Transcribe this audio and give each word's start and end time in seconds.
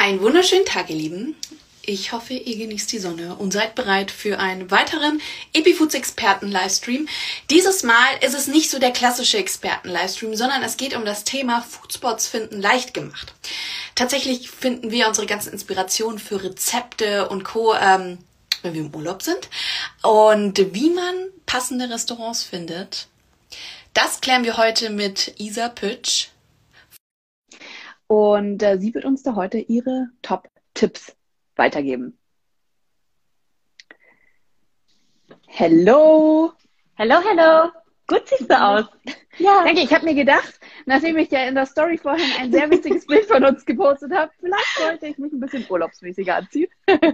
Einen 0.00 0.22
wunderschönen 0.22 0.64
Tag, 0.64 0.88
ihr 0.88 0.96
Lieben. 0.96 1.36
Ich 1.82 2.12
hoffe, 2.12 2.32
ihr 2.32 2.56
genießt 2.56 2.90
die 2.90 2.98
Sonne 2.98 3.34
und 3.34 3.52
seid 3.52 3.74
bereit 3.74 4.10
für 4.10 4.38
einen 4.38 4.70
weiteren 4.70 5.20
Epifoods 5.52 5.92
Experten 5.92 6.50
Livestream. 6.50 7.06
Dieses 7.50 7.82
Mal 7.82 8.08
ist 8.22 8.34
es 8.34 8.46
nicht 8.46 8.70
so 8.70 8.78
der 8.78 8.92
klassische 8.92 9.36
Experten 9.36 9.90
Livestream, 9.90 10.34
sondern 10.34 10.62
es 10.62 10.78
geht 10.78 10.96
um 10.96 11.04
das 11.04 11.24
Thema 11.24 11.60
Foodspots 11.60 12.28
finden 12.28 12.62
leicht 12.62 12.94
gemacht. 12.94 13.34
Tatsächlich 13.94 14.50
finden 14.50 14.90
wir 14.90 15.06
unsere 15.06 15.26
ganzen 15.26 15.52
Inspirationen 15.52 16.18
für 16.18 16.42
Rezepte 16.42 17.28
und 17.28 17.44
Co. 17.44 17.74
Ähm, 17.74 18.16
wenn 18.62 18.72
wir 18.72 18.80
im 18.80 18.94
Urlaub 18.94 19.20
sind. 19.20 19.50
Und 20.02 20.74
wie 20.74 20.88
man 20.88 21.14
passende 21.44 21.90
Restaurants 21.90 22.42
findet, 22.42 23.06
das 23.92 24.22
klären 24.22 24.44
wir 24.44 24.56
heute 24.56 24.88
mit 24.88 25.34
Isa 25.38 25.68
Pütsch 25.68 26.28
und 28.10 28.60
äh, 28.64 28.76
sie 28.80 28.92
wird 28.92 29.04
uns 29.04 29.22
da 29.22 29.36
heute 29.36 29.58
ihre 29.58 30.08
Top-Tipps 30.22 31.14
weitergeben. 31.54 32.18
Hello! 35.46 36.52
Hello, 36.96 37.20
hello! 37.24 37.70
Gut 38.08 38.22
siehst 38.26 38.50
du 38.50 38.60
aus. 38.60 38.86
Ja. 39.38 39.62
Danke, 39.62 39.82
ich 39.82 39.94
habe 39.94 40.06
mir 40.06 40.16
gedacht, 40.16 40.58
nachdem 40.90 41.16
ich 41.18 41.30
ja 41.30 41.44
in 41.44 41.54
der 41.54 41.66
Story 41.66 41.96
vorhin 41.96 42.26
ein 42.38 42.50
sehr 42.50 42.68
witziges 42.68 43.06
Bild 43.06 43.24
von 43.24 43.44
uns 43.44 43.64
gepostet 43.64 44.12
habe, 44.12 44.30
vielleicht 44.40 44.76
sollte 44.76 45.06
ich 45.06 45.18
mich 45.18 45.32
ein 45.32 45.40
bisschen 45.40 45.64
urlaubsmäßiger 45.68 46.34
anziehen. 46.34 46.68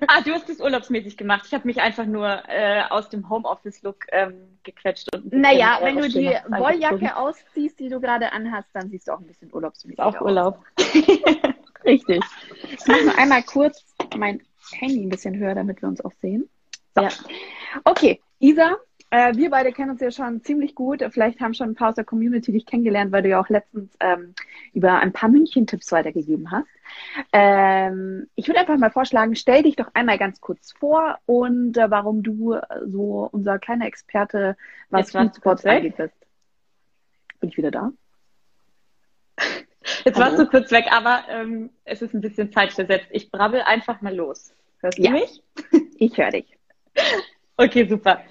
ah, 0.08 0.22
du 0.24 0.32
hast 0.32 0.48
es 0.48 0.60
urlaubsmäßig 0.60 1.16
gemacht. 1.16 1.44
Ich 1.46 1.52
habe 1.52 1.66
mich 1.66 1.80
einfach 1.80 2.06
nur 2.06 2.42
äh, 2.48 2.82
aus 2.88 3.10
dem 3.10 3.28
Homeoffice-Look 3.28 4.06
ähm, 4.12 4.58
gequetscht. 4.62 5.14
Und 5.14 5.30
naja, 5.32 5.78
wenn 5.82 5.98
du 5.98 6.08
die 6.08 6.34
Wolljacke 6.48 7.16
ausziehst, 7.16 7.78
die 7.78 7.90
du 7.90 8.00
gerade 8.00 8.32
anhast, 8.32 8.68
dann 8.72 8.88
siehst 8.88 9.08
du 9.08 9.12
auch 9.12 9.20
ein 9.20 9.26
bisschen 9.26 9.52
urlaubsmäßig 9.52 10.00
auch 10.00 10.06
aus. 10.06 10.16
Auch 10.16 10.20
Urlaub. 10.22 10.64
Richtig. 11.84 12.24
Ich 12.72 12.86
mache 12.86 13.04
nur 13.04 13.18
einmal 13.18 13.42
kurz 13.42 13.84
mein 14.16 14.42
Handy 14.72 15.04
ein 15.04 15.10
bisschen 15.10 15.36
höher, 15.36 15.54
damit 15.54 15.82
wir 15.82 15.88
uns 15.88 16.02
auch 16.04 16.12
sehen. 16.22 16.48
So. 16.94 17.02
Ja. 17.02 17.10
Okay, 17.84 18.20
Isa, 18.38 18.78
äh, 19.10 19.36
wir 19.36 19.50
beide 19.50 19.72
kennen 19.72 19.90
uns 19.90 20.00
ja 20.00 20.10
schon 20.10 20.42
ziemlich 20.42 20.74
gut. 20.74 21.04
Vielleicht 21.10 21.40
haben 21.40 21.54
schon 21.54 21.70
ein 21.70 21.74
paar 21.74 21.90
aus 21.90 21.94
der 21.94 22.04
Community 22.04 22.52
dich 22.52 22.66
kennengelernt, 22.66 23.12
weil 23.12 23.22
du 23.22 23.28
ja 23.28 23.40
auch 23.40 23.48
letztens 23.48 23.96
ähm, 24.00 24.34
über 24.72 24.98
ein 24.98 25.12
paar 25.12 25.28
München-Tipps 25.28 25.92
weitergegeben 25.92 26.50
hast. 26.50 26.66
Ähm, 27.32 28.28
ich 28.34 28.48
würde 28.48 28.60
einfach 28.60 28.76
mal 28.78 28.90
vorschlagen, 28.90 29.36
stell 29.36 29.62
dich 29.62 29.76
doch 29.76 29.90
einmal 29.94 30.18
ganz 30.18 30.40
kurz 30.40 30.72
vor 30.72 31.18
und 31.26 31.76
äh, 31.76 31.90
warum 31.90 32.22
du 32.22 32.58
so 32.84 33.28
unser 33.30 33.58
kleiner 33.58 33.86
Experte, 33.86 34.56
was 34.90 35.12
Foodsports 35.12 35.64
angeht, 35.64 35.96
bist. 35.96 36.14
Bin 37.40 37.50
ich 37.50 37.56
wieder 37.56 37.70
da? 37.70 37.92
Jetzt 40.04 40.18
Hallo? 40.18 40.26
warst 40.26 40.38
du 40.38 40.46
kurz 40.46 40.70
weg, 40.72 40.86
aber 40.90 41.24
ähm, 41.28 41.70
es 41.84 42.02
ist 42.02 42.12
ein 42.12 42.20
bisschen 42.20 42.52
zeitversetzt. 42.52 43.06
Ich 43.10 43.30
brabbel 43.30 43.60
einfach 43.62 44.00
mal 44.00 44.14
los. 44.14 44.52
Hörst 44.80 44.98
ja. 44.98 45.10
du 45.10 45.18
mich? 45.18 45.42
Ich 45.98 46.16
höre 46.18 46.30
dich. 46.30 46.46
Okay, 47.58 47.88
super. 47.88 48.22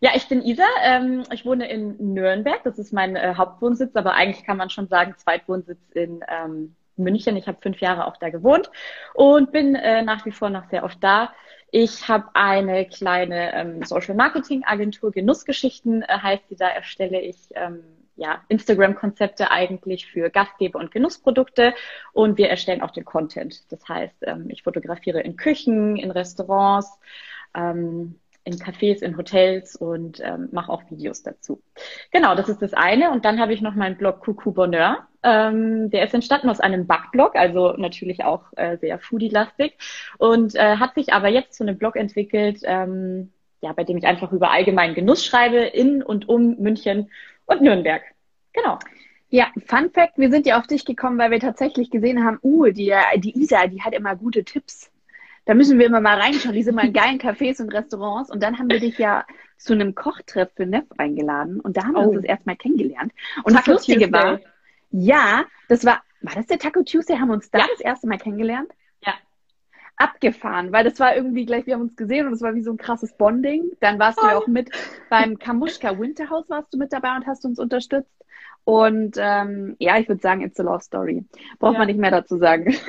Ja, 0.00 0.10
ich 0.14 0.28
bin 0.28 0.42
Isa. 0.42 0.64
Ähm, 0.82 1.24
ich 1.32 1.44
wohne 1.44 1.68
in 1.68 2.14
Nürnberg. 2.14 2.62
Das 2.62 2.78
ist 2.78 2.92
mein 2.92 3.16
äh, 3.16 3.34
Hauptwohnsitz, 3.36 3.96
aber 3.96 4.14
eigentlich 4.14 4.44
kann 4.44 4.56
man 4.56 4.70
schon 4.70 4.86
sagen 4.88 5.14
Zweitwohnsitz 5.16 5.80
in 5.92 6.24
ähm, 6.28 6.76
München. 6.96 7.36
Ich 7.36 7.48
habe 7.48 7.58
fünf 7.60 7.80
Jahre 7.80 8.06
auch 8.06 8.16
da 8.16 8.30
gewohnt 8.30 8.70
und 9.14 9.50
bin 9.50 9.74
äh, 9.74 10.02
nach 10.02 10.24
wie 10.24 10.32
vor 10.32 10.50
noch 10.50 10.68
sehr 10.70 10.84
oft 10.84 11.02
da. 11.02 11.32
Ich 11.70 12.08
habe 12.08 12.28
eine 12.34 12.86
kleine 12.86 13.54
ähm, 13.54 13.82
Social 13.82 14.14
Marketing 14.14 14.64
Agentur, 14.64 15.10
Genussgeschichten 15.10 16.02
äh, 16.02 16.06
heißt 16.08 16.44
die. 16.48 16.56
Da 16.56 16.68
erstelle 16.68 17.20
ich 17.20 17.36
ähm, 17.54 17.82
ja, 18.16 18.44
Instagram-Konzepte 18.48 19.50
eigentlich 19.50 20.06
für 20.06 20.30
Gastgeber 20.30 20.78
und 20.78 20.90
Genussprodukte 20.90 21.74
und 22.12 22.38
wir 22.38 22.48
erstellen 22.50 22.82
auch 22.82 22.90
den 22.90 23.04
Content. 23.04 23.70
Das 23.72 23.88
heißt, 23.88 24.16
ähm, 24.22 24.46
ich 24.48 24.62
fotografiere 24.62 25.20
in 25.20 25.36
Küchen, 25.36 25.96
in 25.96 26.10
Restaurants, 26.10 26.98
ähm, 27.54 28.18
in 28.44 28.54
Cafés, 28.54 29.02
in 29.02 29.16
Hotels 29.16 29.76
und 29.76 30.20
ähm, 30.20 30.48
mache 30.52 30.72
auch 30.72 30.82
Videos 30.90 31.22
dazu. 31.22 31.62
Genau, 32.10 32.34
das 32.34 32.48
ist 32.48 32.62
das 32.62 32.72
eine. 32.72 33.10
Und 33.10 33.24
dann 33.24 33.40
habe 33.40 33.52
ich 33.52 33.60
noch 33.60 33.74
meinen 33.74 33.96
Blog 33.96 34.20
Coucou 34.24 34.52
Bonheur. 34.52 35.06
Ähm, 35.22 35.90
der 35.90 36.04
ist 36.04 36.14
entstanden 36.14 36.48
aus 36.48 36.60
einem 36.60 36.86
Backblog, 36.86 37.34
also 37.36 37.72
natürlich 37.72 38.24
auch 38.24 38.44
äh, 38.56 38.76
sehr 38.78 38.98
foodie-lastig 38.98 39.76
und 40.18 40.54
äh, 40.54 40.76
hat 40.76 40.94
sich 40.94 41.12
aber 41.12 41.28
jetzt 41.28 41.54
zu 41.54 41.64
einem 41.64 41.76
Blog 41.76 41.96
entwickelt, 41.96 42.60
ähm, 42.62 43.32
ja, 43.60 43.72
bei 43.72 43.82
dem 43.82 43.96
ich 43.96 44.06
einfach 44.06 44.30
über 44.32 44.52
allgemeinen 44.52 44.94
Genuss 44.94 45.26
schreibe 45.26 45.58
in 45.58 46.04
und 46.04 46.28
um 46.28 46.56
München 46.58 47.10
und 47.46 47.62
Nürnberg. 47.62 48.02
Genau. 48.52 48.78
Ja, 49.28 49.48
Fun 49.66 49.90
Fact, 49.90 50.16
wir 50.18 50.30
sind 50.30 50.46
ja 50.46 50.58
auf 50.58 50.68
dich 50.68 50.84
gekommen, 50.84 51.18
weil 51.18 51.32
wir 51.32 51.40
tatsächlich 51.40 51.90
gesehen 51.90 52.24
haben, 52.24 52.38
uh, 52.42 52.66
die, 52.66 52.94
die 53.16 53.38
Isa, 53.38 53.66
die 53.66 53.82
hat 53.82 53.94
immer 53.94 54.16
gute 54.16 54.44
Tipps 54.44 54.90
da 55.48 55.54
müssen 55.54 55.78
wir 55.78 55.86
immer 55.86 56.02
mal 56.02 56.20
reinschauen. 56.20 56.54
Die 56.54 56.62
sind 56.62 56.74
mal 56.74 56.84
in 56.84 56.92
geilen 56.92 57.18
Cafés 57.18 57.58
und 57.62 57.72
Restaurants. 57.72 58.30
Und 58.30 58.42
dann 58.42 58.58
haben 58.58 58.68
wir 58.68 58.80
dich 58.80 58.98
ja 58.98 59.24
zu 59.56 59.72
einem 59.72 59.94
Kochtreff 59.94 60.50
für 60.54 60.66
Neff 60.66 60.84
eingeladen. 60.98 61.58
Und 61.60 61.78
da 61.78 61.84
haben 61.84 61.94
wir 61.94 62.00
uns 62.00 62.10
oh. 62.10 62.14
das 62.16 62.24
erstmal 62.24 62.56
kennengelernt. 62.56 63.14
Und 63.44 63.54
Taco 63.54 63.56
das 63.56 63.66
Lustige 63.66 64.10
Tuesday. 64.10 64.12
war, 64.12 64.40
ja, 64.90 65.46
das 65.70 65.86
war, 65.86 66.02
war 66.20 66.34
das 66.34 66.48
der 66.48 66.58
Taco 66.58 66.82
Tuesday? 66.82 67.16
Haben 67.16 67.28
wir 67.28 67.34
uns 67.34 67.50
da 67.50 67.60
ja. 67.60 67.66
das 67.70 67.80
erste 67.80 68.06
Mal 68.06 68.18
kennengelernt? 68.18 68.70
Ja. 69.06 69.14
Abgefahren, 69.96 70.70
weil 70.70 70.84
das 70.84 71.00
war 71.00 71.16
irgendwie 71.16 71.46
gleich, 71.46 71.64
wir 71.64 71.76
haben 71.76 71.80
uns 71.80 71.96
gesehen 71.96 72.26
und 72.26 72.34
es 72.34 72.42
war 72.42 72.54
wie 72.54 72.62
so 72.62 72.72
ein 72.72 72.76
krasses 72.76 73.16
Bonding. 73.16 73.70
Dann 73.80 73.98
warst 73.98 74.18
oh. 74.18 74.26
du 74.26 74.28
ja 74.28 74.36
auch 74.36 74.48
mit 74.48 74.68
beim 75.08 75.38
Kamuschka 75.38 75.98
Winterhouse 75.98 76.50
warst 76.50 76.74
du 76.74 76.76
mit 76.76 76.92
dabei 76.92 77.16
und 77.16 77.26
hast 77.26 77.46
uns 77.46 77.58
unterstützt. 77.58 78.12
Und 78.68 79.16
ähm, 79.18 79.76
ja, 79.78 79.96
ich 79.96 80.08
würde 80.08 80.20
sagen, 80.20 80.42
it's 80.42 80.60
a 80.60 80.62
love 80.62 80.82
story. 80.82 81.24
Braucht 81.58 81.72
ja. 81.72 81.78
man 81.78 81.86
nicht 81.86 81.98
mehr 81.98 82.10
dazu 82.10 82.36
sagen. 82.36 82.76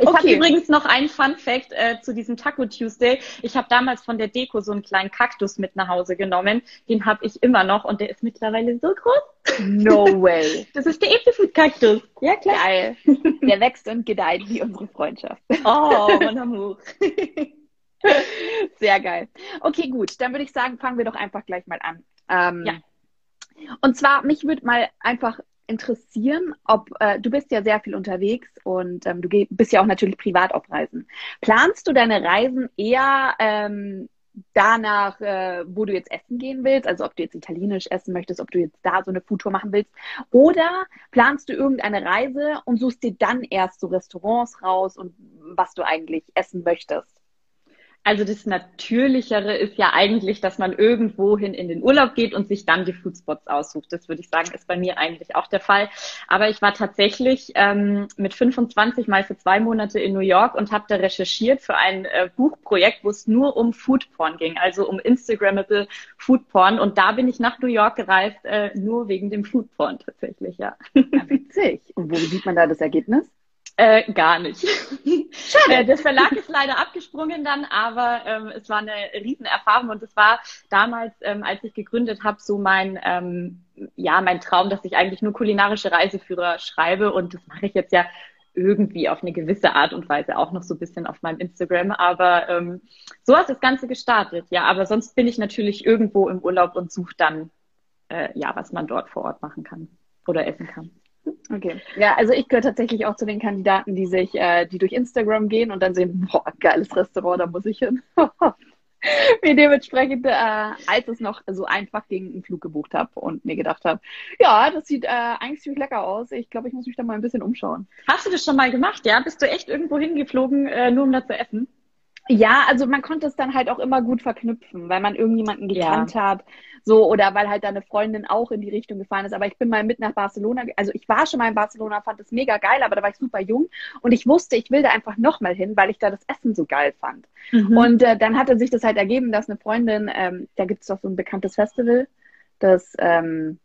Ich 0.00 0.06
okay. 0.06 0.16
habe 0.18 0.32
übrigens 0.32 0.68
noch 0.68 0.84
einen 0.84 1.08
Fun 1.08 1.36
Fact 1.36 1.72
äh, 1.72 2.00
zu 2.02 2.14
diesem 2.14 2.36
Taco 2.36 2.66
Tuesday. 2.66 3.18
Ich 3.42 3.56
habe 3.56 3.66
damals 3.68 4.04
von 4.04 4.16
der 4.16 4.28
Deko 4.28 4.60
so 4.60 4.70
einen 4.70 4.82
kleinen 4.82 5.10
Kaktus 5.10 5.58
mit 5.58 5.74
nach 5.76 5.88
Hause 5.88 6.14
genommen. 6.14 6.62
Den 6.88 7.04
habe 7.04 7.24
ich 7.24 7.42
immer 7.42 7.64
noch 7.64 7.84
und 7.84 8.00
der 8.00 8.10
ist 8.10 8.22
mittlerweile 8.22 8.78
so 8.78 8.88
groß. 8.94 9.58
No 9.60 10.04
way. 10.22 10.66
Das 10.74 10.86
ist 10.86 11.02
der 11.02 11.10
Epifood 11.10 11.54
Kaktus. 11.54 12.02
Ja, 12.20 12.36
klar. 12.36 12.56
Geil. 12.64 12.96
Der 13.42 13.60
wächst 13.60 13.88
und 13.88 14.06
gedeiht 14.06 14.42
wie 14.46 14.62
unsere 14.62 14.86
Freundschaft. 14.86 15.42
Oh, 15.64 16.08
mon 16.22 16.38
amour. 16.38 16.78
Sehr 18.78 19.00
geil. 19.00 19.28
Okay, 19.60 19.88
gut. 19.88 20.20
Dann 20.20 20.32
würde 20.32 20.44
ich 20.44 20.52
sagen, 20.52 20.78
fangen 20.78 20.98
wir 20.98 21.04
doch 21.04 21.16
einfach 21.16 21.44
gleich 21.44 21.66
mal 21.66 21.78
an. 21.82 22.04
Ähm, 22.28 22.64
ja. 22.66 22.74
Und 23.80 23.96
zwar, 23.96 24.24
mich 24.24 24.44
würde 24.44 24.64
mal 24.64 24.88
einfach 25.00 25.40
interessieren, 25.66 26.54
ob 26.64 26.88
äh, 26.98 27.20
du 27.20 27.30
bist 27.30 27.50
ja 27.50 27.62
sehr 27.62 27.80
viel 27.80 27.94
unterwegs 27.94 28.48
und 28.64 29.06
ähm, 29.06 29.20
du 29.20 29.46
bist 29.50 29.72
ja 29.72 29.82
auch 29.82 29.86
natürlich 29.86 30.16
privat 30.16 30.54
auf 30.54 30.68
Reisen. 30.70 31.06
Planst 31.40 31.86
du 31.86 31.92
deine 31.92 32.22
Reisen 32.22 32.70
eher 32.76 33.34
ähm, 33.38 34.08
danach, 34.54 35.20
äh, 35.20 35.64
wo 35.66 35.84
du 35.84 35.92
jetzt 35.92 36.10
essen 36.10 36.38
gehen 36.38 36.64
willst, 36.64 36.88
also 36.88 37.04
ob 37.04 37.16
du 37.16 37.22
jetzt 37.22 37.34
italienisch 37.34 37.86
essen 37.90 38.12
möchtest, 38.12 38.40
ob 38.40 38.50
du 38.50 38.58
jetzt 38.58 38.78
da 38.82 39.02
so 39.04 39.10
eine 39.10 39.20
Foodtour 39.20 39.52
machen 39.52 39.72
willst, 39.72 39.90
oder 40.30 40.86
planst 41.10 41.48
du 41.48 41.52
irgendeine 41.52 42.04
Reise 42.04 42.60
und 42.64 42.78
suchst 42.78 43.02
dir 43.02 43.12
dann 43.12 43.42
erst 43.42 43.80
so 43.80 43.88
Restaurants 43.88 44.62
raus 44.62 44.96
und 44.96 45.14
was 45.40 45.74
du 45.74 45.84
eigentlich 45.84 46.24
essen 46.34 46.62
möchtest? 46.64 47.17
Also 48.04 48.24
das 48.24 48.46
Natürlichere 48.46 49.56
ist 49.56 49.76
ja 49.76 49.92
eigentlich, 49.92 50.40
dass 50.40 50.58
man 50.58 50.72
irgendwohin 50.72 51.52
in 51.52 51.68
den 51.68 51.82
Urlaub 51.82 52.14
geht 52.14 52.32
und 52.32 52.48
sich 52.48 52.64
dann 52.64 52.86
die 52.86 52.94
Foodspots 52.94 53.46
aussucht. 53.46 53.92
Das 53.92 54.08
würde 54.08 54.22
ich 54.22 54.30
sagen, 54.30 54.50
ist 54.54 54.66
bei 54.66 54.76
mir 54.76 54.96
eigentlich 54.96 55.36
auch 55.36 55.46
der 55.46 55.60
Fall. 55.60 55.90
Aber 56.26 56.48
ich 56.48 56.62
war 56.62 56.72
tatsächlich 56.72 57.52
ähm, 57.54 58.08
mit 58.16 58.32
25 58.32 59.08
mal 59.08 59.24
für 59.24 59.36
zwei 59.36 59.60
Monate 59.60 60.00
in 60.00 60.14
New 60.14 60.20
York 60.20 60.54
und 60.54 60.72
habe 60.72 60.86
da 60.88 60.96
recherchiert 60.96 61.60
für 61.60 61.76
ein 61.76 62.06
äh, 62.06 62.30
Buchprojekt, 62.34 63.04
wo 63.04 63.10
es 63.10 63.26
nur 63.26 63.56
um 63.56 63.74
Foodporn 63.74 64.38
ging, 64.38 64.56
also 64.56 64.88
um 64.88 64.98
Instagrammable 64.98 65.86
Foodporn. 66.16 66.78
Und 66.78 66.96
da 66.96 67.12
bin 67.12 67.28
ich 67.28 67.40
nach 67.40 67.58
New 67.58 67.68
York 67.68 67.96
gereist, 67.96 68.42
äh, 68.44 68.70
nur 68.78 69.08
wegen 69.08 69.30
dem 69.30 69.44
Foodporn 69.44 69.98
tatsächlich, 69.98 70.56
ja. 70.56 70.76
ja 70.94 71.28
witzig. 71.28 71.82
Und 71.94 72.10
wo 72.10 72.16
sieht 72.16 72.46
man 72.46 72.56
da 72.56 72.66
das 72.66 72.80
Ergebnis? 72.80 73.30
Äh, 73.80 74.12
gar 74.12 74.40
nicht. 74.40 74.60
Schade. 74.60 75.72
Äh, 75.72 75.84
der 75.84 75.98
Verlag 75.98 76.32
ist 76.32 76.48
leider 76.48 76.80
abgesprungen 76.80 77.44
dann, 77.44 77.64
aber 77.64 78.22
ähm, 78.26 78.48
es 78.48 78.68
war 78.68 78.78
eine 78.78 78.92
Riesenerfahrung 79.14 79.90
und 79.90 80.02
es 80.02 80.16
war 80.16 80.40
damals, 80.68 81.14
ähm, 81.20 81.44
als 81.44 81.62
ich 81.62 81.74
gegründet 81.74 82.24
habe, 82.24 82.38
so 82.40 82.58
mein 82.58 82.98
ähm, 83.04 83.62
ja 83.94 84.20
mein 84.20 84.40
Traum, 84.40 84.68
dass 84.68 84.84
ich 84.84 84.96
eigentlich 84.96 85.22
nur 85.22 85.32
kulinarische 85.32 85.92
Reiseführer 85.92 86.58
schreibe 86.58 87.12
und 87.12 87.34
das 87.34 87.46
mache 87.46 87.66
ich 87.66 87.74
jetzt 87.74 87.92
ja 87.92 88.04
irgendwie 88.52 89.08
auf 89.08 89.22
eine 89.22 89.30
gewisse 89.30 89.76
Art 89.76 89.92
und 89.92 90.08
Weise 90.08 90.36
auch 90.36 90.50
noch 90.50 90.64
so 90.64 90.74
ein 90.74 90.80
bisschen 90.80 91.06
auf 91.06 91.22
meinem 91.22 91.38
Instagram. 91.38 91.92
Aber 91.92 92.48
ähm, 92.48 92.82
so 93.22 93.36
hat 93.36 93.48
das 93.48 93.60
Ganze 93.60 93.86
gestartet. 93.86 94.46
Ja, 94.50 94.64
aber 94.64 94.86
sonst 94.86 95.14
bin 95.14 95.28
ich 95.28 95.38
natürlich 95.38 95.86
irgendwo 95.86 96.28
im 96.28 96.40
Urlaub 96.40 96.74
und 96.74 96.90
suche 96.90 97.14
dann 97.16 97.52
äh, 98.08 98.36
ja, 98.36 98.56
was 98.56 98.72
man 98.72 98.88
dort 98.88 99.08
vor 99.10 99.24
Ort 99.24 99.40
machen 99.40 99.62
kann 99.62 99.88
oder 100.26 100.48
essen 100.48 100.66
kann. 100.66 100.90
Okay. 101.52 101.80
Ja, 101.96 102.16
also 102.16 102.32
ich 102.32 102.48
gehöre 102.48 102.62
tatsächlich 102.62 103.06
auch 103.06 103.16
zu 103.16 103.26
den 103.26 103.40
Kandidaten, 103.40 103.94
die 103.94 104.06
sich, 104.06 104.34
äh, 104.34 104.66
die 104.66 104.78
durch 104.78 104.92
Instagram 104.92 105.48
gehen 105.48 105.70
und 105.70 105.82
dann 105.82 105.94
sehen, 105.94 106.28
boah, 106.30 106.44
geiles 106.60 106.94
Restaurant, 106.94 107.40
da 107.40 107.46
muss 107.46 107.66
ich 107.66 107.78
hin. 107.78 108.02
mir 109.42 109.54
dementsprechend, 109.54 110.26
äh, 110.26 110.30
als 110.30 111.08
es 111.08 111.20
noch 111.20 111.42
so 111.46 111.64
einfach 111.64 112.08
ging, 112.08 112.32
einen 112.32 112.42
Flug 112.42 112.60
gebucht 112.60 112.94
habe 112.94 113.10
und 113.14 113.44
mir 113.44 113.56
gedacht 113.56 113.84
habe, 113.84 114.00
ja, 114.38 114.70
das 114.70 114.86
sieht 114.86 115.04
äh, 115.04 115.08
eigentlich 115.08 115.60
ziemlich 115.60 115.78
lecker 115.78 116.04
aus. 116.04 116.32
Ich 116.32 116.50
glaube, 116.50 116.68
ich 116.68 116.74
muss 116.74 116.86
mich 116.86 116.96
da 116.96 117.02
mal 117.02 117.14
ein 117.14 117.20
bisschen 117.20 117.42
umschauen. 117.42 117.86
Hast 118.08 118.26
du 118.26 118.30
das 118.30 118.44
schon 118.44 118.56
mal 118.56 118.70
gemacht, 118.70 119.06
ja? 119.06 119.20
Bist 119.20 119.40
du 119.42 119.48
echt 119.48 119.68
irgendwo 119.68 119.98
hingeflogen, 119.98 120.66
äh, 120.66 120.90
nur 120.90 121.04
um 121.04 121.12
da 121.12 121.24
zu 121.24 121.38
essen? 121.38 121.68
Ja, 122.28 122.64
also 122.68 122.86
man 122.86 123.02
konnte 123.02 123.26
es 123.26 123.36
dann 123.36 123.54
halt 123.54 123.70
auch 123.70 123.78
immer 123.78 124.02
gut 124.02 124.22
verknüpfen, 124.22 124.88
weil 124.88 125.00
man 125.00 125.14
irgendjemanden 125.14 125.68
gekannt 125.68 126.12
ja. 126.12 126.30
hat, 126.30 126.44
so 126.84 127.10
oder 127.10 127.34
weil 127.34 127.48
halt 127.48 127.64
deine 127.64 127.80
Freundin 127.80 128.26
auch 128.26 128.50
in 128.50 128.60
die 128.60 128.68
Richtung 128.68 128.98
gefahren 128.98 129.24
ist. 129.24 129.32
Aber 129.32 129.46
ich 129.46 129.56
bin 129.56 129.68
mal 129.68 129.82
mit 129.82 129.98
nach 129.98 130.12
Barcelona, 130.12 130.64
also 130.76 130.92
ich 130.94 131.08
war 131.08 131.26
schon 131.26 131.38
mal 131.38 131.48
in 131.48 131.54
Barcelona, 131.54 132.02
fand 132.02 132.20
es 132.20 132.30
mega 132.30 132.58
geil, 132.58 132.82
aber 132.82 132.96
da 132.96 133.02
war 133.02 133.10
ich 133.10 133.16
super 133.16 133.40
jung 133.40 133.68
und 134.02 134.12
ich 134.12 134.26
wusste, 134.26 134.56
ich 134.56 134.70
will 134.70 134.82
da 134.82 134.90
einfach 134.90 135.16
nochmal 135.16 135.54
hin, 135.54 135.76
weil 135.76 135.90
ich 135.90 135.98
da 135.98 136.10
das 136.10 136.24
Essen 136.26 136.54
so 136.54 136.66
geil 136.66 136.92
fand. 137.00 137.26
Mhm. 137.50 137.76
Und 137.76 138.02
äh, 138.02 138.16
dann 138.18 138.38
hatte 138.38 138.58
sich 138.58 138.70
das 138.70 138.84
halt 138.84 138.98
ergeben, 138.98 139.32
dass 139.32 139.48
eine 139.48 139.58
Freundin, 139.58 140.10
ähm, 140.14 140.48
da 140.56 140.66
gibt 140.66 140.82
es 140.82 140.88
doch 140.88 141.00
so 141.00 141.08
ein 141.08 141.16
bekanntes 141.16 141.54
Festival, 141.54 142.08
das 142.58 142.94
ähm, 142.98 143.58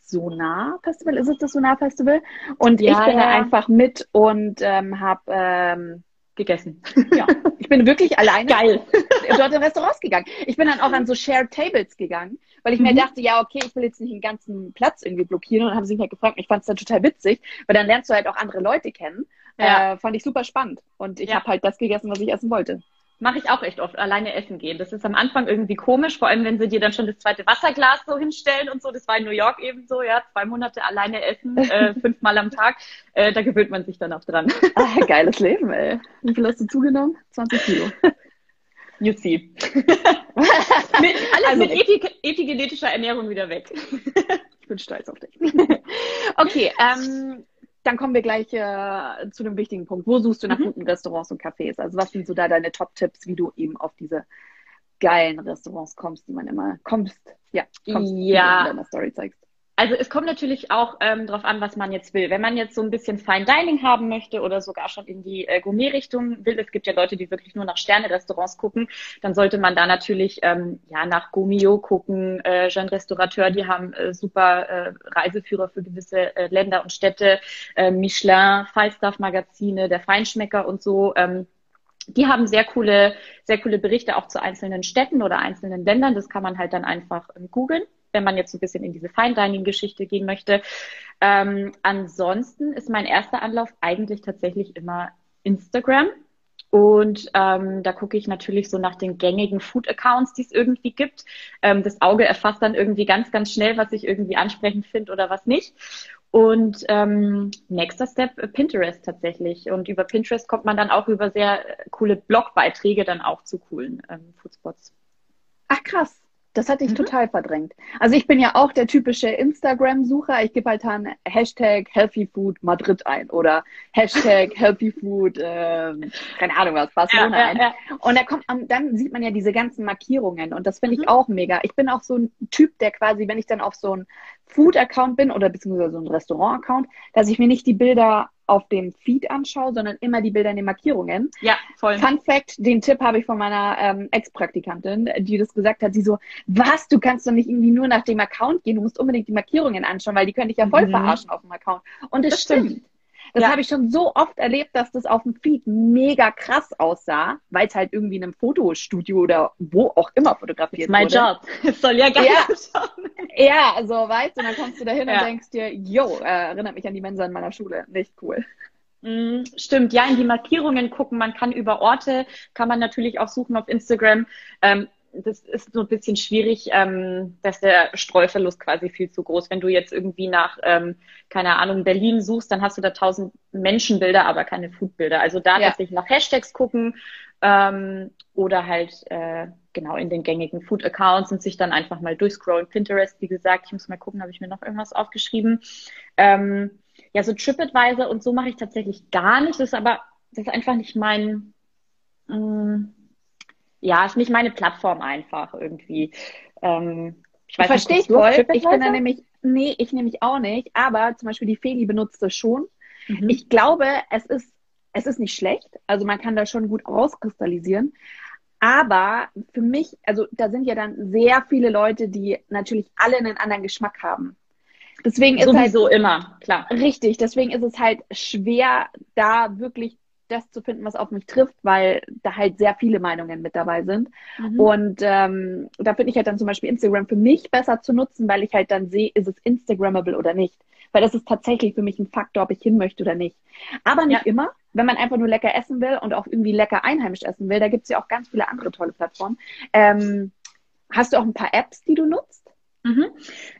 Sonar 0.00 0.78
Festival, 0.82 1.16
ist 1.16 1.28
es 1.28 1.38
das 1.38 1.52
Sonar 1.52 1.78
Festival? 1.78 2.22
Und 2.58 2.80
ja, 2.80 2.92
ich 2.92 2.98
bin 2.98 3.16
ja. 3.16 3.24
da 3.24 3.28
einfach 3.28 3.68
mit 3.68 4.08
und 4.12 4.60
ähm, 4.62 5.00
habe 5.00 5.20
ähm, 5.28 6.04
gegessen. 6.38 6.82
Ja, 7.14 7.26
ich 7.58 7.68
bin 7.68 7.86
wirklich 7.86 8.18
alleine 8.18 8.48
Geil. 8.48 8.80
dort 9.36 9.52
in 9.52 9.62
Restaurants 9.62 10.00
gegangen. 10.00 10.24
Ich 10.46 10.56
bin 10.56 10.66
dann 10.66 10.80
auch 10.80 10.92
an 10.92 11.06
so 11.06 11.14
Shared 11.14 11.50
Tables 11.50 11.96
gegangen, 11.96 12.38
weil 12.62 12.72
ich 12.72 12.80
mhm. 12.80 12.86
mir 12.86 12.94
dachte, 12.94 13.20
ja, 13.20 13.42
okay, 13.42 13.60
ich 13.62 13.76
will 13.76 13.82
jetzt 13.82 14.00
nicht 14.00 14.12
den 14.12 14.22
ganzen 14.22 14.72
Platz 14.72 15.02
irgendwie 15.02 15.24
blockieren. 15.24 15.64
Und 15.64 15.70
dann 15.70 15.76
haben 15.76 15.84
sie 15.84 15.94
mich 15.94 16.00
halt 16.00 16.10
gefragt. 16.10 16.38
Ich 16.38 16.46
fand 16.46 16.60
es 16.60 16.66
dann 16.66 16.76
total 16.76 17.02
witzig, 17.02 17.42
weil 17.66 17.74
dann 17.74 17.86
lernst 17.86 18.08
du 18.08 18.14
halt 18.14 18.26
auch 18.26 18.36
andere 18.36 18.60
Leute 18.60 18.90
kennen. 18.90 19.26
Ja. 19.58 19.92
Äh, 19.92 19.98
fand 19.98 20.16
ich 20.16 20.22
super 20.22 20.44
spannend. 20.44 20.80
Und 20.96 21.20
ich 21.20 21.30
ja. 21.30 21.36
habe 21.36 21.46
halt 21.46 21.64
das 21.64 21.78
gegessen, 21.78 22.10
was 22.10 22.20
ich 22.20 22.32
essen 22.32 22.48
wollte. 22.48 22.80
Mache 23.20 23.38
ich 23.38 23.50
auch 23.50 23.64
echt 23.64 23.80
oft, 23.80 23.98
alleine 23.98 24.32
essen 24.34 24.58
gehen. 24.58 24.78
Das 24.78 24.92
ist 24.92 25.04
am 25.04 25.16
Anfang 25.16 25.48
irgendwie 25.48 25.74
komisch, 25.74 26.18
vor 26.18 26.28
allem 26.28 26.44
wenn 26.44 26.60
sie 26.60 26.68
dir 26.68 26.78
dann 26.78 26.92
schon 26.92 27.06
das 27.06 27.18
zweite 27.18 27.44
Wasserglas 27.46 28.00
so 28.06 28.16
hinstellen 28.16 28.68
und 28.68 28.80
so. 28.80 28.92
Das 28.92 29.08
war 29.08 29.16
in 29.16 29.24
New 29.24 29.32
York 29.32 29.60
eben 29.60 29.86
so, 29.88 30.02
ja, 30.02 30.22
zwei 30.32 30.44
Monate 30.44 30.84
alleine 30.84 31.22
essen, 31.24 31.56
äh, 31.58 31.94
fünfmal 31.94 32.38
am 32.38 32.50
Tag. 32.50 32.76
Äh, 33.14 33.32
da 33.32 33.42
gewöhnt 33.42 33.70
man 33.70 33.84
sich 33.84 33.98
dann 33.98 34.12
auch 34.12 34.24
dran. 34.24 34.52
Ah, 34.76 35.04
geiles 35.06 35.40
Leben, 35.40 35.72
ey. 35.72 35.98
Wie 36.22 36.34
viel 36.34 36.46
hast 36.46 36.60
du 36.60 36.66
zugenommen? 36.66 37.16
20 37.30 37.62
Kilo. 37.62 37.90
You 39.00 39.12
see. 39.12 39.54
mit, 39.64 39.76
alles 39.76 41.46
also 41.46 41.58
mit 41.62 41.70
epig, 41.70 42.18
epigenetischer 42.20 42.88
Ernährung 42.88 43.28
wieder 43.28 43.48
weg. 43.48 43.70
ich 44.60 44.66
bin 44.66 44.76
stolz 44.76 45.08
auf 45.08 45.20
dich. 45.20 45.38
okay, 46.36 46.72
ähm, 46.80 47.44
dann 47.82 47.96
kommen 47.96 48.14
wir 48.14 48.22
gleich 48.22 48.52
äh, 48.52 49.30
zu 49.30 49.42
dem 49.42 49.56
wichtigen 49.56 49.86
Punkt. 49.86 50.06
Wo 50.06 50.18
suchst 50.18 50.42
du 50.42 50.48
nach 50.48 50.58
mhm. 50.58 50.66
guten 50.66 50.82
Restaurants 50.82 51.30
und 51.30 51.42
Cafés? 51.42 51.78
Also 51.78 51.96
was 51.96 52.10
sind 52.10 52.26
so 52.26 52.34
da 52.34 52.48
deine 52.48 52.72
Top-Tipps, 52.72 53.26
wie 53.26 53.34
du 53.34 53.52
eben 53.56 53.76
auf 53.76 53.94
diese 53.96 54.24
geilen 55.00 55.38
Restaurants 55.38 55.96
kommst, 55.96 56.26
die 56.26 56.32
man 56.32 56.48
immer 56.48 56.78
kommst, 56.82 57.20
ja, 57.52 57.64
kommst, 57.90 58.12
ja. 58.16 58.60
in 58.60 58.66
deiner 58.66 58.84
Story 58.84 59.12
zeigst? 59.12 59.47
Also 59.78 59.94
es 59.94 60.10
kommt 60.10 60.26
natürlich 60.26 60.72
auch 60.72 60.96
ähm, 60.98 61.28
darauf 61.28 61.44
an, 61.44 61.60
was 61.60 61.76
man 61.76 61.92
jetzt 61.92 62.12
will. 62.12 62.30
Wenn 62.30 62.40
man 62.40 62.56
jetzt 62.56 62.74
so 62.74 62.82
ein 62.82 62.90
bisschen 62.90 63.16
Fine 63.16 63.44
Dining 63.44 63.80
haben 63.80 64.08
möchte 64.08 64.40
oder 64.40 64.60
sogar 64.60 64.88
schon 64.88 65.06
in 65.06 65.22
die 65.22 65.46
äh, 65.46 65.60
Gourmet-Richtung 65.60 66.44
will, 66.44 66.58
es 66.58 66.72
gibt 66.72 66.88
ja 66.88 66.94
Leute, 66.94 67.16
die 67.16 67.30
wirklich 67.30 67.54
nur 67.54 67.64
nach 67.64 67.76
Sterne-Restaurants 67.76 68.56
gucken, 68.56 68.88
dann 69.22 69.34
sollte 69.34 69.56
man 69.56 69.76
da 69.76 69.86
natürlich 69.86 70.40
ähm, 70.42 70.80
ja 70.88 71.06
nach 71.06 71.30
Gourmio 71.30 71.78
gucken, 71.78 72.40
äh, 72.44 72.66
Jean 72.70 72.88
Restaurateur, 72.88 73.52
die 73.52 73.66
haben 73.66 73.92
äh, 73.92 74.12
super 74.14 74.68
äh, 74.68 74.94
Reiseführer 75.14 75.68
für 75.68 75.84
gewisse 75.84 76.34
äh, 76.34 76.48
Länder 76.48 76.82
und 76.82 76.92
Städte, 76.92 77.38
äh, 77.76 77.92
Michelin, 77.92 78.66
Falstaff-Magazine, 78.74 79.88
der 79.88 80.00
Feinschmecker 80.00 80.66
und 80.66 80.82
so. 80.82 81.14
Ähm, 81.14 81.46
die 82.08 82.26
haben 82.26 82.48
sehr 82.48 82.64
coole, 82.64 83.14
sehr 83.44 83.58
coole 83.58 83.78
Berichte 83.78 84.16
auch 84.16 84.26
zu 84.26 84.42
einzelnen 84.42 84.82
Städten 84.82 85.22
oder 85.22 85.38
einzelnen 85.38 85.84
Ländern. 85.84 86.16
Das 86.16 86.28
kann 86.28 86.42
man 86.42 86.58
halt 86.58 86.72
dann 86.72 86.84
einfach 86.84 87.28
ähm, 87.36 87.48
googeln 87.52 87.84
wenn 88.12 88.24
man 88.24 88.36
jetzt 88.36 88.54
ein 88.54 88.60
bisschen 88.60 88.84
in 88.84 88.92
diese 88.92 89.08
Fine 89.08 89.34
Dining 89.34 89.64
Geschichte 89.64 90.06
gehen 90.06 90.26
möchte. 90.26 90.62
Ähm, 91.20 91.72
ansonsten 91.82 92.72
ist 92.72 92.88
mein 92.88 93.06
erster 93.06 93.42
Anlauf 93.42 93.72
eigentlich 93.80 94.22
tatsächlich 94.22 94.76
immer 94.76 95.10
Instagram. 95.42 96.08
Und 96.70 97.30
ähm, 97.32 97.82
da 97.82 97.92
gucke 97.92 98.18
ich 98.18 98.28
natürlich 98.28 98.68
so 98.68 98.78
nach 98.78 98.96
den 98.96 99.16
gängigen 99.16 99.60
Food-Accounts, 99.60 100.34
die 100.34 100.42
es 100.42 100.52
irgendwie 100.52 100.92
gibt. 100.92 101.24
Ähm, 101.62 101.82
das 101.82 102.02
Auge 102.02 102.26
erfasst 102.26 102.60
dann 102.60 102.74
irgendwie 102.74 103.06
ganz, 103.06 103.30
ganz 103.30 103.52
schnell, 103.52 103.78
was 103.78 103.92
ich 103.92 104.06
irgendwie 104.06 104.36
ansprechend 104.36 104.86
finde 104.86 105.12
oder 105.12 105.30
was 105.30 105.46
nicht. 105.46 105.74
Und 106.30 106.84
ähm, 106.88 107.50
nächster 107.68 108.06
Step 108.06 108.38
äh, 108.38 108.48
Pinterest 108.48 109.02
tatsächlich. 109.02 109.70
Und 109.70 109.88
über 109.88 110.04
Pinterest 110.04 110.46
kommt 110.46 110.66
man 110.66 110.76
dann 110.76 110.90
auch 110.90 111.08
über 111.08 111.30
sehr 111.30 111.64
coole 111.90 112.16
Blogbeiträge 112.16 113.04
dann 113.04 113.22
auch 113.22 113.44
zu 113.44 113.58
coolen 113.58 114.02
ähm, 114.10 114.34
Foodspots. 114.36 114.92
Ach 115.68 115.82
krass. 115.82 116.27
Das 116.54 116.68
hatte 116.68 116.84
ich 116.84 116.90
mhm. 116.90 116.96
total 116.96 117.28
verdrängt. 117.28 117.74
Also 118.00 118.16
ich 118.16 118.26
bin 118.26 118.40
ja 118.40 118.54
auch 118.54 118.72
der 118.72 118.86
typische 118.86 119.28
Instagram-Sucher. 119.28 120.42
Ich 120.44 120.52
gebe 120.52 120.70
halt 120.70 120.84
dann 120.84 121.08
Hashtag 121.26 121.88
Healthy 121.92 122.26
Food 122.26 122.62
Madrid 122.62 123.06
ein 123.06 123.30
oder 123.30 123.64
Hashtag 123.92 124.52
Healthy 124.56 124.92
Food, 124.92 125.38
äh, 125.38 125.94
keine 126.38 126.56
Ahnung 126.56 126.74
was, 126.74 126.92
Barcelona 126.94 127.38
ja, 127.38 127.52
ja, 127.52 127.58
ja. 127.58 127.74
ein. 127.90 127.96
Und 127.98 128.18
da 128.18 128.24
kommt, 128.24 128.44
dann 128.68 128.96
sieht 128.96 129.12
man 129.12 129.22
ja 129.22 129.30
diese 129.30 129.52
ganzen 129.52 129.84
Markierungen 129.84 130.52
und 130.54 130.66
das 130.66 130.80
finde 130.80 130.94
ich 130.94 131.02
mhm. 131.02 131.08
auch 131.08 131.28
mega. 131.28 131.60
Ich 131.62 131.74
bin 131.74 131.88
auch 131.88 132.02
so 132.02 132.16
ein 132.16 132.32
Typ, 132.50 132.78
der 132.78 132.90
quasi, 132.90 133.28
wenn 133.28 133.38
ich 133.38 133.46
dann 133.46 133.60
auf 133.60 133.74
so 133.74 133.94
ein 133.94 134.06
Food-Account 134.46 135.16
bin 135.16 135.30
oder 135.30 135.50
beziehungsweise 135.50 135.92
so 135.92 135.98
ein 135.98 136.08
Restaurant-Account, 136.08 136.88
dass 137.12 137.28
ich 137.28 137.38
mir 137.38 137.48
nicht 137.48 137.66
die 137.66 137.74
Bilder 137.74 138.30
auf 138.48 138.68
dem 138.68 138.92
Feed 138.92 139.30
anschaue, 139.30 139.72
sondern 139.72 139.96
immer 140.00 140.22
die 140.22 140.30
Bilder 140.30 140.50
in 140.50 140.56
den 140.56 140.64
Markierungen. 140.64 141.30
Ja, 141.40 141.56
voll. 141.76 141.98
Fun 141.98 142.18
Fact, 142.20 142.54
den 142.58 142.80
Tipp 142.80 143.00
habe 143.00 143.18
ich 143.18 143.26
von 143.26 143.38
meiner 143.38 143.76
ähm, 143.78 144.08
Ex-Praktikantin, 144.10 145.10
die 145.18 145.38
das 145.38 145.52
gesagt 145.52 145.82
hat. 145.82 145.94
Sie 145.94 146.02
so, 146.02 146.18
was, 146.46 146.88
du 146.88 146.98
kannst 146.98 147.26
doch 147.26 147.32
nicht 147.32 147.48
irgendwie 147.48 147.70
nur 147.70 147.88
nach 147.88 148.02
dem 148.02 148.20
Account 148.20 148.64
gehen, 148.64 148.76
du 148.76 148.82
musst 148.82 148.98
unbedingt 148.98 149.28
die 149.28 149.32
Markierungen 149.32 149.84
anschauen, 149.84 150.16
weil 150.16 150.26
die 150.26 150.32
können 150.32 150.48
dich 150.48 150.56
ja 150.56 150.66
voll 150.68 150.86
mhm. 150.86 150.90
verarschen 150.90 151.30
auf 151.30 151.42
dem 151.42 151.52
Account. 151.52 151.82
Und 152.10 152.24
es 152.24 152.42
stimmt. 152.42 152.70
stimmt. 152.70 152.84
Das 153.34 153.42
ja. 153.42 153.50
habe 153.50 153.60
ich 153.60 153.68
schon 153.68 153.90
so 153.90 154.14
oft 154.14 154.38
erlebt, 154.38 154.70
dass 154.74 154.90
das 154.92 155.06
auf 155.06 155.22
dem 155.22 155.34
Feed 155.34 155.66
mega 155.66 156.30
krass 156.30 156.72
aussah, 156.78 157.38
weil 157.50 157.66
es 157.66 157.74
halt 157.74 157.92
irgendwie 157.92 158.16
in 158.16 158.24
einem 158.24 158.34
Fotostudio 158.34 159.18
oder 159.18 159.52
wo 159.58 159.88
auch 159.94 160.10
immer 160.14 160.36
fotografiert 160.36 160.88
mein 160.88 161.06
wurde. 161.06 161.16
Mein 161.16 161.34
Job. 161.34 161.40
Es 161.64 161.80
soll 161.80 161.96
ja 161.96 162.10
geil 162.10 162.26
ja. 162.26 162.46
ausschauen. 162.52 163.10
Ja, 163.36 163.74
also 163.76 163.94
weißt 163.94 164.36
du, 164.36 164.42
dann 164.42 164.56
kommst 164.56 164.80
du 164.80 164.84
da 164.84 164.92
hin 164.92 165.08
ja. 165.08 165.18
und 165.18 165.26
denkst 165.26 165.50
dir, 165.50 165.72
yo, 165.72 166.18
äh, 166.20 166.48
erinnert 166.48 166.74
mich 166.74 166.86
an 166.86 166.94
die 166.94 167.00
Mensa 167.00 167.24
in 167.24 167.32
meiner 167.32 167.52
Schule. 167.52 167.84
Nicht 167.88 168.12
cool. 168.22 168.44
Mm, 169.02 169.44
stimmt, 169.56 169.92
ja, 169.92 170.06
in 170.06 170.16
die 170.16 170.24
Markierungen 170.24 170.90
gucken. 170.90 171.18
Man 171.18 171.34
kann 171.34 171.52
über 171.52 171.80
Orte, 171.80 172.26
kann 172.54 172.68
man 172.68 172.80
natürlich 172.80 173.20
auch 173.20 173.28
suchen 173.28 173.56
auf 173.56 173.68
Instagram. 173.68 174.26
Ähm, 174.60 174.88
das 175.12 175.40
ist 175.40 175.72
so 175.72 175.80
ein 175.80 175.88
bisschen 175.88 176.16
schwierig, 176.16 176.68
ähm, 176.72 177.38
dass 177.42 177.60
der 177.60 177.90
Streuverlust 177.94 178.60
quasi 178.60 178.90
viel 178.90 179.10
zu 179.10 179.22
groß. 179.22 179.50
Wenn 179.50 179.60
du 179.60 179.68
jetzt 179.68 179.92
irgendwie 179.92 180.28
nach, 180.28 180.58
ähm, 180.62 180.96
keine 181.28 181.56
Ahnung, 181.56 181.84
Berlin 181.84 182.20
suchst, 182.20 182.50
dann 182.50 182.60
hast 182.60 182.76
du 182.76 182.82
da 182.82 182.90
tausend 182.90 183.32
Menschenbilder, 183.52 184.26
aber 184.26 184.44
keine 184.44 184.70
Foodbilder. 184.70 185.20
Also 185.20 185.40
da 185.40 185.58
ja. 185.58 185.68
tatsächlich 185.68 185.94
nach 185.94 186.08
Hashtags 186.08 186.52
gucken 186.52 186.94
ähm, 187.42 188.10
oder 188.34 188.66
halt 188.66 188.92
äh, 189.10 189.48
genau 189.72 189.96
in 189.96 190.10
den 190.10 190.22
gängigen 190.22 190.62
Food-Accounts 190.62 191.32
und 191.32 191.42
sich 191.42 191.56
dann 191.56 191.72
einfach 191.72 192.00
mal 192.00 192.16
durchscrollen. 192.16 192.66
Pinterest, 192.66 193.20
wie 193.20 193.28
gesagt, 193.28 193.66
ich 193.66 193.72
muss 193.72 193.88
mal 193.88 193.96
gucken, 193.96 194.20
habe 194.20 194.30
ich 194.30 194.40
mir 194.40 194.48
noch 194.48 194.62
irgendwas 194.62 194.92
aufgeschrieben. 194.92 195.60
Ähm, 196.16 196.78
ja, 197.12 197.22
so 197.22 197.32
TripAdvisor 197.32 198.08
und 198.08 198.22
so 198.22 198.32
mache 198.32 198.48
ich 198.48 198.56
tatsächlich 198.56 199.10
gar 199.10 199.40
nicht. 199.40 199.60
Das 199.60 199.68
ist 199.68 199.74
aber, 199.74 200.00
das 200.32 200.46
ist 200.46 200.52
einfach 200.52 200.74
nicht 200.74 200.96
mein, 200.96 201.54
mh, 202.26 202.36
mm, 202.36 202.94
ja, 203.80 204.04
ist 204.04 204.16
nicht 204.16 204.30
meine 204.30 204.50
Plattform 204.50 205.00
einfach 205.00 205.54
irgendwie. 205.54 206.12
Ähm, 206.62 207.22
ich 207.46 207.58
weiß 207.58 207.66
Verstehe 207.66 208.00
ich 208.00 208.06
voll. 208.06 208.46
Ich 208.52 208.68
bin 208.68 208.80
da 208.80 208.90
nämlich, 208.90 209.22
nee, 209.42 209.74
ich 209.78 209.92
nämlich 209.92 210.22
auch 210.22 210.38
nicht, 210.38 210.70
aber 210.74 211.16
zum 211.16 211.26
Beispiel 211.26 211.48
die 211.48 211.56
Feli 211.56 211.86
benutzt 211.86 212.22
das 212.22 212.34
schon. 212.34 212.66
Mhm. 213.06 213.28
Ich 213.28 213.48
glaube, 213.48 213.86
es 214.10 214.26
ist, 214.26 214.52
es 214.92 215.06
ist 215.06 215.18
nicht 215.18 215.34
schlecht. 215.34 215.68
Also 215.86 216.04
man 216.06 216.20
kann 216.20 216.36
da 216.36 216.46
schon 216.46 216.68
gut 216.68 216.86
rauskristallisieren. 216.86 217.94
Aber 218.60 219.28
für 219.54 219.62
mich, 219.62 219.96
also 220.04 220.26
da 220.32 220.50
sind 220.50 220.64
ja 220.64 220.74
dann 220.74 221.10
sehr 221.10 221.44
viele 221.48 221.70
Leute, 221.70 222.08
die 222.08 222.38
natürlich 222.48 222.90
alle 222.96 223.18
einen 223.18 223.36
anderen 223.36 223.62
Geschmack 223.62 224.02
haben. 224.02 224.36
Deswegen 225.04 225.38
ist 225.38 225.44
Sowieso 225.44 225.84
halt, 225.84 225.94
immer, 225.94 226.38
klar. 226.40 226.66
Richtig, 226.70 227.18
deswegen 227.18 227.52
ist 227.52 227.62
es 227.62 227.78
halt 227.78 228.00
schwer, 228.10 228.88
da 229.14 229.58
wirklich 229.58 229.96
das 230.28 230.50
zu 230.50 230.62
finden, 230.62 230.84
was 230.84 230.96
auf 230.96 231.10
mich 231.10 231.26
trifft, 231.26 231.54
weil 231.62 232.02
da 232.22 232.36
halt 232.36 232.58
sehr 232.58 232.74
viele 232.74 233.00
Meinungen 233.00 233.42
mit 233.42 233.56
dabei 233.56 233.82
sind. 233.82 234.10
Mhm. 234.38 234.60
Und 234.60 235.00
ähm, 235.02 235.68
da 235.78 235.94
finde 235.94 236.10
ich 236.10 236.16
halt 236.16 236.26
dann 236.26 236.38
zum 236.38 236.46
Beispiel 236.46 236.68
Instagram 236.68 237.06
für 237.06 237.16
mich 237.16 237.50
besser 237.50 237.82
zu 237.82 237.92
nutzen, 237.92 238.28
weil 238.28 238.42
ich 238.42 238.52
halt 238.54 238.70
dann 238.70 238.88
sehe, 238.88 239.10
ist 239.14 239.28
es 239.28 239.36
Instagrammable 239.44 240.16
oder 240.16 240.34
nicht. 240.34 240.58
Weil 240.92 241.02
das 241.02 241.14
ist 241.14 241.26
tatsächlich 241.26 241.74
für 241.74 241.82
mich 241.82 241.98
ein 241.98 242.06
Faktor, 242.06 242.44
ob 242.44 242.50
ich 242.50 242.62
hin 242.62 242.78
möchte 242.78 243.02
oder 243.02 243.14
nicht. 243.14 243.36
Aber 243.84 244.06
nicht 244.06 244.24
ja. 244.24 244.26
immer. 244.26 244.50
Wenn 244.72 244.86
man 244.86 244.96
einfach 244.96 245.16
nur 245.16 245.28
lecker 245.28 245.54
essen 245.54 245.80
will 245.80 245.98
und 246.00 246.14
auch 246.14 246.26
irgendwie 246.26 246.52
lecker 246.52 246.84
einheimisch 246.84 247.22
essen 247.22 247.48
will, 247.48 247.60
da 247.60 247.68
gibt 247.68 247.84
es 247.84 247.88
ja 247.88 248.00
auch 248.00 248.08
ganz 248.08 248.28
viele 248.28 248.48
andere 248.48 248.70
tolle 248.70 248.92
Plattformen. 248.92 249.38
Ähm, 249.72 250.32
hast 250.90 251.12
du 251.12 251.18
auch 251.18 251.24
ein 251.24 251.34
paar 251.34 251.52
Apps, 251.52 251.82
die 251.84 251.94
du 251.94 252.06
nutzt? 252.06 252.48
Mhm. 252.84 253.06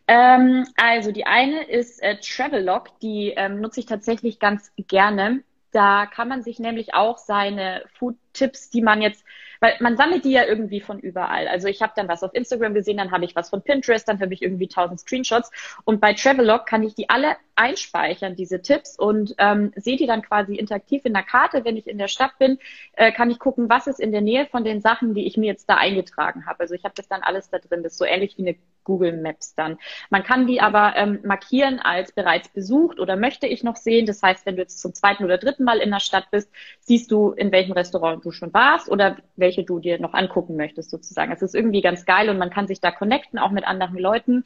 Ähm, 0.06 0.64
also 0.76 1.12
die 1.12 1.26
eine 1.26 1.64
ist 1.64 2.02
äh, 2.02 2.16
Travelog, 2.20 2.98
die 3.00 3.32
ähm, 3.36 3.60
nutze 3.60 3.80
ich 3.80 3.86
tatsächlich 3.86 4.38
ganz 4.38 4.72
gerne 4.76 5.42
Da 5.70 6.06
kann 6.06 6.28
man 6.28 6.42
sich 6.42 6.58
nämlich 6.58 6.94
auch 6.94 7.18
seine 7.18 7.84
Food-Tipps, 7.98 8.70
die 8.70 8.80
man 8.80 9.02
jetzt, 9.02 9.22
weil 9.60 9.74
man 9.80 9.96
sammelt 9.96 10.24
die 10.24 10.30
ja 10.30 10.44
irgendwie 10.44 10.80
von 10.80 10.98
überall. 10.98 11.46
Also 11.46 11.68
ich 11.68 11.82
habe 11.82 11.92
dann 11.94 12.08
was 12.08 12.22
auf 12.22 12.32
Instagram 12.32 12.72
gesehen, 12.72 12.96
dann 12.96 13.10
habe 13.10 13.24
ich 13.24 13.36
was 13.36 13.50
von 13.50 13.62
Pinterest, 13.62 14.08
dann 14.08 14.20
habe 14.20 14.32
ich 14.32 14.40
irgendwie 14.40 14.68
tausend 14.68 15.00
Screenshots. 15.00 15.50
Und 15.84 16.00
bei 16.00 16.14
Travelog 16.14 16.64
kann 16.64 16.82
ich 16.82 16.94
die 16.94 17.10
alle 17.10 17.36
einspeichern, 17.54 18.34
diese 18.34 18.62
Tipps, 18.62 18.98
und 18.98 19.34
ähm, 19.38 19.72
sehe 19.76 19.96
die 19.96 20.06
dann 20.06 20.22
quasi 20.22 20.54
interaktiv 20.54 21.04
in 21.04 21.12
der 21.12 21.24
Karte. 21.24 21.64
Wenn 21.64 21.76
ich 21.76 21.86
in 21.86 21.98
der 21.98 22.08
Stadt 22.08 22.38
bin, 22.38 22.58
äh, 22.92 23.12
kann 23.12 23.30
ich 23.30 23.38
gucken, 23.38 23.68
was 23.68 23.86
ist 23.86 24.00
in 24.00 24.12
der 24.12 24.22
Nähe 24.22 24.46
von 24.46 24.64
den 24.64 24.80
Sachen, 24.80 25.12
die 25.12 25.26
ich 25.26 25.36
mir 25.36 25.46
jetzt 25.46 25.68
da 25.68 25.74
eingetragen 25.74 26.46
habe. 26.46 26.60
Also 26.60 26.74
ich 26.74 26.84
habe 26.84 26.94
das 26.96 27.08
dann 27.08 27.22
alles 27.22 27.50
da 27.50 27.58
drin. 27.58 27.82
Das 27.82 27.92
ist 27.92 27.98
so 27.98 28.04
ähnlich 28.04 28.38
wie 28.38 28.48
eine 28.48 28.56
Google 28.88 29.20
Maps 29.20 29.54
dann. 29.54 29.78
Man 30.08 30.24
kann 30.24 30.46
die 30.46 30.60
aber 30.62 30.94
ähm, 30.96 31.20
markieren 31.22 31.78
als 31.78 32.10
bereits 32.12 32.48
besucht 32.48 32.98
oder 32.98 33.16
möchte 33.16 33.46
ich 33.46 33.62
noch 33.62 33.76
sehen. 33.76 34.06
Das 34.06 34.22
heißt, 34.22 34.46
wenn 34.46 34.56
du 34.56 34.62
jetzt 34.62 34.80
zum 34.80 34.94
zweiten 34.94 35.24
oder 35.24 35.36
dritten 35.36 35.62
Mal 35.62 35.78
in 35.78 35.90
der 35.90 36.00
Stadt 36.00 36.30
bist, 36.30 36.50
siehst 36.80 37.10
du, 37.10 37.32
in 37.32 37.52
welchem 37.52 37.72
Restaurant 37.72 38.24
du 38.24 38.30
schon 38.32 38.52
warst 38.54 38.88
oder 38.90 39.18
welche 39.36 39.62
du 39.62 39.78
dir 39.78 40.00
noch 40.00 40.14
angucken 40.14 40.56
möchtest 40.56 40.90
sozusagen. 40.90 41.30
Es 41.30 41.42
ist 41.42 41.54
irgendwie 41.54 41.82
ganz 41.82 42.06
geil 42.06 42.30
und 42.30 42.38
man 42.38 42.50
kann 42.50 42.66
sich 42.66 42.80
da 42.80 42.90
connecten, 42.90 43.38
auch 43.38 43.50
mit 43.50 43.66
anderen 43.66 43.98
Leuten. 43.98 44.44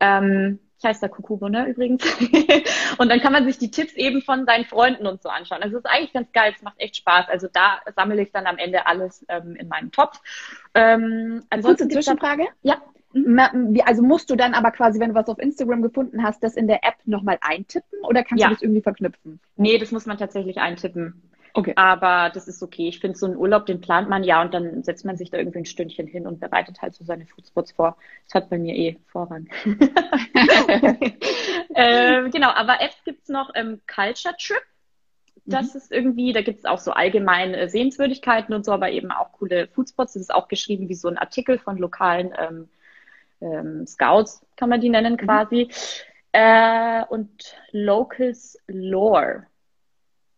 Ähm, 0.00 0.58
ich 0.78 0.84
heiße 0.84 1.00
da 1.00 1.08
Kukubo, 1.08 1.48
ne, 1.48 1.66
übrigens. 1.68 2.04
und 2.98 3.08
dann 3.08 3.20
kann 3.20 3.32
man 3.32 3.46
sich 3.46 3.58
die 3.58 3.70
Tipps 3.70 3.94
eben 3.94 4.20
von 4.20 4.44
seinen 4.44 4.66
Freunden 4.66 5.06
und 5.06 5.22
so 5.22 5.28
anschauen. 5.28 5.62
Also 5.62 5.78
es 5.78 5.84
ist 5.84 5.90
eigentlich 5.90 6.12
ganz 6.12 6.32
geil, 6.32 6.52
es 6.54 6.62
macht 6.62 6.78
echt 6.78 6.96
Spaß. 6.96 7.28
Also 7.28 7.48
da 7.50 7.80
sammle 7.94 8.20
ich 8.20 8.32
dann 8.32 8.46
am 8.46 8.58
Ende 8.58 8.86
alles 8.86 9.24
ähm, 9.28 9.56
in 9.56 9.68
meinem 9.68 9.90
Topf. 9.90 10.20
Ähm, 10.74 11.44
ansonsten 11.48 11.84
Kurze 11.84 11.94
Zwischenfrage? 11.94 12.48
ja. 12.62 12.82
Also 13.84 14.02
musst 14.02 14.30
du 14.30 14.36
dann 14.36 14.54
aber 14.54 14.70
quasi, 14.70 15.00
wenn 15.00 15.10
du 15.10 15.14
was 15.14 15.28
auf 15.28 15.38
Instagram 15.38 15.82
gefunden 15.82 16.22
hast, 16.22 16.42
das 16.42 16.54
in 16.56 16.66
der 16.66 16.84
App 16.84 16.96
nochmal 17.04 17.38
eintippen 17.40 18.00
oder 18.02 18.22
kannst 18.22 18.42
ja. 18.42 18.48
du 18.48 18.54
das 18.54 18.62
irgendwie 18.62 18.82
verknüpfen? 18.82 19.40
Nee, 19.56 19.78
das 19.78 19.90
muss 19.90 20.06
man 20.06 20.18
tatsächlich 20.18 20.58
eintippen. 20.58 21.22
Okay. 21.56 21.72
Aber 21.76 22.30
das 22.34 22.48
ist 22.48 22.62
okay. 22.62 22.88
Ich 22.88 23.00
finde, 23.00 23.16
so 23.16 23.24
einen 23.24 23.36
Urlaub, 23.36 23.64
den 23.64 23.80
plant 23.80 24.10
man 24.10 24.22
ja 24.22 24.42
und 24.42 24.52
dann 24.52 24.82
setzt 24.82 25.06
man 25.06 25.16
sich 25.16 25.30
da 25.30 25.38
irgendwie 25.38 25.60
ein 25.60 25.64
Stündchen 25.64 26.06
hin 26.06 26.26
und 26.26 26.38
bereitet 26.38 26.82
halt 26.82 26.94
so 26.94 27.02
seine 27.02 27.24
Foodspots 27.24 27.72
vor. 27.72 27.96
Das 28.26 28.34
hat 28.34 28.50
bei 28.50 28.58
mir 28.58 28.74
eh 28.74 28.98
Vorrang. 29.06 29.48
ähm, 31.74 32.30
genau, 32.30 32.50
aber 32.50 32.82
Apps 32.82 33.02
gibt's 33.04 33.30
noch 33.30 33.50
ähm, 33.54 33.80
Culture 33.86 34.34
Trip. 34.38 34.60
Das 35.46 35.72
mhm. 35.72 35.78
ist 35.78 35.92
irgendwie, 35.92 36.34
da 36.34 36.42
gibt's 36.42 36.66
auch 36.66 36.78
so 36.78 36.90
allgemeine 36.90 37.70
Sehenswürdigkeiten 37.70 38.54
und 38.54 38.66
so, 38.66 38.72
aber 38.72 38.90
eben 38.90 39.10
auch 39.10 39.32
coole 39.32 39.68
Foodspots. 39.68 40.12
Das 40.12 40.20
ist 40.20 40.34
auch 40.34 40.48
geschrieben 40.48 40.90
wie 40.90 40.94
so 40.94 41.08
ein 41.08 41.16
Artikel 41.16 41.58
von 41.58 41.78
lokalen 41.78 42.34
ähm, 42.38 42.68
ähm, 43.52 43.86
Scouts, 43.86 44.44
kann 44.56 44.68
man 44.68 44.80
die 44.80 44.88
nennen 44.88 45.14
mhm. 45.14 45.18
quasi. 45.18 45.64
Mhm. 45.64 45.70
Äh, 46.32 47.04
und 47.08 47.56
Locals 47.72 48.58
Lore. 48.66 49.46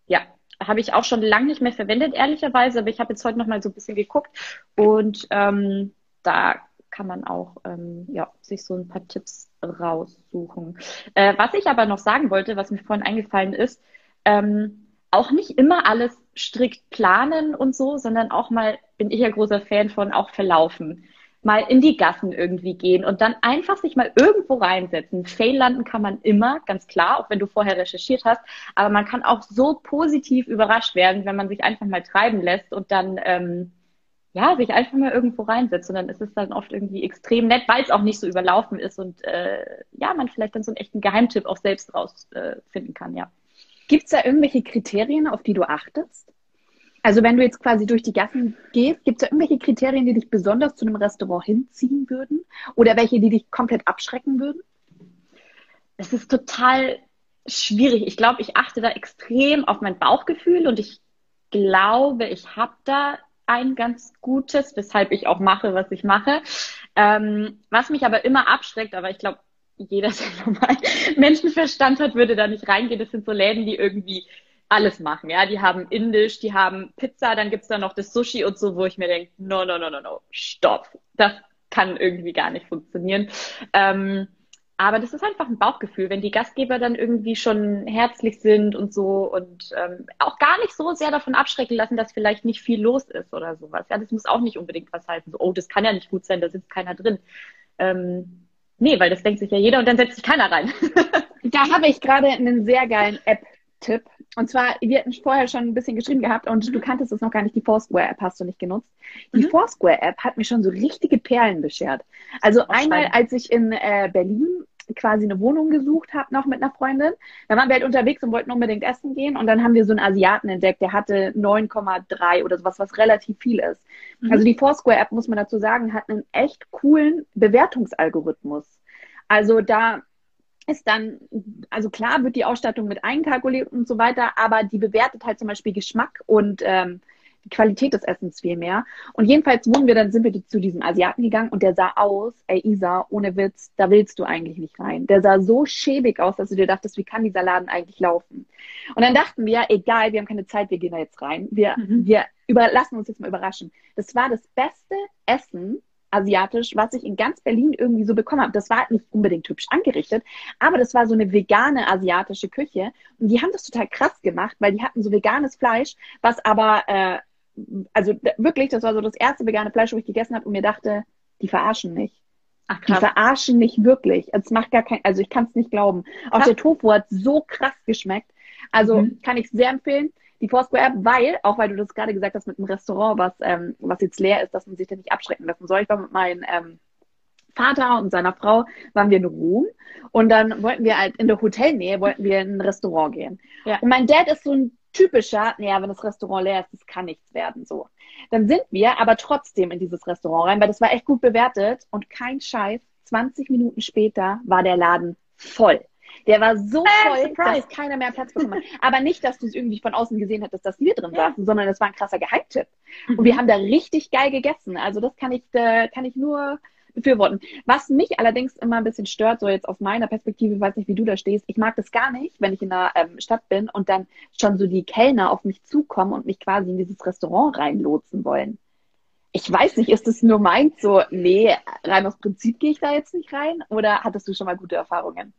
Ja, 0.06 0.20
habe 0.62 0.80
ich 0.80 0.92
auch 0.94 1.04
schon 1.04 1.22
lange 1.22 1.46
nicht 1.46 1.60
mehr 1.60 1.72
verwendet, 1.72 2.14
ehrlicherweise, 2.14 2.80
aber 2.80 2.88
ich 2.88 3.00
habe 3.00 3.12
jetzt 3.12 3.24
heute 3.24 3.38
noch 3.38 3.46
mal 3.46 3.62
so 3.62 3.68
ein 3.68 3.74
bisschen 3.74 3.96
geguckt 3.96 4.30
und 4.76 5.26
ähm, 5.30 5.94
da 6.22 6.56
kann 6.90 7.06
man 7.06 7.24
auch 7.24 7.56
ähm, 7.64 8.06
ja, 8.10 8.32
sich 8.40 8.64
so 8.64 8.74
ein 8.74 8.88
paar 8.88 9.06
Tipps 9.06 9.50
raussuchen. 9.62 10.78
Äh, 11.14 11.34
was 11.36 11.54
ich 11.54 11.66
aber 11.66 11.86
noch 11.86 11.98
sagen 11.98 12.30
wollte, 12.30 12.56
was 12.56 12.70
mir 12.70 12.78
vorhin 12.78 13.04
eingefallen 13.04 13.52
ist, 13.52 13.82
ähm, 14.24 14.86
auch 15.10 15.30
nicht 15.30 15.50
immer 15.58 15.86
alles 15.86 16.16
strikt 16.36 16.90
planen 16.90 17.54
und 17.54 17.74
so, 17.74 17.98
sondern 17.98 18.30
auch 18.30 18.50
mal, 18.50 18.78
bin 18.96 19.10
ich 19.10 19.20
ja 19.20 19.30
großer 19.30 19.60
Fan 19.60 19.90
von, 19.90 20.12
auch 20.12 20.30
verlaufen 20.30 21.04
mal 21.42 21.64
in 21.68 21.80
die 21.80 21.96
Gassen 21.96 22.32
irgendwie 22.32 22.74
gehen 22.74 23.04
und 23.04 23.20
dann 23.20 23.36
einfach 23.42 23.76
sich 23.76 23.96
mal 23.96 24.12
irgendwo 24.18 24.54
reinsetzen. 24.54 25.24
Fail 25.24 25.56
landen 25.56 25.84
kann 25.84 26.02
man 26.02 26.20
immer, 26.22 26.60
ganz 26.66 26.86
klar, 26.86 27.20
auch 27.20 27.30
wenn 27.30 27.38
du 27.38 27.46
vorher 27.46 27.76
recherchiert 27.76 28.24
hast, 28.24 28.40
aber 28.74 28.88
man 28.88 29.04
kann 29.04 29.22
auch 29.22 29.42
so 29.42 29.80
positiv 29.82 30.46
überrascht 30.48 30.94
werden, 30.94 31.24
wenn 31.24 31.36
man 31.36 31.48
sich 31.48 31.62
einfach 31.62 31.86
mal 31.86 32.02
treiben 32.02 32.42
lässt 32.42 32.72
und 32.72 32.90
dann 32.90 33.20
ähm, 33.24 33.72
ja, 34.32 34.56
sich 34.56 34.70
einfach 34.70 34.92
mal 34.92 35.12
irgendwo 35.12 35.42
reinsetzt 35.42 35.88
und 35.88 35.96
dann 35.96 36.08
ist 36.08 36.20
es 36.20 36.32
dann 36.34 36.52
oft 36.52 36.72
irgendwie 36.72 37.02
extrem 37.02 37.48
nett, 37.48 37.62
weil 37.66 37.82
es 37.82 37.90
auch 37.90 38.02
nicht 38.02 38.20
so 38.20 38.26
überlaufen 38.26 38.78
ist 38.78 38.98
und 38.98 39.24
äh, 39.24 39.64
ja, 39.92 40.14
man 40.14 40.28
vielleicht 40.28 40.54
dann 40.54 40.62
so 40.62 40.70
einen 40.70 40.76
echten 40.76 41.00
Geheimtipp 41.00 41.46
auch 41.46 41.56
selbst 41.56 41.94
rausfinden 41.94 42.90
äh, 42.90 42.92
kann, 42.92 43.16
ja. 43.16 43.30
Gibt 43.88 44.04
es 44.04 44.10
da 44.10 44.24
irgendwelche 44.24 44.62
Kriterien, 44.62 45.26
auf 45.26 45.42
die 45.42 45.54
du 45.54 45.62
achtest? 45.62 46.30
Also 47.02 47.22
wenn 47.22 47.36
du 47.36 47.42
jetzt 47.42 47.60
quasi 47.60 47.86
durch 47.86 48.02
die 48.02 48.12
Gassen 48.12 48.56
gehst, 48.72 49.04
gibt 49.04 49.22
es 49.22 49.28
da 49.28 49.34
irgendwelche 49.34 49.58
Kriterien, 49.58 50.06
die 50.06 50.14
dich 50.14 50.30
besonders 50.30 50.74
zu 50.76 50.86
einem 50.86 50.96
Restaurant 50.96 51.44
hinziehen 51.44 52.08
würden? 52.10 52.44
Oder 52.74 52.96
welche, 52.96 53.20
die 53.20 53.30
dich 53.30 53.50
komplett 53.50 53.86
abschrecken 53.86 54.40
würden? 54.40 54.60
Es 55.96 56.12
ist 56.12 56.30
total 56.30 56.98
schwierig. 57.46 58.06
Ich 58.06 58.16
glaube, 58.16 58.40
ich 58.40 58.56
achte 58.56 58.80
da 58.80 58.90
extrem 58.90 59.64
auf 59.66 59.80
mein 59.80 59.98
Bauchgefühl 59.98 60.66
und 60.66 60.78
ich 60.78 61.00
glaube, 61.50 62.26
ich 62.26 62.56
habe 62.56 62.74
da 62.84 63.18
ein 63.46 63.74
ganz 63.74 64.12
gutes, 64.20 64.76
weshalb 64.76 65.10
ich 65.10 65.26
auch 65.26 65.40
mache, 65.40 65.74
was 65.74 65.90
ich 65.90 66.04
mache. 66.04 66.42
Ähm, 66.94 67.60
was 67.70 67.88
mich 67.88 68.04
aber 68.04 68.24
immer 68.24 68.48
abschreckt, 68.48 68.94
aber 68.94 69.10
ich 69.10 69.18
glaube, 69.18 69.38
jeder, 69.76 70.08
der 70.46 70.46
normal 70.46 70.76
Menschenverstand 71.16 72.00
hat, 72.00 72.14
würde 72.14 72.36
da 72.36 72.46
nicht 72.46 72.68
reingehen. 72.68 72.98
Das 72.98 73.10
sind 73.10 73.24
so 73.24 73.32
Läden, 73.32 73.64
die 73.64 73.76
irgendwie 73.76 74.26
alles 74.68 75.00
machen. 75.00 75.30
Ja, 75.30 75.46
die 75.46 75.60
haben 75.60 75.86
Indisch, 75.90 76.40
die 76.40 76.52
haben 76.52 76.92
Pizza, 76.96 77.34
dann 77.34 77.50
gibt's 77.50 77.68
da 77.68 77.78
noch 77.78 77.94
das 77.94 78.12
Sushi 78.12 78.44
und 78.44 78.58
so, 78.58 78.76
wo 78.76 78.84
ich 78.84 78.98
mir 78.98 79.08
denke, 79.08 79.32
no, 79.38 79.64
no, 79.64 79.78
no, 79.78 79.90
no, 79.90 80.00
no, 80.00 80.20
stopp. 80.30 80.88
Das 81.14 81.32
kann 81.70 81.96
irgendwie 81.96 82.32
gar 82.32 82.50
nicht 82.50 82.66
funktionieren. 82.66 83.28
Ähm, 83.72 84.28
aber 84.80 85.00
das 85.00 85.12
ist 85.12 85.24
einfach 85.24 85.48
ein 85.48 85.58
Bauchgefühl, 85.58 86.08
wenn 86.08 86.20
die 86.20 86.30
Gastgeber 86.30 86.78
dann 86.78 86.94
irgendwie 86.94 87.34
schon 87.34 87.88
herzlich 87.88 88.40
sind 88.40 88.76
und 88.76 88.94
so 88.94 89.28
und 89.30 89.70
ähm, 89.76 90.06
auch 90.20 90.38
gar 90.38 90.56
nicht 90.60 90.72
so 90.72 90.92
sehr 90.92 91.10
davon 91.10 91.34
abschrecken 91.34 91.76
lassen, 91.76 91.96
dass 91.96 92.12
vielleicht 92.12 92.44
nicht 92.44 92.62
viel 92.62 92.80
los 92.80 93.04
ist 93.10 93.34
oder 93.34 93.56
sowas. 93.56 93.86
Ja, 93.90 93.98
das 93.98 94.12
muss 94.12 94.26
auch 94.26 94.40
nicht 94.40 94.56
unbedingt 94.56 94.92
was 94.92 95.08
heißen. 95.08 95.32
So, 95.32 95.38
oh, 95.40 95.52
das 95.52 95.68
kann 95.68 95.84
ja 95.84 95.92
nicht 95.92 96.10
gut 96.10 96.24
sein, 96.24 96.40
da 96.40 96.48
sitzt 96.48 96.70
keiner 96.70 96.94
drin. 96.94 97.18
Ähm, 97.78 98.46
nee, 98.78 99.00
weil 99.00 99.10
das 99.10 99.24
denkt 99.24 99.40
sich 99.40 99.50
ja 99.50 99.58
jeder 99.58 99.80
und 99.80 99.88
dann 99.88 99.96
setzt 99.96 100.14
sich 100.14 100.24
keiner 100.24 100.48
rein. 100.48 100.72
da 101.42 101.68
habe 101.70 101.88
ich 101.88 102.00
gerade 102.00 102.28
einen 102.28 102.64
sehr 102.64 102.86
geilen 102.86 103.18
App-Tipp. 103.24 104.04
Und 104.36 104.48
zwar, 104.48 104.76
wir 104.80 104.98
hatten 104.98 105.12
vorher 105.12 105.48
schon 105.48 105.62
ein 105.62 105.74
bisschen 105.74 105.96
geschrieben 105.96 106.22
gehabt 106.22 106.48
und 106.48 106.72
du 106.72 106.80
kanntest 106.80 107.12
es 107.12 107.20
noch 107.20 107.30
gar 107.30 107.42
nicht, 107.42 107.56
die 107.56 107.60
Foursquare-App 107.60 108.20
hast 108.20 108.40
du 108.40 108.44
nicht 108.44 108.58
genutzt. 108.58 108.88
Die 109.34 109.44
mhm. 109.44 109.50
Foursquare-App 109.50 110.18
hat 110.18 110.36
mir 110.36 110.44
schon 110.44 110.62
so 110.62 110.70
richtige 110.70 111.18
Perlen 111.18 111.60
beschert. 111.60 112.04
Also 112.40 112.66
einmal, 112.68 113.08
als 113.12 113.32
ich 113.32 113.50
in 113.50 113.72
äh, 113.72 114.08
Berlin 114.12 114.64
quasi 114.94 115.24
eine 115.24 115.40
Wohnung 115.40 115.70
gesucht 115.70 116.14
habe, 116.14 116.32
noch 116.32 116.46
mit 116.46 116.62
einer 116.62 116.72
Freundin. 116.72 117.12
Da 117.48 117.56
waren 117.56 117.68
wir 117.68 117.74
halt 117.74 117.84
unterwegs 117.84 118.22
und 118.22 118.32
wollten 118.32 118.50
unbedingt 118.50 118.82
essen 118.82 119.14
gehen. 119.14 119.36
Und 119.36 119.46
dann 119.46 119.62
haben 119.62 119.74
wir 119.74 119.84
so 119.84 119.92
einen 119.92 120.00
Asiaten 120.00 120.48
entdeckt, 120.48 120.80
der 120.80 120.92
hatte 120.92 121.32
9,3 121.36 122.44
oder 122.44 122.58
sowas, 122.58 122.78
was 122.78 122.96
relativ 122.96 123.38
viel 123.38 123.60
ist. 123.60 123.82
Mhm. 124.20 124.32
Also 124.32 124.44
die 124.44 124.54
Foursquare-App, 124.54 125.12
muss 125.12 125.28
man 125.28 125.38
dazu 125.38 125.58
sagen, 125.58 125.92
hat 125.92 126.08
einen 126.08 126.24
echt 126.32 126.70
coolen 126.70 127.26
Bewertungsalgorithmus. 127.34 128.78
Also 129.28 129.60
da 129.60 130.02
ist 130.68 130.86
dann, 130.86 131.18
also 131.70 131.90
klar 131.90 132.22
wird 132.22 132.36
die 132.36 132.44
Ausstattung 132.44 132.88
mit 132.88 133.02
einkalkuliert 133.02 133.72
und 133.72 133.88
so 133.88 133.98
weiter, 133.98 134.32
aber 134.36 134.64
die 134.64 134.78
bewertet 134.78 135.24
halt 135.24 135.38
zum 135.38 135.48
Beispiel 135.48 135.72
Geschmack 135.72 136.20
und 136.26 136.62
ähm, 136.64 137.00
die 137.44 137.48
Qualität 137.48 137.94
des 137.94 138.02
Essens 138.02 138.40
viel 138.40 138.56
mehr. 138.56 138.84
Und 139.14 139.24
jedenfalls 139.24 139.66
wurden 139.66 139.86
wir 139.86 139.94
dann, 139.94 140.12
sind 140.12 140.24
wir 140.24 140.46
zu 140.46 140.60
diesem 140.60 140.82
Asiaten 140.82 141.22
gegangen 141.22 141.48
und 141.48 141.62
der 141.62 141.74
sah 141.74 141.92
aus, 141.96 142.34
ey 142.46 142.60
Isa, 142.60 143.06
ohne 143.08 143.36
Witz, 143.36 143.72
da 143.76 143.90
willst 143.90 144.18
du 144.18 144.24
eigentlich 144.24 144.58
nicht 144.58 144.78
rein. 144.78 145.06
Der 145.06 145.22
sah 145.22 145.40
so 145.40 145.64
schäbig 145.64 146.20
aus, 146.20 146.36
dass 146.36 146.50
du 146.50 146.56
dir 146.56 146.66
dachtest, 146.66 146.96
wie 146.98 147.04
kann 147.04 147.24
dieser 147.24 147.42
Laden 147.42 147.68
eigentlich 147.68 148.00
laufen? 148.00 148.46
Und 148.94 149.02
dann 149.02 149.14
dachten 149.14 149.46
wir, 149.46 149.66
egal, 149.70 150.12
wir 150.12 150.20
haben 150.20 150.26
keine 150.26 150.46
Zeit, 150.46 150.70
wir 150.70 150.78
gehen 150.78 150.92
da 150.92 150.98
jetzt 150.98 151.20
rein. 151.22 151.48
Wir, 151.50 151.76
mhm. 151.78 152.06
wir 152.06 152.24
überlassen 152.46 152.98
uns 152.98 153.08
jetzt 153.08 153.20
mal 153.20 153.28
überraschen. 153.28 153.72
Das 153.96 154.14
war 154.14 154.28
das 154.28 154.46
beste 154.48 154.96
Essen, 155.26 155.82
asiatisch, 156.10 156.74
was 156.74 156.92
ich 156.92 157.04
in 157.04 157.16
ganz 157.16 157.40
Berlin 157.40 157.72
irgendwie 157.72 158.04
so 158.04 158.14
bekommen 158.14 158.42
habe. 158.42 158.52
Das 158.52 158.70
war 158.70 158.86
nicht 158.90 159.04
unbedingt 159.10 159.48
hübsch 159.48 159.66
angerichtet, 159.70 160.24
aber 160.58 160.78
das 160.78 160.94
war 160.94 161.06
so 161.06 161.14
eine 161.14 161.32
vegane 161.32 161.88
asiatische 161.88 162.48
Küche. 162.48 162.92
Und 163.18 163.28
die 163.28 163.40
haben 163.40 163.50
das 163.52 163.64
total 163.64 163.88
krass 163.88 164.20
gemacht, 164.22 164.56
weil 164.58 164.72
die 164.72 164.82
hatten 164.82 165.02
so 165.02 165.10
veganes 165.10 165.56
Fleisch, 165.56 165.94
was 166.22 166.44
aber, 166.44 166.82
äh, 166.86 167.18
also 167.92 168.14
wirklich, 168.36 168.68
das 168.68 168.82
war 168.82 168.94
so 168.94 169.00
das 169.00 169.14
erste 169.14 169.46
vegane 169.46 169.70
Fleisch, 169.70 169.92
wo 169.92 169.96
ich 169.96 170.06
gegessen 170.06 170.34
habe 170.34 170.46
und 170.46 170.52
mir 170.52 170.62
dachte, 170.62 171.04
die 171.40 171.48
verarschen 171.48 171.94
mich. 171.94 172.22
Ach, 172.68 172.80
krass. 172.80 172.98
Die 172.98 173.06
verarschen 173.06 173.58
mich 173.58 173.82
wirklich. 173.82 174.28
Es 174.32 174.50
macht 174.50 174.70
gar 174.70 174.82
kein, 174.82 175.00
also 175.02 175.22
ich 175.22 175.30
kann 175.30 175.44
es 175.44 175.54
nicht 175.54 175.70
glauben. 175.70 176.04
Auch 176.30 176.38
krass. 176.38 176.46
der 176.46 176.56
Tofu 176.56 176.92
hat 176.92 177.06
so 177.08 177.42
krass 177.46 177.74
geschmeckt. 177.86 178.30
Also 178.70 179.02
mhm. 179.02 179.20
kann 179.22 179.36
ich 179.36 179.50
sehr 179.50 179.70
empfehlen 179.70 180.12
die 180.40 180.48
Foursquare-App, 180.48 180.94
weil, 180.98 181.38
auch 181.42 181.58
weil 181.58 181.70
du 181.70 181.76
das 181.76 181.94
gerade 181.94 182.14
gesagt 182.14 182.34
hast 182.34 182.46
mit 182.46 182.58
einem 182.58 182.66
Restaurant, 182.66 183.18
was, 183.18 183.32
ähm, 183.40 183.74
was 183.78 184.00
jetzt 184.00 184.20
leer 184.20 184.42
ist, 184.42 184.54
dass 184.54 184.66
man 184.66 184.76
sich 184.76 184.86
da 184.86 184.96
nicht 184.96 185.12
abschrecken 185.12 185.46
lassen 185.46 185.66
soll. 185.66 185.80
Ich 185.80 185.88
war 185.88 185.98
mit 185.98 186.12
meinem 186.12 186.44
ähm, 186.48 186.78
Vater 187.54 187.98
und 187.98 188.10
seiner 188.10 188.32
Frau, 188.32 188.64
waren 188.94 189.10
wir 189.10 189.18
in 189.18 189.24
Rom 189.24 189.66
und 190.12 190.28
dann 190.28 190.62
wollten 190.62 190.84
wir 190.84 190.96
halt 190.96 191.16
in 191.16 191.26
der 191.26 191.40
Hotelnähe, 191.40 192.00
wollten 192.00 192.22
wir 192.22 192.40
in 192.40 192.56
ein 192.56 192.60
Restaurant 192.60 193.14
gehen. 193.14 193.40
Ja. 193.64 193.78
Und 193.80 193.88
mein 193.88 194.06
Dad 194.06 194.28
ist 194.28 194.44
so 194.44 194.52
ein 194.52 194.78
typischer, 194.92 195.54
naja, 195.58 195.82
wenn 195.82 195.88
das 195.88 196.04
Restaurant 196.04 196.44
leer 196.44 196.60
ist, 196.60 196.72
das 196.72 196.86
kann 196.86 197.06
nichts 197.06 197.34
werden, 197.34 197.64
so. 197.64 197.88
Dann 198.30 198.48
sind 198.48 198.62
wir 198.70 199.00
aber 199.00 199.16
trotzdem 199.16 199.70
in 199.70 199.78
dieses 199.78 200.06
Restaurant 200.06 200.48
rein, 200.48 200.60
weil 200.60 200.68
das 200.68 200.80
war 200.80 200.92
echt 200.92 201.04
gut 201.04 201.20
bewertet 201.20 201.86
und 201.90 202.10
kein 202.10 202.40
Scheiß, 202.40 202.80
20 203.04 203.50
Minuten 203.50 203.80
später 203.80 204.40
war 204.44 204.62
der 204.62 204.76
Laden 204.76 205.16
voll. 205.36 205.84
Der 206.26 206.40
war 206.40 206.56
so 206.56 206.84
äh, 206.84 207.08
voll, 207.08 207.28
surprise. 207.28 207.62
dass 207.62 207.68
keiner 207.68 207.96
mehr 207.96 208.12
Platz 208.12 208.32
bekommen 208.32 208.54
hat. 208.54 208.62
Aber 208.80 209.00
nicht, 209.00 209.24
dass 209.24 209.38
du 209.38 209.46
es 209.46 209.54
irgendwie 209.54 209.80
von 209.80 209.94
außen 209.94 210.18
gesehen 210.18 210.42
hättest, 210.42 210.66
dass 210.66 210.78
wir 210.80 210.94
drin 210.94 211.12
ja. 211.12 211.28
saßen, 211.28 211.44
sondern 211.46 211.66
das 211.66 211.80
war 211.80 211.88
ein 211.88 211.94
krasser 211.94 212.18
Geheimtipp. 212.18 212.66
Mhm. 213.08 213.18
Und 213.18 213.24
wir 213.24 213.36
haben 213.36 213.46
da 213.46 213.56
richtig 213.56 214.10
geil 214.10 214.30
gegessen. 214.30 214.76
Also 214.76 215.00
das 215.00 215.16
kann 215.16 215.32
ich, 215.32 215.44
äh, 215.52 215.88
kann 215.88 216.04
ich 216.04 216.16
nur 216.16 216.58
befürworten. 216.98 217.40
Was 217.64 217.88
mich 217.88 218.18
allerdings 218.18 218.56
immer 218.56 218.76
ein 218.76 218.84
bisschen 218.84 219.06
stört, 219.06 219.40
so 219.40 219.48
jetzt 219.48 219.68
aus 219.68 219.80
meiner 219.80 220.06
Perspektive, 220.06 220.54
ich 220.54 220.60
weiß 220.60 220.76
nicht, 220.76 220.88
wie 220.88 220.94
du 220.94 221.04
da 221.04 221.16
stehst, 221.16 221.44
ich 221.46 221.56
mag 221.56 221.76
das 221.76 221.90
gar 221.90 222.10
nicht, 222.10 222.40
wenn 222.40 222.52
ich 222.52 222.62
in 222.62 222.72
einer 222.72 222.92
ähm, 222.94 223.20
Stadt 223.20 223.48
bin 223.48 223.68
und 223.70 223.88
dann 223.88 224.06
schon 224.38 224.58
so 224.58 224.66
die 224.66 224.84
Kellner 224.84 225.30
auf 225.30 225.44
mich 225.44 225.62
zukommen 225.64 226.12
und 226.12 226.26
mich 226.26 226.40
quasi 226.40 226.70
in 226.70 226.78
dieses 226.78 227.04
Restaurant 227.04 227.56
reinlotsen 227.58 228.24
wollen. 228.24 228.58
Ich 229.32 229.50
weiß 229.50 229.76
nicht, 229.76 229.90
ist 229.90 230.08
es 230.08 230.22
nur 230.22 230.38
meins 230.38 230.80
so, 230.80 231.02
nee, 231.10 231.54
rein 231.84 232.06
aus 232.06 232.18
Prinzip 232.18 232.58
gehe 232.58 232.70
ich 232.70 232.80
da 232.80 232.92
jetzt 232.92 233.14
nicht 233.14 233.32
rein? 233.32 233.62
Oder 233.68 234.02
hattest 234.02 234.26
du 234.26 234.34
schon 234.34 234.46
mal 234.46 234.56
gute 234.56 234.76
Erfahrungen? 234.76 235.34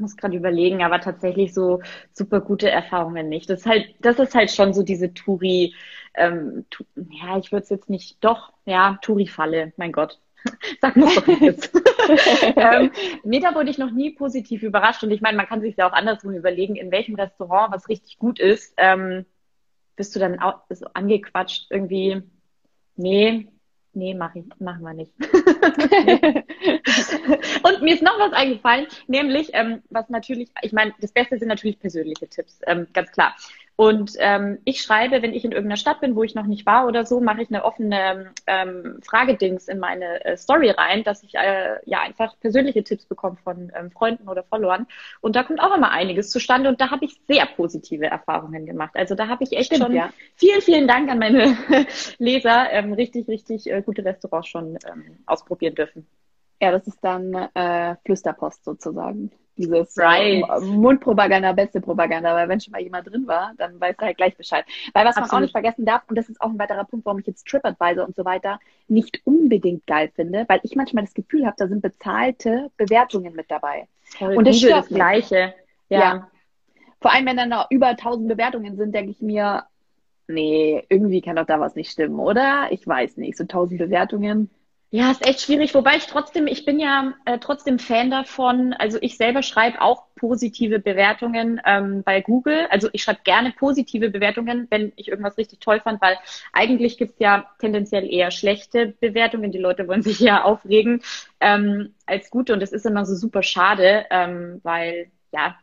Muss 0.00 0.16
gerade 0.16 0.36
überlegen, 0.36 0.82
aber 0.82 1.00
tatsächlich 1.00 1.54
so 1.54 1.80
super 2.12 2.40
gute 2.40 2.70
Erfahrungen 2.70 3.28
nicht. 3.28 3.50
Das 3.50 3.60
ist 3.60 3.66
halt, 3.66 3.94
das 4.00 4.18
ist 4.18 4.34
halt 4.34 4.50
schon 4.50 4.72
so 4.72 4.82
diese 4.82 5.14
Touri, 5.14 5.74
ähm, 6.14 6.64
tu, 6.70 6.84
ja, 6.96 7.38
ich 7.38 7.52
würde 7.52 7.64
es 7.64 7.70
jetzt 7.70 7.90
nicht, 7.90 8.16
doch, 8.24 8.52
ja, 8.64 8.98
Touri-Falle, 9.02 9.72
mein 9.76 9.92
Gott. 9.92 10.18
Sag 10.80 10.96
mal 10.96 11.14
doch 11.14 11.28
jetzt. 11.40 11.70
ähm, 12.56 12.90
nee, 13.24 13.40
da 13.40 13.54
wurde 13.54 13.70
ich 13.70 13.76
noch 13.76 13.90
nie 13.90 14.10
positiv 14.10 14.62
überrascht 14.62 15.02
und 15.04 15.10
ich 15.10 15.20
meine, 15.20 15.36
man 15.36 15.46
kann 15.46 15.60
sich 15.60 15.76
ja 15.76 15.88
auch 15.88 15.92
andersrum 15.92 16.32
überlegen, 16.32 16.76
in 16.76 16.90
welchem 16.90 17.14
Restaurant 17.14 17.72
was 17.72 17.88
richtig 17.88 18.18
gut 18.18 18.40
ist, 18.40 18.72
ähm, 18.78 19.26
bist 19.96 20.16
du 20.16 20.18
dann 20.18 20.40
auch 20.40 20.62
so 20.70 20.86
angequatscht 20.94 21.66
irgendwie, 21.70 22.22
nee, 22.96 23.48
Nee, 24.00 24.14
mach 24.14 24.34
ich, 24.34 24.46
machen 24.60 24.80
wir 24.80 24.94
nicht. 24.94 25.12
und 27.62 27.82
mir 27.82 27.92
ist 27.92 28.02
noch 28.02 28.18
was 28.18 28.32
eingefallen, 28.32 28.86
nämlich, 29.08 29.50
ähm, 29.52 29.82
was 29.90 30.08
natürlich, 30.08 30.48
ich 30.62 30.72
meine, 30.72 30.94
das 31.02 31.12
Beste 31.12 31.38
sind 31.38 31.48
natürlich 31.48 31.78
persönliche 31.78 32.26
Tipps, 32.26 32.60
ähm, 32.66 32.86
ganz 32.94 33.12
klar. 33.12 33.36
Und 33.80 34.12
ähm, 34.18 34.58
ich 34.66 34.82
schreibe, 34.82 35.22
wenn 35.22 35.32
ich 35.32 35.42
in 35.42 35.52
irgendeiner 35.52 35.78
Stadt 35.78 36.02
bin, 36.02 36.14
wo 36.14 36.22
ich 36.22 36.34
noch 36.34 36.44
nicht 36.44 36.66
war 36.66 36.86
oder 36.86 37.06
so, 37.06 37.18
mache 37.18 37.40
ich 37.40 37.48
eine 37.48 37.64
offene 37.64 38.34
ähm, 38.46 39.00
Fragedings 39.02 39.68
in 39.68 39.78
meine 39.78 40.22
äh, 40.22 40.36
Story 40.36 40.68
rein, 40.68 41.02
dass 41.02 41.22
ich 41.22 41.34
äh, 41.34 41.76
ja 41.86 42.02
einfach 42.02 42.38
persönliche 42.40 42.84
Tipps 42.84 43.06
bekomme 43.06 43.38
von 43.42 43.72
ähm, 43.74 43.90
Freunden 43.90 44.28
oder 44.28 44.42
Followern. 44.42 44.86
Und 45.22 45.34
da 45.34 45.44
kommt 45.44 45.62
auch 45.62 45.74
immer 45.74 45.92
einiges 45.92 46.28
zustande 46.28 46.68
und 46.68 46.78
da 46.82 46.90
habe 46.90 47.06
ich 47.06 47.22
sehr 47.26 47.46
positive 47.46 48.04
Erfahrungen 48.04 48.66
gemacht. 48.66 48.90
Also 48.96 49.14
da 49.14 49.28
habe 49.28 49.44
ich 49.44 49.54
echt 49.54 49.72
Stimmt, 49.72 49.84
schon 49.84 49.94
ja. 49.94 50.10
vielen, 50.34 50.60
vielen 50.60 50.86
Dank 50.86 51.10
an 51.10 51.18
meine 51.18 51.56
Leser, 52.18 52.70
ähm, 52.72 52.92
richtig, 52.92 53.28
richtig 53.28 53.72
äh, 53.72 53.80
gute 53.80 54.04
Restaurants 54.04 54.48
schon 54.48 54.78
ähm, 54.86 55.20
ausprobieren 55.24 55.74
dürfen. 55.74 56.06
Ja, 56.60 56.70
das 56.70 56.86
ist 56.86 57.02
dann 57.02 57.32
äh, 57.54 57.96
Flüsterpost 58.04 58.62
sozusagen. 58.62 59.30
Dieses 59.60 59.96
right. 59.98 60.42
Mundpropaganda, 60.62 61.52
beste 61.52 61.80
Propaganda, 61.80 62.34
weil 62.34 62.48
wenn 62.48 62.60
schon 62.60 62.72
mal 62.72 62.80
jemand 62.80 63.06
drin 63.06 63.26
war, 63.26 63.52
dann 63.58 63.80
weiß 63.80 63.96
er 63.98 64.06
halt 64.06 64.16
gleich 64.16 64.36
Bescheid. 64.36 64.64
Weil 64.94 65.04
was 65.04 65.16
Absolut. 65.16 65.32
man 65.32 65.36
auch 65.36 65.40
nicht 65.42 65.52
vergessen 65.52 65.84
darf, 65.84 66.02
und 66.08 66.16
das 66.16 66.28
ist 66.28 66.40
auch 66.40 66.48
ein 66.48 66.58
weiterer 66.58 66.84
Punkt, 66.84 67.04
warum 67.04 67.20
ich 67.20 67.26
jetzt 67.26 67.46
TripAdvisor 67.46 68.06
und 68.06 68.16
so 68.16 68.24
weiter 68.24 68.58
nicht 68.88 69.20
unbedingt 69.24 69.86
geil 69.86 70.10
finde, 70.14 70.44
weil 70.48 70.60
ich 70.62 70.74
manchmal 70.76 71.04
das 71.04 71.14
Gefühl 71.14 71.46
habe, 71.46 71.56
da 71.58 71.68
sind 71.68 71.82
bezahlte 71.82 72.70
Bewertungen 72.76 73.34
mit 73.34 73.50
dabei. 73.50 73.86
Voll 74.02 74.36
und 74.36 74.46
das 74.46 74.56
ist 74.56 74.70
das 74.70 74.88
Gleiche. 74.88 75.54
Ja. 75.88 76.00
ja. 76.00 76.30
Vor 77.00 77.12
allem, 77.12 77.26
wenn 77.26 77.36
dann 77.36 77.48
noch 77.50 77.70
über 77.70 77.88
1000 77.88 78.28
Bewertungen 78.28 78.76
sind, 78.76 78.94
denke 78.94 79.10
ich 79.10 79.20
mir, 79.20 79.64
nee, 80.28 80.84
irgendwie 80.88 81.20
kann 81.20 81.36
doch 81.36 81.46
da 81.46 81.60
was 81.60 81.74
nicht 81.74 81.90
stimmen, 81.90 82.18
oder? 82.18 82.68
Ich 82.70 82.86
weiß 82.86 83.16
nicht, 83.16 83.36
so 83.36 83.44
1000 83.44 83.78
Bewertungen. 83.78 84.50
Ja, 84.92 85.12
ist 85.12 85.24
echt 85.24 85.40
schwierig, 85.42 85.72
wobei 85.74 85.96
ich 85.96 86.06
trotzdem, 86.06 86.48
ich 86.48 86.64
bin 86.64 86.80
ja 86.80 87.14
äh, 87.24 87.38
trotzdem 87.38 87.78
Fan 87.78 88.10
davon. 88.10 88.72
Also 88.72 88.98
ich 89.00 89.16
selber 89.16 89.44
schreibe 89.44 89.80
auch 89.80 90.06
positive 90.16 90.80
Bewertungen 90.80 91.60
ähm, 91.64 92.02
bei 92.02 92.20
Google. 92.20 92.66
Also 92.70 92.88
ich 92.92 93.04
schreibe 93.04 93.20
gerne 93.22 93.52
positive 93.56 94.10
Bewertungen, 94.10 94.66
wenn 94.68 94.92
ich 94.96 95.06
irgendwas 95.06 95.38
richtig 95.38 95.60
toll 95.60 95.78
fand, 95.80 96.02
weil 96.02 96.18
eigentlich 96.52 96.98
gibt's 96.98 97.20
ja 97.20 97.48
tendenziell 97.60 98.12
eher 98.12 98.32
schlechte 98.32 98.88
Bewertungen. 99.00 99.52
Die 99.52 99.58
Leute 99.58 99.86
wollen 99.86 100.02
sich 100.04 100.18
ja 100.18 100.42
aufregen 100.42 101.02
ähm, 101.38 101.94
als 102.06 102.28
gute 102.30 102.52
und 102.52 102.58
das 102.60 102.72
ist 102.72 102.84
immer 102.84 103.06
so 103.06 103.14
super 103.14 103.44
schade, 103.44 104.06
ähm, 104.10 104.58
weil 104.64 105.12
ja, 105.32 105.56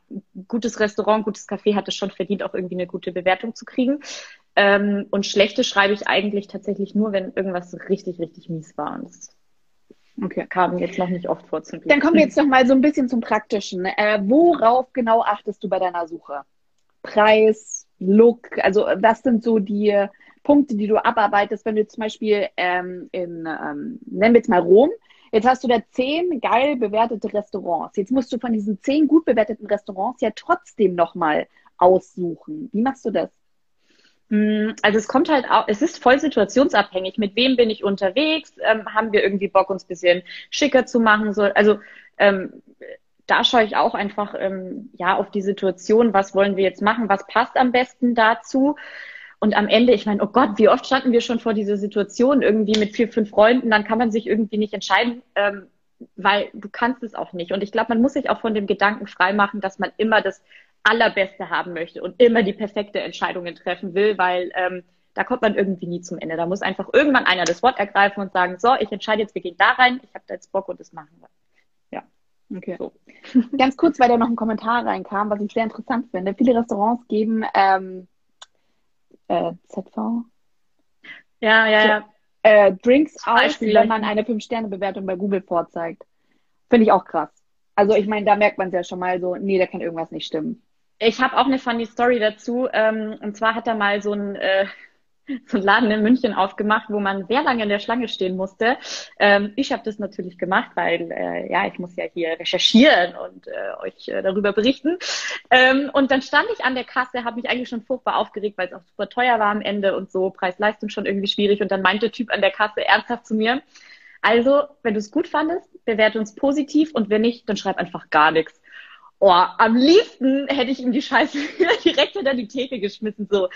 gutes 0.47 0.79
Restaurant, 0.79 1.25
gutes 1.25 1.45
Café 1.49 1.75
hat 1.75 1.89
es 1.89 1.95
schon 1.95 2.11
verdient, 2.11 2.41
auch 2.41 2.53
irgendwie 2.53 2.75
eine 2.75 2.87
gute 2.87 3.11
Bewertung 3.11 3.53
zu 3.53 3.65
kriegen. 3.65 3.99
Ähm, 4.59 5.05
und 5.11 5.27
schlechte 5.27 5.63
schreibe 5.63 5.93
ich 5.93 6.07
eigentlich 6.07 6.47
tatsächlich 6.47 6.95
nur, 6.95 7.11
wenn 7.11 7.31
irgendwas 7.35 7.77
richtig, 7.89 8.19
richtig 8.19 8.49
mies 8.49 8.75
war. 8.75 8.95
Und 8.95 9.05
das 9.05 9.29
okay. 10.21 10.47
kam 10.49 10.79
jetzt 10.79 10.97
noch 10.97 11.09
nicht 11.09 11.29
oft 11.29 11.47
vor 11.47 11.61
zum 11.61 11.79
Glück. 11.79 11.89
Dann 11.89 11.99
kommen 11.99 12.15
wir 12.15 12.23
jetzt 12.23 12.37
noch 12.37 12.47
mal 12.47 12.65
so 12.65 12.73
ein 12.73 12.81
bisschen 12.81 13.07
zum 13.07 13.19
Praktischen. 13.19 13.85
Äh, 13.85 14.19
worauf 14.23 14.91
genau 14.93 15.21
achtest 15.21 15.63
du 15.63 15.69
bei 15.69 15.77
deiner 15.77 16.07
Suche? 16.07 16.41
Preis, 17.03 17.85
Look, 17.99 18.57
also 18.63 18.81
was 18.81 19.21
sind 19.21 19.43
so 19.43 19.59
die 19.59 20.07
Punkte, 20.41 20.75
die 20.75 20.87
du 20.87 20.97
abarbeitest, 20.97 21.63
wenn 21.65 21.75
du 21.75 21.85
zum 21.85 22.01
Beispiel 22.01 22.47
ähm, 22.57 23.09
in, 23.11 23.47
ähm, 23.47 23.99
nennen 24.05 24.33
wir 24.33 24.39
jetzt 24.39 24.49
mal 24.49 24.59
Rom, 24.59 24.89
Jetzt 25.31 25.47
hast 25.47 25.63
du 25.63 25.67
da 25.67 25.79
zehn 25.91 26.39
geil 26.39 26.77
bewertete 26.77 27.33
Restaurants. 27.33 27.97
Jetzt 27.97 28.11
musst 28.11 28.31
du 28.31 28.39
von 28.39 28.53
diesen 28.53 28.81
zehn 28.81 29.07
gut 29.07 29.25
bewerteten 29.25 29.67
Restaurants 29.67 30.21
ja 30.21 30.31
trotzdem 30.33 30.95
nochmal 30.95 31.47
aussuchen. 31.77 32.69
Wie 32.71 32.81
machst 32.81 33.05
du 33.05 33.11
das? 33.11 33.29
Mm, 34.29 34.71
also 34.81 34.97
es 34.97 35.07
kommt 35.07 35.29
halt 35.29 35.49
auch, 35.49 35.67
es 35.67 35.81
ist 35.81 36.01
voll 36.01 36.19
situationsabhängig. 36.19 37.17
Mit 37.17 37.35
wem 37.35 37.55
bin 37.55 37.69
ich 37.69 37.83
unterwegs? 37.83 38.53
Ähm, 38.61 38.93
haben 38.93 39.11
wir 39.11 39.23
irgendwie 39.23 39.47
Bock, 39.47 39.69
uns 39.69 39.85
ein 39.85 39.87
bisschen 39.87 40.23
schicker 40.49 40.85
zu 40.85 40.99
machen? 40.99 41.33
So, 41.33 41.43
also 41.43 41.79
ähm, 42.17 42.61
da 43.27 43.43
schaue 43.43 43.63
ich 43.63 43.75
auch 43.75 43.93
einfach 43.93 44.35
ähm, 44.37 44.89
ja 44.97 45.17
auf 45.17 45.31
die 45.31 45.41
Situation, 45.41 46.13
was 46.13 46.33
wollen 46.33 46.55
wir 46.55 46.63
jetzt 46.63 46.81
machen, 46.81 47.09
was 47.09 47.27
passt 47.27 47.57
am 47.57 47.71
besten 47.71 48.15
dazu. 48.15 48.75
Und 49.39 49.55
am 49.55 49.67
Ende, 49.67 49.93
ich 49.93 50.05
meine, 50.05 50.23
oh 50.23 50.27
Gott, 50.27 50.57
wie 50.57 50.69
oft 50.69 50.85
standen 50.85 51.11
wir 51.11 51.21
schon 51.21 51.39
vor 51.39 51.53
dieser 51.53 51.77
Situation 51.77 52.41
irgendwie 52.41 52.79
mit 52.79 52.95
vier, 52.95 53.07
fünf 53.09 53.29
Freunden, 53.29 53.69
dann 53.69 53.83
kann 53.83 53.99
man 53.99 54.11
sich 54.11 54.25
irgendwie 54.25 54.57
nicht 54.57 54.73
entscheiden, 54.73 55.21
ähm, 55.35 55.67
weil 56.15 56.49
du 56.53 56.69
kannst 56.71 57.03
es 57.03 57.13
auch 57.13 57.33
nicht. 57.33 57.51
Und 57.51 57.61
ich 57.61 57.71
glaube, 57.71 57.89
man 57.89 58.01
muss 58.01 58.13
sich 58.13 58.29
auch 58.29 58.41
von 58.41 58.55
dem 58.55 58.65
Gedanken 58.65 59.07
freimachen, 59.07 59.61
dass 59.61 59.77
man 59.77 59.91
immer 59.97 60.21
das 60.21 60.41
Allerbeste 60.83 61.49
haben 61.49 61.73
möchte 61.73 62.01
und 62.01 62.21
immer 62.21 62.43
die 62.43 62.53
perfekte 62.53 62.99
Entscheidungen 62.99 63.55
treffen 63.55 63.93
will, 63.93 64.17
weil 64.17 64.51
ähm, 64.55 64.83
da 65.17 65.23
kommt 65.23 65.41
man 65.41 65.55
irgendwie 65.55 65.87
nie 65.87 66.01
zum 66.01 66.19
Ende. 66.19 66.37
Da 66.37 66.45
muss 66.45 66.61
einfach 66.61 66.89
irgendwann 66.93 67.25
einer 67.25 67.43
das 67.43 67.63
Wort 67.63 67.79
ergreifen 67.79 68.21
und 68.21 68.31
sagen, 68.31 68.59
so, 68.59 68.75
ich 68.79 68.91
entscheide 68.91 69.21
jetzt, 69.21 69.33
wir 69.33 69.41
gehen 69.41 69.57
da 69.57 69.71
rein, 69.71 69.99
ich 70.03 70.13
habe 70.13 70.23
da 70.27 70.35
jetzt 70.35 70.51
Bock 70.51 70.69
und 70.69 70.79
das 70.79 70.93
machen 70.93 71.09
wir. 71.19 71.29
Ja. 71.91 72.03
Okay. 72.55 72.75
So. 72.77 72.93
Ganz 73.57 73.75
kurz, 73.75 73.99
weil 73.99 74.09
da 74.09 74.17
noch 74.17 74.29
ein 74.29 74.35
Kommentar 74.35 74.85
reinkam, 74.85 75.29
was 75.29 75.41
ich 75.41 75.51
sehr 75.51 75.63
interessant 75.63 76.11
finde. 76.11 76.35
Viele 76.35 76.55
Restaurants 76.55 77.07
geben 77.07 77.43
ähm, 77.55 78.07
äh, 79.27 79.53
ZV. 79.69 80.23
Ja, 81.39 81.67
ja, 81.67 81.85
ja. 81.85 82.09
Äh, 82.43 82.73
Drinks 82.73 83.17
aus, 83.25 83.59
wenn 83.59 83.87
man 83.87 84.03
eine 84.03 84.21
5-Sterne-Bewertung 84.21 85.05
bei 85.05 85.15
Google 85.15 85.41
vorzeigt. 85.41 86.03
Finde 86.69 86.85
ich 86.85 86.91
auch 86.91 87.05
krass. 87.05 87.29
Also 87.75 87.95
ich 87.95 88.07
meine, 88.07 88.25
da 88.25 88.35
merkt 88.35 88.57
man 88.57 88.67
es 88.67 88.73
ja 88.73 88.83
schon 88.83 88.99
mal 88.99 89.19
so, 89.19 89.35
nee, 89.35 89.59
da 89.59 89.67
kann 89.67 89.81
irgendwas 89.81 90.11
nicht 90.11 90.25
stimmen. 90.25 90.63
Ich 90.99 91.19
habe 91.19 91.37
auch 91.37 91.45
eine 91.45 91.59
funny 91.59 91.85
Story 91.85 92.19
dazu. 92.19 92.67
Ähm, 92.71 93.17
und 93.21 93.37
zwar 93.37 93.55
hat 93.55 93.67
er 93.67 93.75
mal 93.75 94.01
so 94.01 94.13
ein, 94.13 94.35
äh, 94.35 94.65
so 95.45 95.57
ein 95.57 95.63
Laden 95.63 95.91
in 95.91 96.01
München 96.01 96.33
aufgemacht, 96.33 96.89
wo 96.89 96.99
man 96.99 97.27
sehr 97.27 97.43
lange 97.43 97.63
in 97.63 97.69
der 97.69 97.79
Schlange 97.79 98.07
stehen 98.07 98.35
musste. 98.35 98.77
Ähm, 99.19 99.53
ich 99.55 99.71
habe 99.71 99.83
das 99.83 99.99
natürlich 99.99 100.37
gemacht, 100.37 100.71
weil 100.75 101.11
äh, 101.11 101.51
ja, 101.51 101.67
ich 101.67 101.77
muss 101.77 101.95
ja 101.95 102.05
hier 102.13 102.39
recherchieren 102.39 103.13
und 103.15 103.47
äh, 103.47 103.83
euch 103.83 104.07
äh, 104.07 104.21
darüber 104.23 104.53
berichten. 104.53 104.97
Ähm, 105.51 105.91
und 105.93 106.09
dann 106.09 106.21
stand 106.21 106.47
ich 106.53 106.65
an 106.65 106.75
der 106.75 106.85
Kasse, 106.85 107.23
habe 107.23 107.35
mich 107.35 107.49
eigentlich 107.49 107.69
schon 107.69 107.83
furchtbar 107.83 108.15
aufgeregt, 108.17 108.57
weil 108.57 108.67
es 108.67 108.73
auch 108.73 108.83
super 108.83 109.09
teuer 109.09 109.37
war 109.39 109.51
am 109.51 109.61
Ende 109.61 109.95
und 109.95 110.11
so, 110.11 110.31
Preis-Leistung 110.31 110.89
schon 110.89 111.05
irgendwie 111.05 111.27
schwierig. 111.27 111.61
Und 111.61 111.71
dann 111.71 111.81
meinte 111.81 112.07
der 112.07 112.11
Typ 112.11 112.31
an 112.31 112.41
der 112.41 112.51
Kasse 112.51 112.85
ernsthaft 112.85 113.27
zu 113.27 113.35
mir, 113.35 113.61
also, 114.21 114.63
wenn 114.81 114.93
du 114.93 114.99
es 114.99 115.11
gut 115.11 115.27
fandest, 115.27 115.69
bewerte 115.85 116.19
uns 116.19 116.35
positiv 116.35 116.91
und 116.93 117.09
wenn 117.09 117.21
nicht, 117.21 117.47
dann 117.47 117.55
schreib 117.55 117.77
einfach 117.77 118.09
gar 118.09 118.31
nichts. 118.31 118.59
Oh, 119.19 119.31
am 119.31 119.75
liebsten 119.75 120.47
hätte 120.47 120.71
ich 120.71 120.79
ihm 120.79 120.91
die 120.91 121.01
Scheiße 121.01 121.37
direkt 121.83 122.13
hinter 122.13 122.35
die 122.35 122.47
Theke 122.47 122.79
geschmissen. 122.79 123.27
So, 123.29 123.49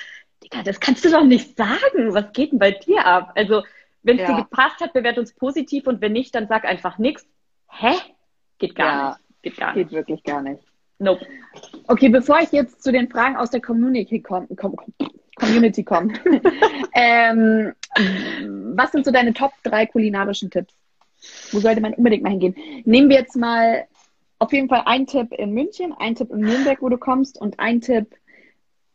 Digga, 0.43 0.63
das 0.63 0.79
kannst 0.79 1.05
du 1.05 1.11
doch 1.11 1.23
nicht 1.23 1.55
sagen. 1.55 2.13
Was 2.13 2.33
geht 2.33 2.51
denn 2.51 2.59
bei 2.59 2.71
dir 2.71 3.05
ab? 3.05 3.33
Also, 3.35 3.63
wenn 4.03 4.17
es 4.17 4.27
ja. 4.27 4.35
dir 4.35 4.43
gepasst 4.43 4.79
hat, 4.79 4.93
bewerte 4.93 5.19
uns 5.19 5.33
positiv 5.33 5.85
und 5.85 6.01
wenn 6.01 6.13
nicht, 6.13 6.33
dann 6.33 6.47
sag 6.47 6.65
einfach 6.65 6.97
nichts. 6.97 7.27
Hä? 7.69 7.93
Geht 8.57 8.75
gar 8.75 8.87
ja, 8.87 9.09
nicht. 9.09 9.41
Geht 9.43 9.57
gar 9.57 9.75
nicht. 9.75 9.89
Geht 9.89 9.97
wirklich 9.97 10.23
gar 10.23 10.41
nicht. 10.41 10.63
Nope. 10.97 11.25
Okay, 11.87 12.09
bevor 12.09 12.39
ich 12.41 12.51
jetzt 12.51 12.83
zu 12.83 12.91
den 12.91 13.09
Fragen 13.09 13.35
aus 13.35 13.49
der 13.49 13.61
Community 13.61 14.21
komme, 14.21 14.47
komm, 14.55 14.75
Community 15.35 15.83
komme, 15.83 16.13
ähm, 16.93 17.73
was 18.75 18.91
sind 18.91 19.05
so 19.05 19.11
deine 19.11 19.33
Top 19.33 19.51
3 19.63 19.87
kulinarischen 19.87 20.51
Tipps? 20.51 20.75
Wo 21.51 21.59
sollte 21.59 21.81
man 21.81 21.93
unbedingt 21.95 22.23
mal 22.23 22.29
hingehen? 22.29 22.55
Nehmen 22.85 23.09
wir 23.09 23.17
jetzt 23.17 23.35
mal 23.35 23.85
auf 24.41 24.51
jeden 24.53 24.69
Fall 24.69 24.83
einen 24.85 25.05
Tipp 25.05 25.31
in 25.33 25.53
München, 25.53 25.93
einen 25.93 26.15
Tipp 26.15 26.31
in 26.31 26.39
Nürnberg, 26.39 26.81
wo 26.81 26.89
du 26.89 26.97
kommst 26.97 27.39
und 27.39 27.59
einen 27.59 27.79
Tipp. 27.79 28.15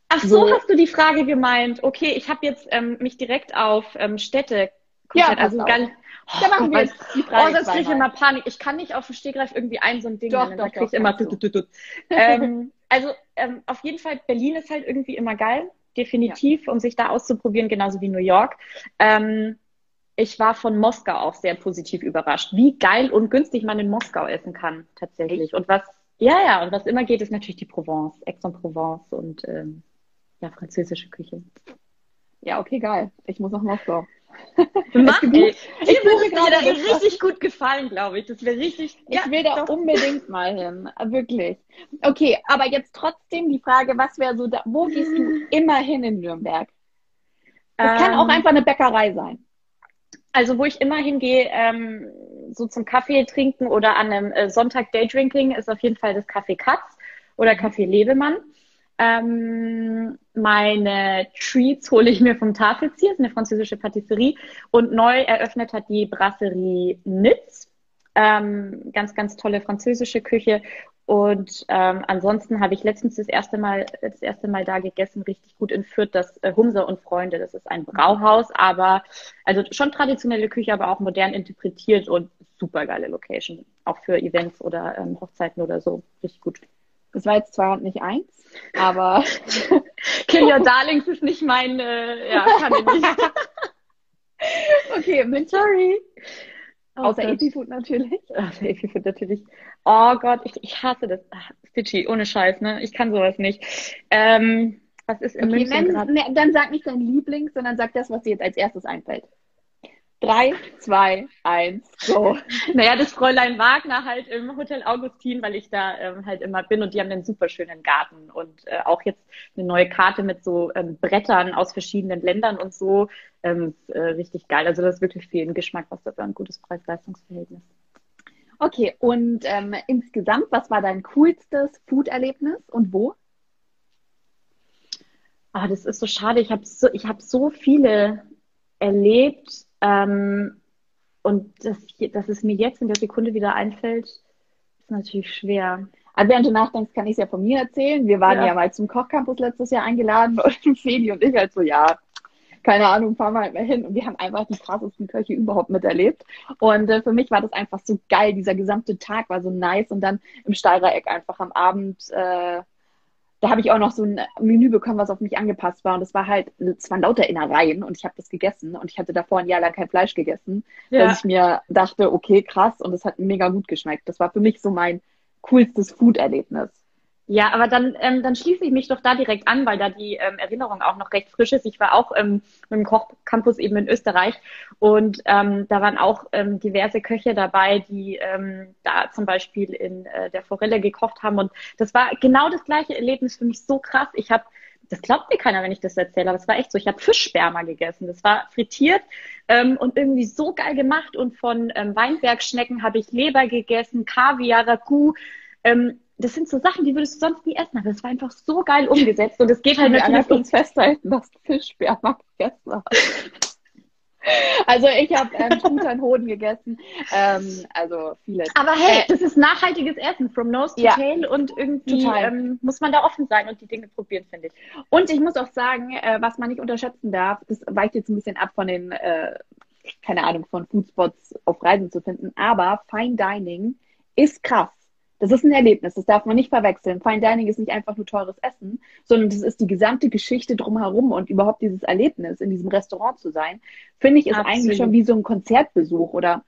Ach 0.09 0.21
so, 0.23 0.47
so 0.47 0.55
hast 0.55 0.69
du 0.69 0.77
die 0.77 0.89
Frage 0.89 1.25
gemeint. 1.25 1.83
Okay, 1.83 2.13
ich 2.17 2.29
habe 2.29 2.41
jetzt 2.43 2.67
ähm, 2.73 2.97
mich 3.01 3.17
direkt 3.17 3.57
auf 3.57 3.85
ähm, 3.97 4.19
Städte 4.19 4.71
Komplett, 5.09 5.39
ja, 5.39 5.45
also 5.45 5.59
ganz, 5.59 5.89
oh, 6.27 6.39
da 6.41 6.49
machen 6.49 6.73
wir 6.73 6.81
jetzt 6.81 6.97
die 7.15 7.23
Frage. 7.23 7.51
Oh, 7.51 7.53
das 7.53 7.69
kriege 7.69 7.83
ich 7.83 7.91
immer 7.91 8.11
Panik. 8.11 8.43
Ich 8.47 8.59
kann 8.59 8.75
nicht 8.75 8.95
auf 8.97 9.07
dem 9.07 9.15
Stegreif 9.15 9.53
irgendwie 9.55 9.79
ein 9.79 10.03
so 10.03 10.09
ein 10.09 10.19
Ding 10.19 10.31
doch, 10.31 10.49
nennen. 10.49 10.59
Doch, 10.59 10.65
da 10.65 10.71
kriege 10.71 10.87
ich 10.87 10.93
immer 10.93 11.17
tut, 11.17 11.41
tut, 11.41 11.53
tut. 11.53 11.69
ähm, 12.11 12.73
Also 12.89 13.13
ähm, 13.37 13.63
auf 13.67 13.85
jeden 13.85 13.99
Fall, 13.99 14.21
Berlin 14.27 14.57
ist 14.57 14.71
halt 14.71 14.85
irgendwie 14.85 15.17
immer 15.17 15.37
geil, 15.37 15.71
definitiv, 15.97 16.67
ja. 16.67 16.73
um 16.73 16.81
sich 16.81 16.97
da 16.97 17.09
auszuprobieren, 17.11 17.69
genauso 17.69 18.01
wie 18.01 18.09
New 18.09 18.19
York. 18.19 18.57
Ähm, 18.99 19.61
ich 20.16 20.38
war 20.38 20.55
von 20.55 20.79
Moskau 20.79 21.14
auch 21.14 21.35
sehr 21.35 21.55
positiv 21.55 22.02
überrascht, 22.02 22.55
wie 22.55 22.79
geil 22.79 23.11
und 23.11 23.31
günstig 23.31 23.64
man 23.64 23.79
in 23.79 23.90
Moskau 23.90 24.26
essen 24.26 24.55
kann, 24.55 24.87
tatsächlich. 24.96 25.55
Und 25.55 25.68
was, 25.68 25.83
ja, 26.18 26.40
ja, 26.42 26.62
und 26.62 26.72
was 26.72 26.87
immer 26.87 27.05
geht, 27.05 27.20
ist 27.20 27.31
natürlich 27.31 27.57
die 27.57 27.66
Provence, 27.66 28.16
Aix-en-Provence 28.26 29.12
und 29.12 29.46
ähm, 29.46 29.83
ja, 30.40 30.50
französische 30.50 31.11
Küche. 31.11 31.42
Ja, 32.40 32.61
okay, 32.61 32.79
geil. 32.79 33.11
Ich 33.26 33.38
muss 33.40 33.52
nach 33.52 33.62
Moskau. 33.62 34.07
Mach. 34.94 35.22
Ich 35.22 36.05
würde 36.05 36.31
mir 36.31 36.50
da 36.50 36.94
richtig 36.94 37.20
gut 37.20 37.40
gefallen, 37.40 37.88
glaube 37.88 38.18
ich. 38.18 38.26
Das 38.26 38.44
wäre 38.44 38.57
richtig. 38.57 38.98
Ich 39.09 39.14
ja, 39.14 39.31
will 39.31 39.42
da 39.42 39.64
doch. 39.64 39.74
unbedingt 39.74 40.29
mal 40.29 40.55
hin. 40.55 40.90
Wirklich. 41.07 41.59
Okay, 42.02 42.38
aber 42.46 42.66
jetzt 42.66 42.94
trotzdem 42.94 43.50
die 43.50 43.59
Frage, 43.59 43.96
was 43.96 44.18
wäre 44.18 44.37
so 44.37 44.46
da, 44.46 44.62
wo 44.64 44.87
gehst 44.87 45.11
du 45.11 45.46
immer 45.50 45.76
hin 45.76 46.05
in 46.05 46.20
Nürnberg? 46.20 46.68
Das 47.76 47.92
ähm, 47.92 47.98
kann 47.98 48.14
auch 48.14 48.24
ähm. 48.24 48.31
einfach 48.31 48.50
eine 48.50 48.62
Bäckerei 48.62 49.12
sein. 49.12 49.46
Also 50.37 50.59
wo 50.59 50.66
ich 50.66 50.83
immer 50.83 50.96
hingehe, 50.96 51.49
ähm, 51.51 52.11
so 52.53 52.66
zum 52.66 52.85
Kaffee 52.85 53.25
trinken 53.25 53.68
oder 53.68 53.96
an 53.96 54.12
einem 54.12 54.33
äh, 54.33 54.51
Sonntag 54.51 54.92
Daydrinking, 54.92 55.53
ist 55.53 55.70
auf 55.70 55.79
jeden 55.81 55.96
Fall 55.96 56.12
das 56.12 56.29
Café 56.29 56.59
Katz 56.59 56.83
oder 57.37 57.53
Café 57.53 57.87
Lebemann. 57.87 58.37
Ähm, 58.99 60.18
meine 60.35 61.29
Treats 61.40 61.90
hole 61.90 62.11
ich 62.11 62.20
mir 62.20 62.37
vom 62.37 62.53
Tafelzier, 62.53 63.12
ist 63.12 63.18
eine 63.18 63.31
französische 63.31 63.79
Patisserie. 63.79 64.35
Und 64.70 64.92
neu 64.92 65.22
eröffnet 65.22 65.72
hat 65.72 65.88
die 65.88 66.05
Brasserie 66.05 66.99
Nitz. 67.05 67.70
Ähm, 68.14 68.90
ganz, 68.92 69.14
ganz 69.14 69.37
tolle 69.37 69.62
französische 69.62 70.20
Küche. 70.20 70.61
Und 71.07 71.64
ähm, 71.69 72.05
ansonsten 72.09 72.61
habe 72.61 72.75
ich 72.75 72.83
letztens 72.83 73.14
das 73.14 73.29
erste 73.29 73.59
Mal, 73.59 73.87
das 74.03 74.21
erste 74.23 74.49
Mal 74.49 74.64
da 74.64 74.81
gegessen, 74.81 75.23
richtig 75.23 75.57
gut 75.57 75.71
in 75.71 75.85
Fürth, 75.85 76.11
das 76.12 76.37
äh, 76.42 76.53
Humser 76.53 76.88
und 76.88 77.01
Freunde. 77.01 77.38
Das 77.38 77.55
ist 77.55 77.71
ein 77.71 77.85
Brauhaus, 77.85 78.49
aber 78.53 79.05
also 79.45 79.62
schon 79.71 79.92
traditionelle 79.92 80.49
Küche, 80.49 80.73
aber 80.73 80.90
auch 80.90 80.99
modern 80.99 81.33
interpretiert 81.33 82.09
und 82.09 82.31
super 82.59 82.87
geile 82.87 83.07
Location. 83.07 83.64
Auch 83.85 83.99
für 84.05 84.21
Events 84.21 84.61
oder 84.61 84.99
ähm, 84.99 85.16
Hochzeiten 85.21 85.62
oder 85.62 85.81
so. 85.81 86.03
Richtig 86.25 86.40
gut. 86.40 86.59
Das 87.12 87.25
war 87.25 87.37
jetzt 87.37 87.55
zwar 87.55 87.77
nicht 87.77 88.03
eins, 88.03 88.45
aber 88.77 89.23
Kill 90.27 90.42
Your 90.42 90.61
Darlings 90.61 91.07
ist 91.07 91.23
nicht 91.23 91.42
mein, 91.42 91.79
äh, 91.79 92.35
ja, 92.35 92.45
kann 92.59 92.73
ich 92.81 92.85
nicht. 92.85 93.07
okay, 94.97 95.47
sorry. 95.47 96.01
Oh 96.97 97.03
Außer 97.05 97.29
Epifood 97.29 97.69
natürlich. 97.69 98.21
Außer 98.31 98.63
Epifood 98.63 99.05
natürlich. 99.05 99.45
Oh 99.85 100.15
Gott, 100.17 100.41
ich, 100.45 100.53
ich 100.63 100.83
hasse 100.83 101.07
das. 101.07 101.21
Ach, 101.31 101.51
Stitchy, 101.71 102.09
ohne 102.09 102.25
Scheiß, 102.27 102.61
ne? 102.61 102.83
Ich 102.83 102.93
kann 102.93 103.13
sowas 103.13 103.39
nicht. 103.39 103.63
Ähm, 104.11 104.81
was 105.07 105.21
ist 105.21 105.37
in 105.37 105.45
okay, 105.45 105.67
München 105.67 105.93
nenn, 105.93 106.15
ne, 106.15 106.25
Dann 106.35 106.53
sag 106.53 106.71
nicht 106.71 106.87
dein 106.87 107.01
Liebling, 107.01 107.51
sondern 107.55 107.77
sag 107.77 107.93
das, 107.93 108.11
was 108.11 108.23
dir 108.23 108.31
jetzt 108.31 108.43
als 108.43 108.57
erstes 108.57 108.85
einfällt. 108.85 109.25
Drei, 110.20 110.55
zwei, 110.79 111.29
eins, 111.42 111.90
go. 112.07 112.38
naja, 112.74 112.96
das 112.96 113.12
Fräulein 113.12 113.59
Wagner 113.59 114.05
halt 114.05 114.29
im 114.29 114.57
Hotel 114.57 114.83
Augustin, 114.83 115.42
weil 115.42 115.55
ich 115.55 115.68
da 115.68 115.98
ähm, 115.98 116.24
halt 116.24 116.40
immer 116.40 116.62
bin 116.62 116.83
und 116.83 116.94
die 116.94 117.00
haben 117.00 117.11
einen 117.11 117.24
super 117.24 117.50
schönen 117.50 117.83
Garten 117.83 118.31
und 118.31 118.66
äh, 118.66 118.79
auch 118.85 119.02
jetzt 119.02 119.22
eine 119.57 119.66
neue 119.66 119.88
Karte 119.90 120.22
mit 120.22 120.42
so 120.42 120.72
ähm, 120.74 120.96
Brettern 120.98 121.52
aus 121.52 121.74
verschiedenen 121.74 122.22
Ländern 122.22 122.57
und 122.57 122.72
so. 122.72 123.09
Ähm, 123.42 123.74
ist, 123.88 123.94
äh, 123.94 124.00
richtig 124.00 124.48
geil. 124.48 124.66
Also 124.66 124.81
das 124.81 124.96
ist 124.96 125.00
wirklich 125.02 125.26
viel 125.26 125.52
Geschmack, 125.52 125.87
was 125.90 126.02
das 126.02 126.18
ein 126.18 126.33
gutes 126.33 126.59
Preis-Leistungs-Verhältnis. 126.59 127.62
Okay, 128.59 128.96
und 128.98 129.40
ähm, 129.44 129.74
insgesamt, 129.87 130.46
was 130.50 130.70
war 130.70 130.81
dein 130.81 131.02
coolstes 131.02 131.70
Food-Erlebnis 131.87 132.59
und 132.70 132.92
wo? 132.92 133.14
Ah, 135.52 135.68
das 135.68 135.85
ist 135.85 136.00
so 136.00 136.07
schade. 136.07 136.40
Ich 136.40 136.50
habe 136.50 136.64
so, 136.64 136.88
hab 136.88 137.20
so 137.20 137.50
viele 137.50 138.22
erlebt 138.79 139.65
ähm, 139.81 140.61
und 141.23 141.53
das, 141.65 141.77
dass 142.12 142.29
es 142.29 142.43
mir 142.43 142.55
jetzt 142.55 142.81
in 142.81 142.89
der 142.89 142.97
Sekunde 142.97 143.35
wieder 143.35 143.55
einfällt, 143.55 144.07
ist 144.07 144.23
natürlich 144.91 145.35
schwer. 145.35 145.89
Also 146.15 146.31
während 146.31 146.47
du 146.47 146.53
nachdenkst, 146.53 146.95
kann 146.95 147.07
ich 147.07 147.12
es 147.12 147.19
ja 147.19 147.27
von 147.27 147.43
mir 147.43 147.59
erzählen. 147.59 148.07
Wir 148.07 148.21
waren 148.21 148.39
ja, 148.39 148.47
ja 148.47 148.55
mal 148.55 148.73
zum 148.73 148.87
Kochcampus 148.87 149.39
letztes 149.39 149.71
Jahr 149.71 149.85
eingeladen 149.85 150.39
und 150.65 150.79
Feli 150.79 151.11
und 151.11 151.23
ich 151.23 151.35
halt 151.35 151.53
so, 151.53 151.61
ja, 151.61 151.99
keine 152.67 152.89
Ahnung, 152.89 153.15
fahren 153.15 153.35
wir 153.35 153.43
halt 153.43 153.55
mal 153.55 153.65
hin. 153.65 153.85
Und 153.85 153.95
wir 153.95 154.07
haben 154.07 154.17
einfach 154.17 154.45
die 154.47 154.59
krassesten 154.59 155.07
Köche 155.07 155.35
überhaupt 155.35 155.71
miterlebt. 155.71 156.25
Und 156.59 156.91
äh, 156.91 157.01
für 157.01 157.12
mich 157.12 157.31
war 157.31 157.41
das 157.41 157.53
einfach 157.53 157.79
so 157.85 158.01
geil. 158.09 158.33
Dieser 158.33 158.57
gesamte 158.57 158.99
Tag 158.99 159.29
war 159.29 159.41
so 159.41 159.51
nice. 159.51 159.91
Und 159.91 160.01
dann 160.01 160.21
im 160.45 160.55
Steirereck 160.55 161.07
einfach 161.07 161.39
am 161.39 161.53
Abend 161.53 162.11
äh, 162.11 162.62
da 163.47 163.51
habe 163.51 163.61
ich 163.61 163.71
auch 163.71 163.79
noch 163.79 163.93
so 163.93 164.03
ein 164.03 164.21
Menü 164.41 164.69
bekommen, 164.69 164.99
was 164.99 165.11
auf 165.11 165.21
mich 165.21 165.39
angepasst 165.39 165.85
war. 165.85 165.95
Und 165.95 166.03
es 166.03 166.15
war 166.15 166.27
halt, 166.27 166.51
es 166.59 166.91
waren 166.91 167.03
lauter 167.03 167.29
Innereien 167.29 167.85
und 167.85 167.97
ich 167.97 168.05
habe 168.05 168.15
das 168.17 168.29
gegessen 168.29 168.75
und 168.75 168.91
ich 168.91 168.99
hatte 168.99 169.13
davor 169.13 169.39
ein 169.39 169.49
Jahr 169.49 169.61
lang 169.61 169.73
kein 169.73 169.89
Fleisch 169.89 170.15
gegessen, 170.15 170.65
ja. 170.91 171.05
dass 171.05 171.19
ich 171.19 171.25
mir 171.25 171.63
dachte, 171.69 172.13
okay, 172.13 172.43
krass, 172.43 172.81
und 172.81 172.93
es 172.93 173.05
hat 173.05 173.19
mega 173.19 173.49
gut 173.49 173.69
geschmeckt. 173.69 174.09
Das 174.09 174.19
war 174.19 174.31
für 174.31 174.41
mich 174.41 174.61
so 174.61 174.71
mein 174.71 175.01
coolstes 175.43 175.93
Food-Erlebnis. 175.93 176.71
Ja, 177.29 177.53
aber 177.53 177.67
dann, 177.67 177.97
ähm, 178.01 178.23
dann 178.23 178.37
schließe 178.37 178.65
ich 178.65 178.71
mich 178.71 178.87
doch 178.87 179.01
da 179.01 179.17
direkt 179.17 179.49
an, 179.49 179.67
weil 179.67 179.79
da 179.79 179.89
die 179.91 180.15
ähm, 180.15 180.39
Erinnerung 180.39 180.81
auch 180.81 180.97
noch 180.97 181.12
recht 181.12 181.29
frisch 181.31 181.53
ist. 181.53 181.67
Ich 181.67 181.81
war 181.81 181.93
auch 181.93 182.12
ähm, 182.15 182.41
mit 182.69 182.79
dem 182.79 182.85
Kochcampus 182.85 183.59
eben 183.59 183.77
in 183.77 183.89
Österreich 183.89 184.35
und 184.79 185.23
ähm, 185.25 185.67
da 185.69 185.81
waren 185.81 185.99
auch 185.99 186.27
ähm, 186.31 186.61
diverse 186.61 187.01
Köche 187.01 187.35
dabei, 187.35 187.81
die 187.81 188.17
ähm, 188.23 188.77
da 188.85 189.11
zum 189.12 189.27
Beispiel 189.27 189.73
in 189.75 190.07
äh, 190.07 190.31
der 190.31 190.43
Forelle 190.45 190.81
gekocht 190.81 191.25
haben. 191.25 191.39
Und 191.39 191.51
das 191.79 191.95
war 191.95 192.11
genau 192.21 192.49
das 192.49 192.62
gleiche 192.62 192.95
Erlebnis 192.95 193.37
für 193.37 193.45
mich 193.45 193.61
so 193.67 193.81
krass. 193.81 194.09
Ich 194.15 194.31
habe 194.31 194.45
das 194.89 195.03
glaubt 195.03 195.29
mir 195.29 195.37
keiner, 195.37 195.65
wenn 195.65 195.73
ich 195.73 195.81
das 195.81 195.97
erzähle, 195.97 196.31
aber 196.31 196.39
es 196.39 196.47
war 196.47 196.57
echt 196.57 196.71
so. 196.71 196.79
Ich 196.79 196.87
habe 196.87 197.01
Fischsperma 197.01 197.62
gegessen. 197.62 198.07
Das 198.07 198.23
war 198.23 198.49
frittiert 198.53 199.03
ähm, 199.49 199.77
und 199.77 199.97
irgendwie 199.97 200.27
so 200.27 200.55
geil 200.55 200.77
gemacht. 200.77 201.17
Und 201.17 201.37
von 201.37 201.73
ähm, 201.75 201.97
Weinbergschnecken 201.97 202.85
habe 202.85 202.99
ich 202.99 203.11
Leber 203.11 203.49
gegessen, 203.49 204.05
Kaviar, 204.05 204.65
Ragout. 204.65 205.15
Ähm, 205.65 205.99
das 206.18 206.35
sind 206.35 206.48
so 206.48 206.59
Sachen, 206.59 206.85
die 206.85 206.94
würdest 206.94 207.16
du 207.16 207.18
sonst 207.20 207.46
nie 207.46 207.57
essen, 207.57 207.79
aber 207.79 207.90
das 207.90 208.02
war 208.02 208.11
einfach 208.11 208.31
so 208.31 208.62
geil 208.62 208.88
umgesetzt 208.88 209.40
und 209.40 209.50
es 209.50 209.62
geht 209.62 209.79
halt 209.79 209.92
natürlich 209.92 210.31
uns 210.31 210.50
festhalten, 210.50 211.11
dass 211.11 211.31
du 211.31 211.38
Fischsperma 211.44 212.18
gegessen 212.38 212.72
hast. 212.72 213.57
Also 214.66 214.88
ich 214.88 215.14
habe 215.14 215.31
ähm, 215.35 215.59
Truternhoden 215.61 216.26
gegessen, 216.26 216.79
ähm, 217.12 217.64
also 217.72 218.16
viele. 218.24 218.44
Aber 218.55 218.72
hey, 218.72 219.05
das 219.09 219.20
ist 219.20 219.37
nachhaltiges 219.37 219.96
Essen, 219.96 220.31
from 220.31 220.50
nose 220.50 220.74
to 220.74 220.83
ja, 220.83 220.94
tail 220.94 221.24
und 221.26 221.52
irgendwie 221.57 222.05
ähm, 222.05 222.59
muss 222.61 222.81
man 222.81 222.90
da 222.90 223.05
offen 223.05 223.29
sein 223.29 223.48
und 223.48 223.61
die 223.61 223.68
Dinge 223.68 223.87
probieren, 223.87 224.26
finde 224.29 224.48
ich. 224.48 224.52
Und 224.90 225.11
ich 225.11 225.20
muss 225.20 225.37
auch 225.37 225.52
sagen, 225.52 225.92
äh, 225.92 226.18
was 226.20 226.38
man 226.38 226.48
nicht 226.48 226.61
unterschätzen 226.61 227.12
darf, 227.12 227.38
das 227.46 227.61
weicht 227.68 227.94
jetzt 227.94 228.09
ein 228.09 228.16
bisschen 228.16 228.37
ab 228.37 228.50
von 228.55 228.66
den, 228.66 228.90
äh, 228.90 229.38
keine 230.02 230.24
Ahnung, 230.24 230.44
von 230.50 230.66
Foodspots 230.66 231.35
auf 231.44 231.62
Reisen 231.62 231.92
zu 231.92 232.00
finden, 232.00 232.33
aber 232.35 232.83
Fine 232.90 233.14
Dining 233.14 233.76
ist 234.16 234.42
krass. 234.42 234.70
Das 235.18 235.33
ist 235.33 235.44
ein 235.44 235.52
Erlebnis, 235.52 235.94
das 235.94 236.05
darf 236.05 236.26
man 236.26 236.37
nicht 236.37 236.50
verwechseln. 236.50 237.00
Fine 237.00 237.20
Dining 237.20 237.46
ist 237.46 237.59
nicht 237.59 237.70
einfach 237.70 237.96
nur 237.96 238.05
teures 238.05 238.37
Essen, 238.42 238.81
sondern 239.05 239.31
das 239.31 239.42
ist 239.42 239.61
die 239.61 239.66
gesamte 239.66 240.11
Geschichte 240.11 240.57
drumherum 240.57 241.12
und 241.12 241.31
überhaupt 241.31 241.62
dieses 241.62 241.83
Erlebnis, 241.83 242.40
in 242.40 242.50
diesem 242.50 242.68
Restaurant 242.68 243.18
zu 243.18 243.31
sein, 243.31 243.61
finde 243.98 244.20
ich, 244.20 244.26
ist 244.26 244.37
Absolut. 244.37 244.55
eigentlich 244.55 244.76
schon 244.76 244.92
wie 244.92 245.02
so 245.05 245.14
ein 245.14 245.22
Konzertbesuch 245.22 246.12
oder 246.12 246.44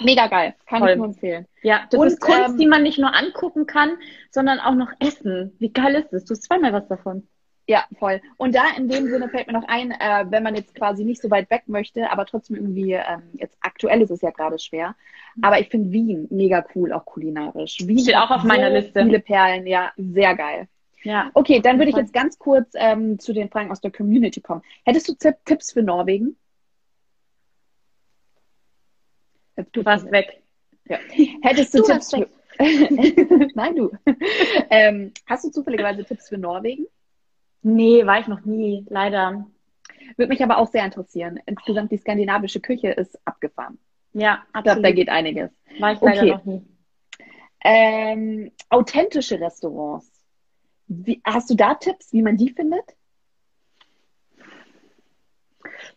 mega 0.00 0.26
geil. 0.26 0.54
Kann 0.66 0.80
Toll. 0.80 0.90
ich 0.90 0.96
nur 0.96 1.06
empfehlen. 1.06 1.46
Ja, 1.62 1.82
das 1.90 2.00
und, 2.00 2.06
ist 2.06 2.20
Kunst, 2.20 2.50
ähm, 2.50 2.56
die 2.56 2.66
man 2.66 2.82
nicht 2.82 2.98
nur 2.98 3.14
angucken 3.14 3.66
kann, 3.66 3.98
sondern 4.30 4.58
auch 4.60 4.74
noch 4.74 4.92
essen. 5.00 5.54
Wie 5.58 5.72
geil 5.72 5.94
ist 5.94 6.12
das? 6.12 6.24
Du 6.24 6.32
hast 6.32 6.44
zweimal 6.44 6.72
was 6.72 6.88
davon. 6.88 7.26
Ja, 7.68 7.84
voll. 7.98 8.22
Und 8.38 8.54
da 8.54 8.62
in 8.78 8.88
dem 8.88 9.08
Sinne 9.08 9.28
fällt 9.28 9.46
mir 9.46 9.52
noch 9.52 9.68
ein, 9.68 9.90
äh, 9.90 10.24
wenn 10.30 10.42
man 10.42 10.54
jetzt 10.54 10.74
quasi 10.74 11.04
nicht 11.04 11.20
so 11.20 11.30
weit 11.30 11.50
weg 11.50 11.64
möchte, 11.66 12.10
aber 12.10 12.24
trotzdem 12.24 12.56
irgendwie, 12.56 12.94
ähm, 12.94 13.22
jetzt 13.34 13.58
aktuell 13.60 14.00
ist 14.00 14.10
es 14.10 14.22
ja 14.22 14.30
gerade 14.30 14.58
schwer, 14.58 14.96
aber 15.42 15.60
ich 15.60 15.68
finde 15.68 15.92
Wien 15.92 16.26
mega 16.30 16.64
cool, 16.74 16.94
auch 16.94 17.04
kulinarisch. 17.04 17.86
Wien 17.86 17.98
steht 17.98 18.16
auch 18.16 18.30
auf 18.30 18.40
so 18.40 18.48
meiner 18.48 18.70
Liste. 18.70 19.04
Viele 19.04 19.20
Perlen, 19.20 19.66
ja, 19.66 19.92
sehr 19.98 20.34
geil. 20.34 20.66
Ja. 21.02 21.30
Okay, 21.34 21.60
dann 21.60 21.78
würde 21.78 21.90
ich 21.90 21.96
jetzt 21.96 22.14
ganz 22.14 22.38
kurz 22.38 22.72
ähm, 22.74 23.18
zu 23.18 23.34
den 23.34 23.50
Fragen 23.50 23.70
aus 23.70 23.82
der 23.82 23.92
Community 23.92 24.40
kommen. 24.40 24.62
Hättest 24.86 25.08
du 25.08 25.32
Tipps 25.44 25.72
für 25.72 25.82
Norwegen? 25.82 26.38
Du 29.72 29.84
warst 29.84 30.10
weg. 30.10 30.42
Ja. 30.86 30.98
Hättest 31.42 31.74
du, 31.74 31.82
du 31.82 31.84
Tipps 31.84 32.14
für... 32.14 32.26
Nein, 33.54 33.76
du. 33.76 33.90
ähm, 34.70 35.12
hast 35.26 35.44
du 35.44 35.50
zufälligerweise 35.50 36.02
Tipps 36.02 36.30
für 36.30 36.38
Norwegen? 36.38 36.86
Nee, 37.62 38.06
war 38.06 38.20
ich 38.20 38.28
noch 38.28 38.44
nie, 38.44 38.84
leider. 38.88 39.46
Würde 40.16 40.28
mich 40.28 40.42
aber 40.42 40.58
auch 40.58 40.68
sehr 40.68 40.84
interessieren. 40.84 41.40
Insgesamt 41.46 41.92
die 41.92 41.98
skandinavische 41.98 42.60
Küche 42.60 42.90
ist 42.90 43.18
abgefahren. 43.26 43.78
Ja, 44.12 44.44
absolut. 44.52 44.56
Ich 44.56 44.62
glaube, 44.62 44.82
da 44.82 44.90
geht 44.92 45.08
einiges. 45.08 45.50
War 45.78 45.92
ich 45.92 46.00
leider 46.00 46.22
okay. 46.22 46.30
noch 46.30 46.44
nie. 46.44 46.66
Ähm, 47.64 48.52
authentische 48.70 49.40
Restaurants. 49.40 50.10
Wie, 50.86 51.20
hast 51.24 51.50
du 51.50 51.54
da 51.54 51.74
Tipps, 51.74 52.12
wie 52.12 52.22
man 52.22 52.36
die 52.36 52.50
findet? 52.50 52.96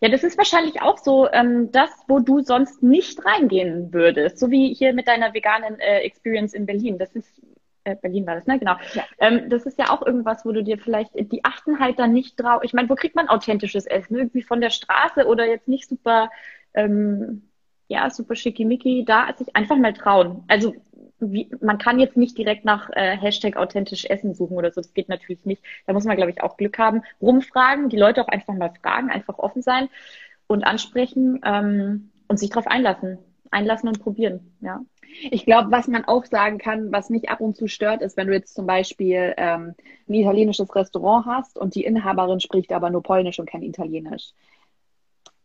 Ja, 0.02 0.10
das 0.10 0.24
ist 0.24 0.38
wahrscheinlich 0.38 0.82
auch 0.82 0.98
so 0.98 1.32
ähm, 1.32 1.72
das, 1.72 1.90
wo 2.08 2.20
du 2.20 2.42
sonst 2.42 2.82
nicht 2.82 3.24
reingehen 3.24 3.94
würdest. 3.94 4.40
So 4.40 4.50
wie 4.50 4.74
hier 4.74 4.94
mit 4.94 5.08
deiner 5.08 5.34
veganen 5.34 5.80
äh, 5.80 6.00
Experience 6.00 6.54
in 6.54 6.66
Berlin. 6.66 6.98
Das 6.98 7.16
ist 7.16 7.42
äh, 7.84 7.96
Berlin 7.96 8.28
war 8.28 8.36
das, 8.36 8.48
ne? 8.48 8.60
Genau. 8.60 8.76
Ja. 8.94 9.04
Ähm, 9.20 9.50
das 9.50 9.66
ist 9.66 9.78
ja 9.78 9.90
auch 9.90 10.06
irgendwas, 10.06 10.46
wo 10.46 10.52
du 10.52 10.64
dir 10.64 10.78
vielleicht, 10.78 11.12
die 11.16 11.44
achten 11.44 11.80
halt 11.80 12.00
dann 12.00 12.14
nicht 12.14 12.40
drauf. 12.40 12.62
Ich 12.64 12.74
meine, 12.74 12.90
wo 12.90 12.96
kriegt 12.96 13.16
man 13.16 13.30
authentisches 13.30 13.86
Essen? 13.86 14.18
Irgendwie 14.18 14.44
von 14.44 14.62
der 14.62 14.70
Straße 14.70 15.26
oder 15.26 15.48
jetzt 15.48 15.68
nicht 15.68 15.88
super, 15.90 16.30
ähm, 16.74 17.50
ja, 17.88 18.10
super 18.10 18.36
schickimicki. 18.36 19.06
Da 19.06 19.34
sich 19.38 19.56
einfach 19.56 19.78
mal 19.78 19.94
trauen. 19.94 20.44
Also 20.48 20.76
wie, 21.20 21.52
man 21.62 21.78
kann 21.78 22.00
jetzt 22.00 22.18
nicht 22.18 22.38
direkt 22.38 22.66
nach 22.66 22.90
äh, 22.92 23.16
Hashtag 23.18 23.56
authentisch 23.56 24.06
Essen 24.06 24.34
suchen 24.34 24.58
oder 24.58 24.72
so. 24.72 24.82
Das 24.82 24.94
geht 24.94 25.10
natürlich 25.10 25.46
nicht. 25.46 25.64
Da 25.86 25.94
muss 25.94 26.06
man, 26.06 26.18
glaube 26.18 26.32
ich, 26.32 26.42
auch 26.42 26.58
Glück 26.58 26.78
haben. 26.78 27.04
Rumfragen, 27.22 27.90
die 27.90 27.98
Leute 27.98 28.22
auch 28.22 28.28
einfach 28.28 28.54
mal 28.54 28.74
fragen, 28.82 29.10
einfach 29.10 29.38
offen 29.38 29.62
sein 29.62 29.90
und 30.48 30.64
ansprechen 30.64 31.40
ähm, 31.46 32.12
und 32.28 32.40
sich 32.40 32.50
darauf 32.50 32.68
einlassen. 32.68 33.20
Einlassen 33.52 33.90
und 33.90 34.00
probieren, 34.00 34.56
ja. 34.62 34.82
Ich 35.30 35.46
glaube, 35.46 35.72
was 35.72 35.88
man 35.88 36.06
auch 36.06 36.26
sagen 36.26 36.58
kann, 36.58 36.92
was 36.92 37.10
mich 37.10 37.30
ab 37.30 37.42
und 37.42 37.58
zu 37.58 37.68
stört, 37.68 38.02
ist, 38.02 38.16
wenn 38.16 38.28
du 38.28 38.34
jetzt 38.34 38.56
zum 38.56 38.66
Beispiel 38.66 39.34
ähm, 39.36 39.76
ein 40.08 40.14
italienisches 40.14 40.74
Restaurant 40.74 41.26
hast 41.26 41.58
und 41.58 41.76
die 41.76 41.84
Inhaberin 41.84 42.40
spricht 42.40 42.72
aber 42.72 42.90
nur 42.90 43.04
Polnisch 43.04 43.40
und 43.40 43.50
kein 43.50 43.62
Italienisch. 43.62 44.32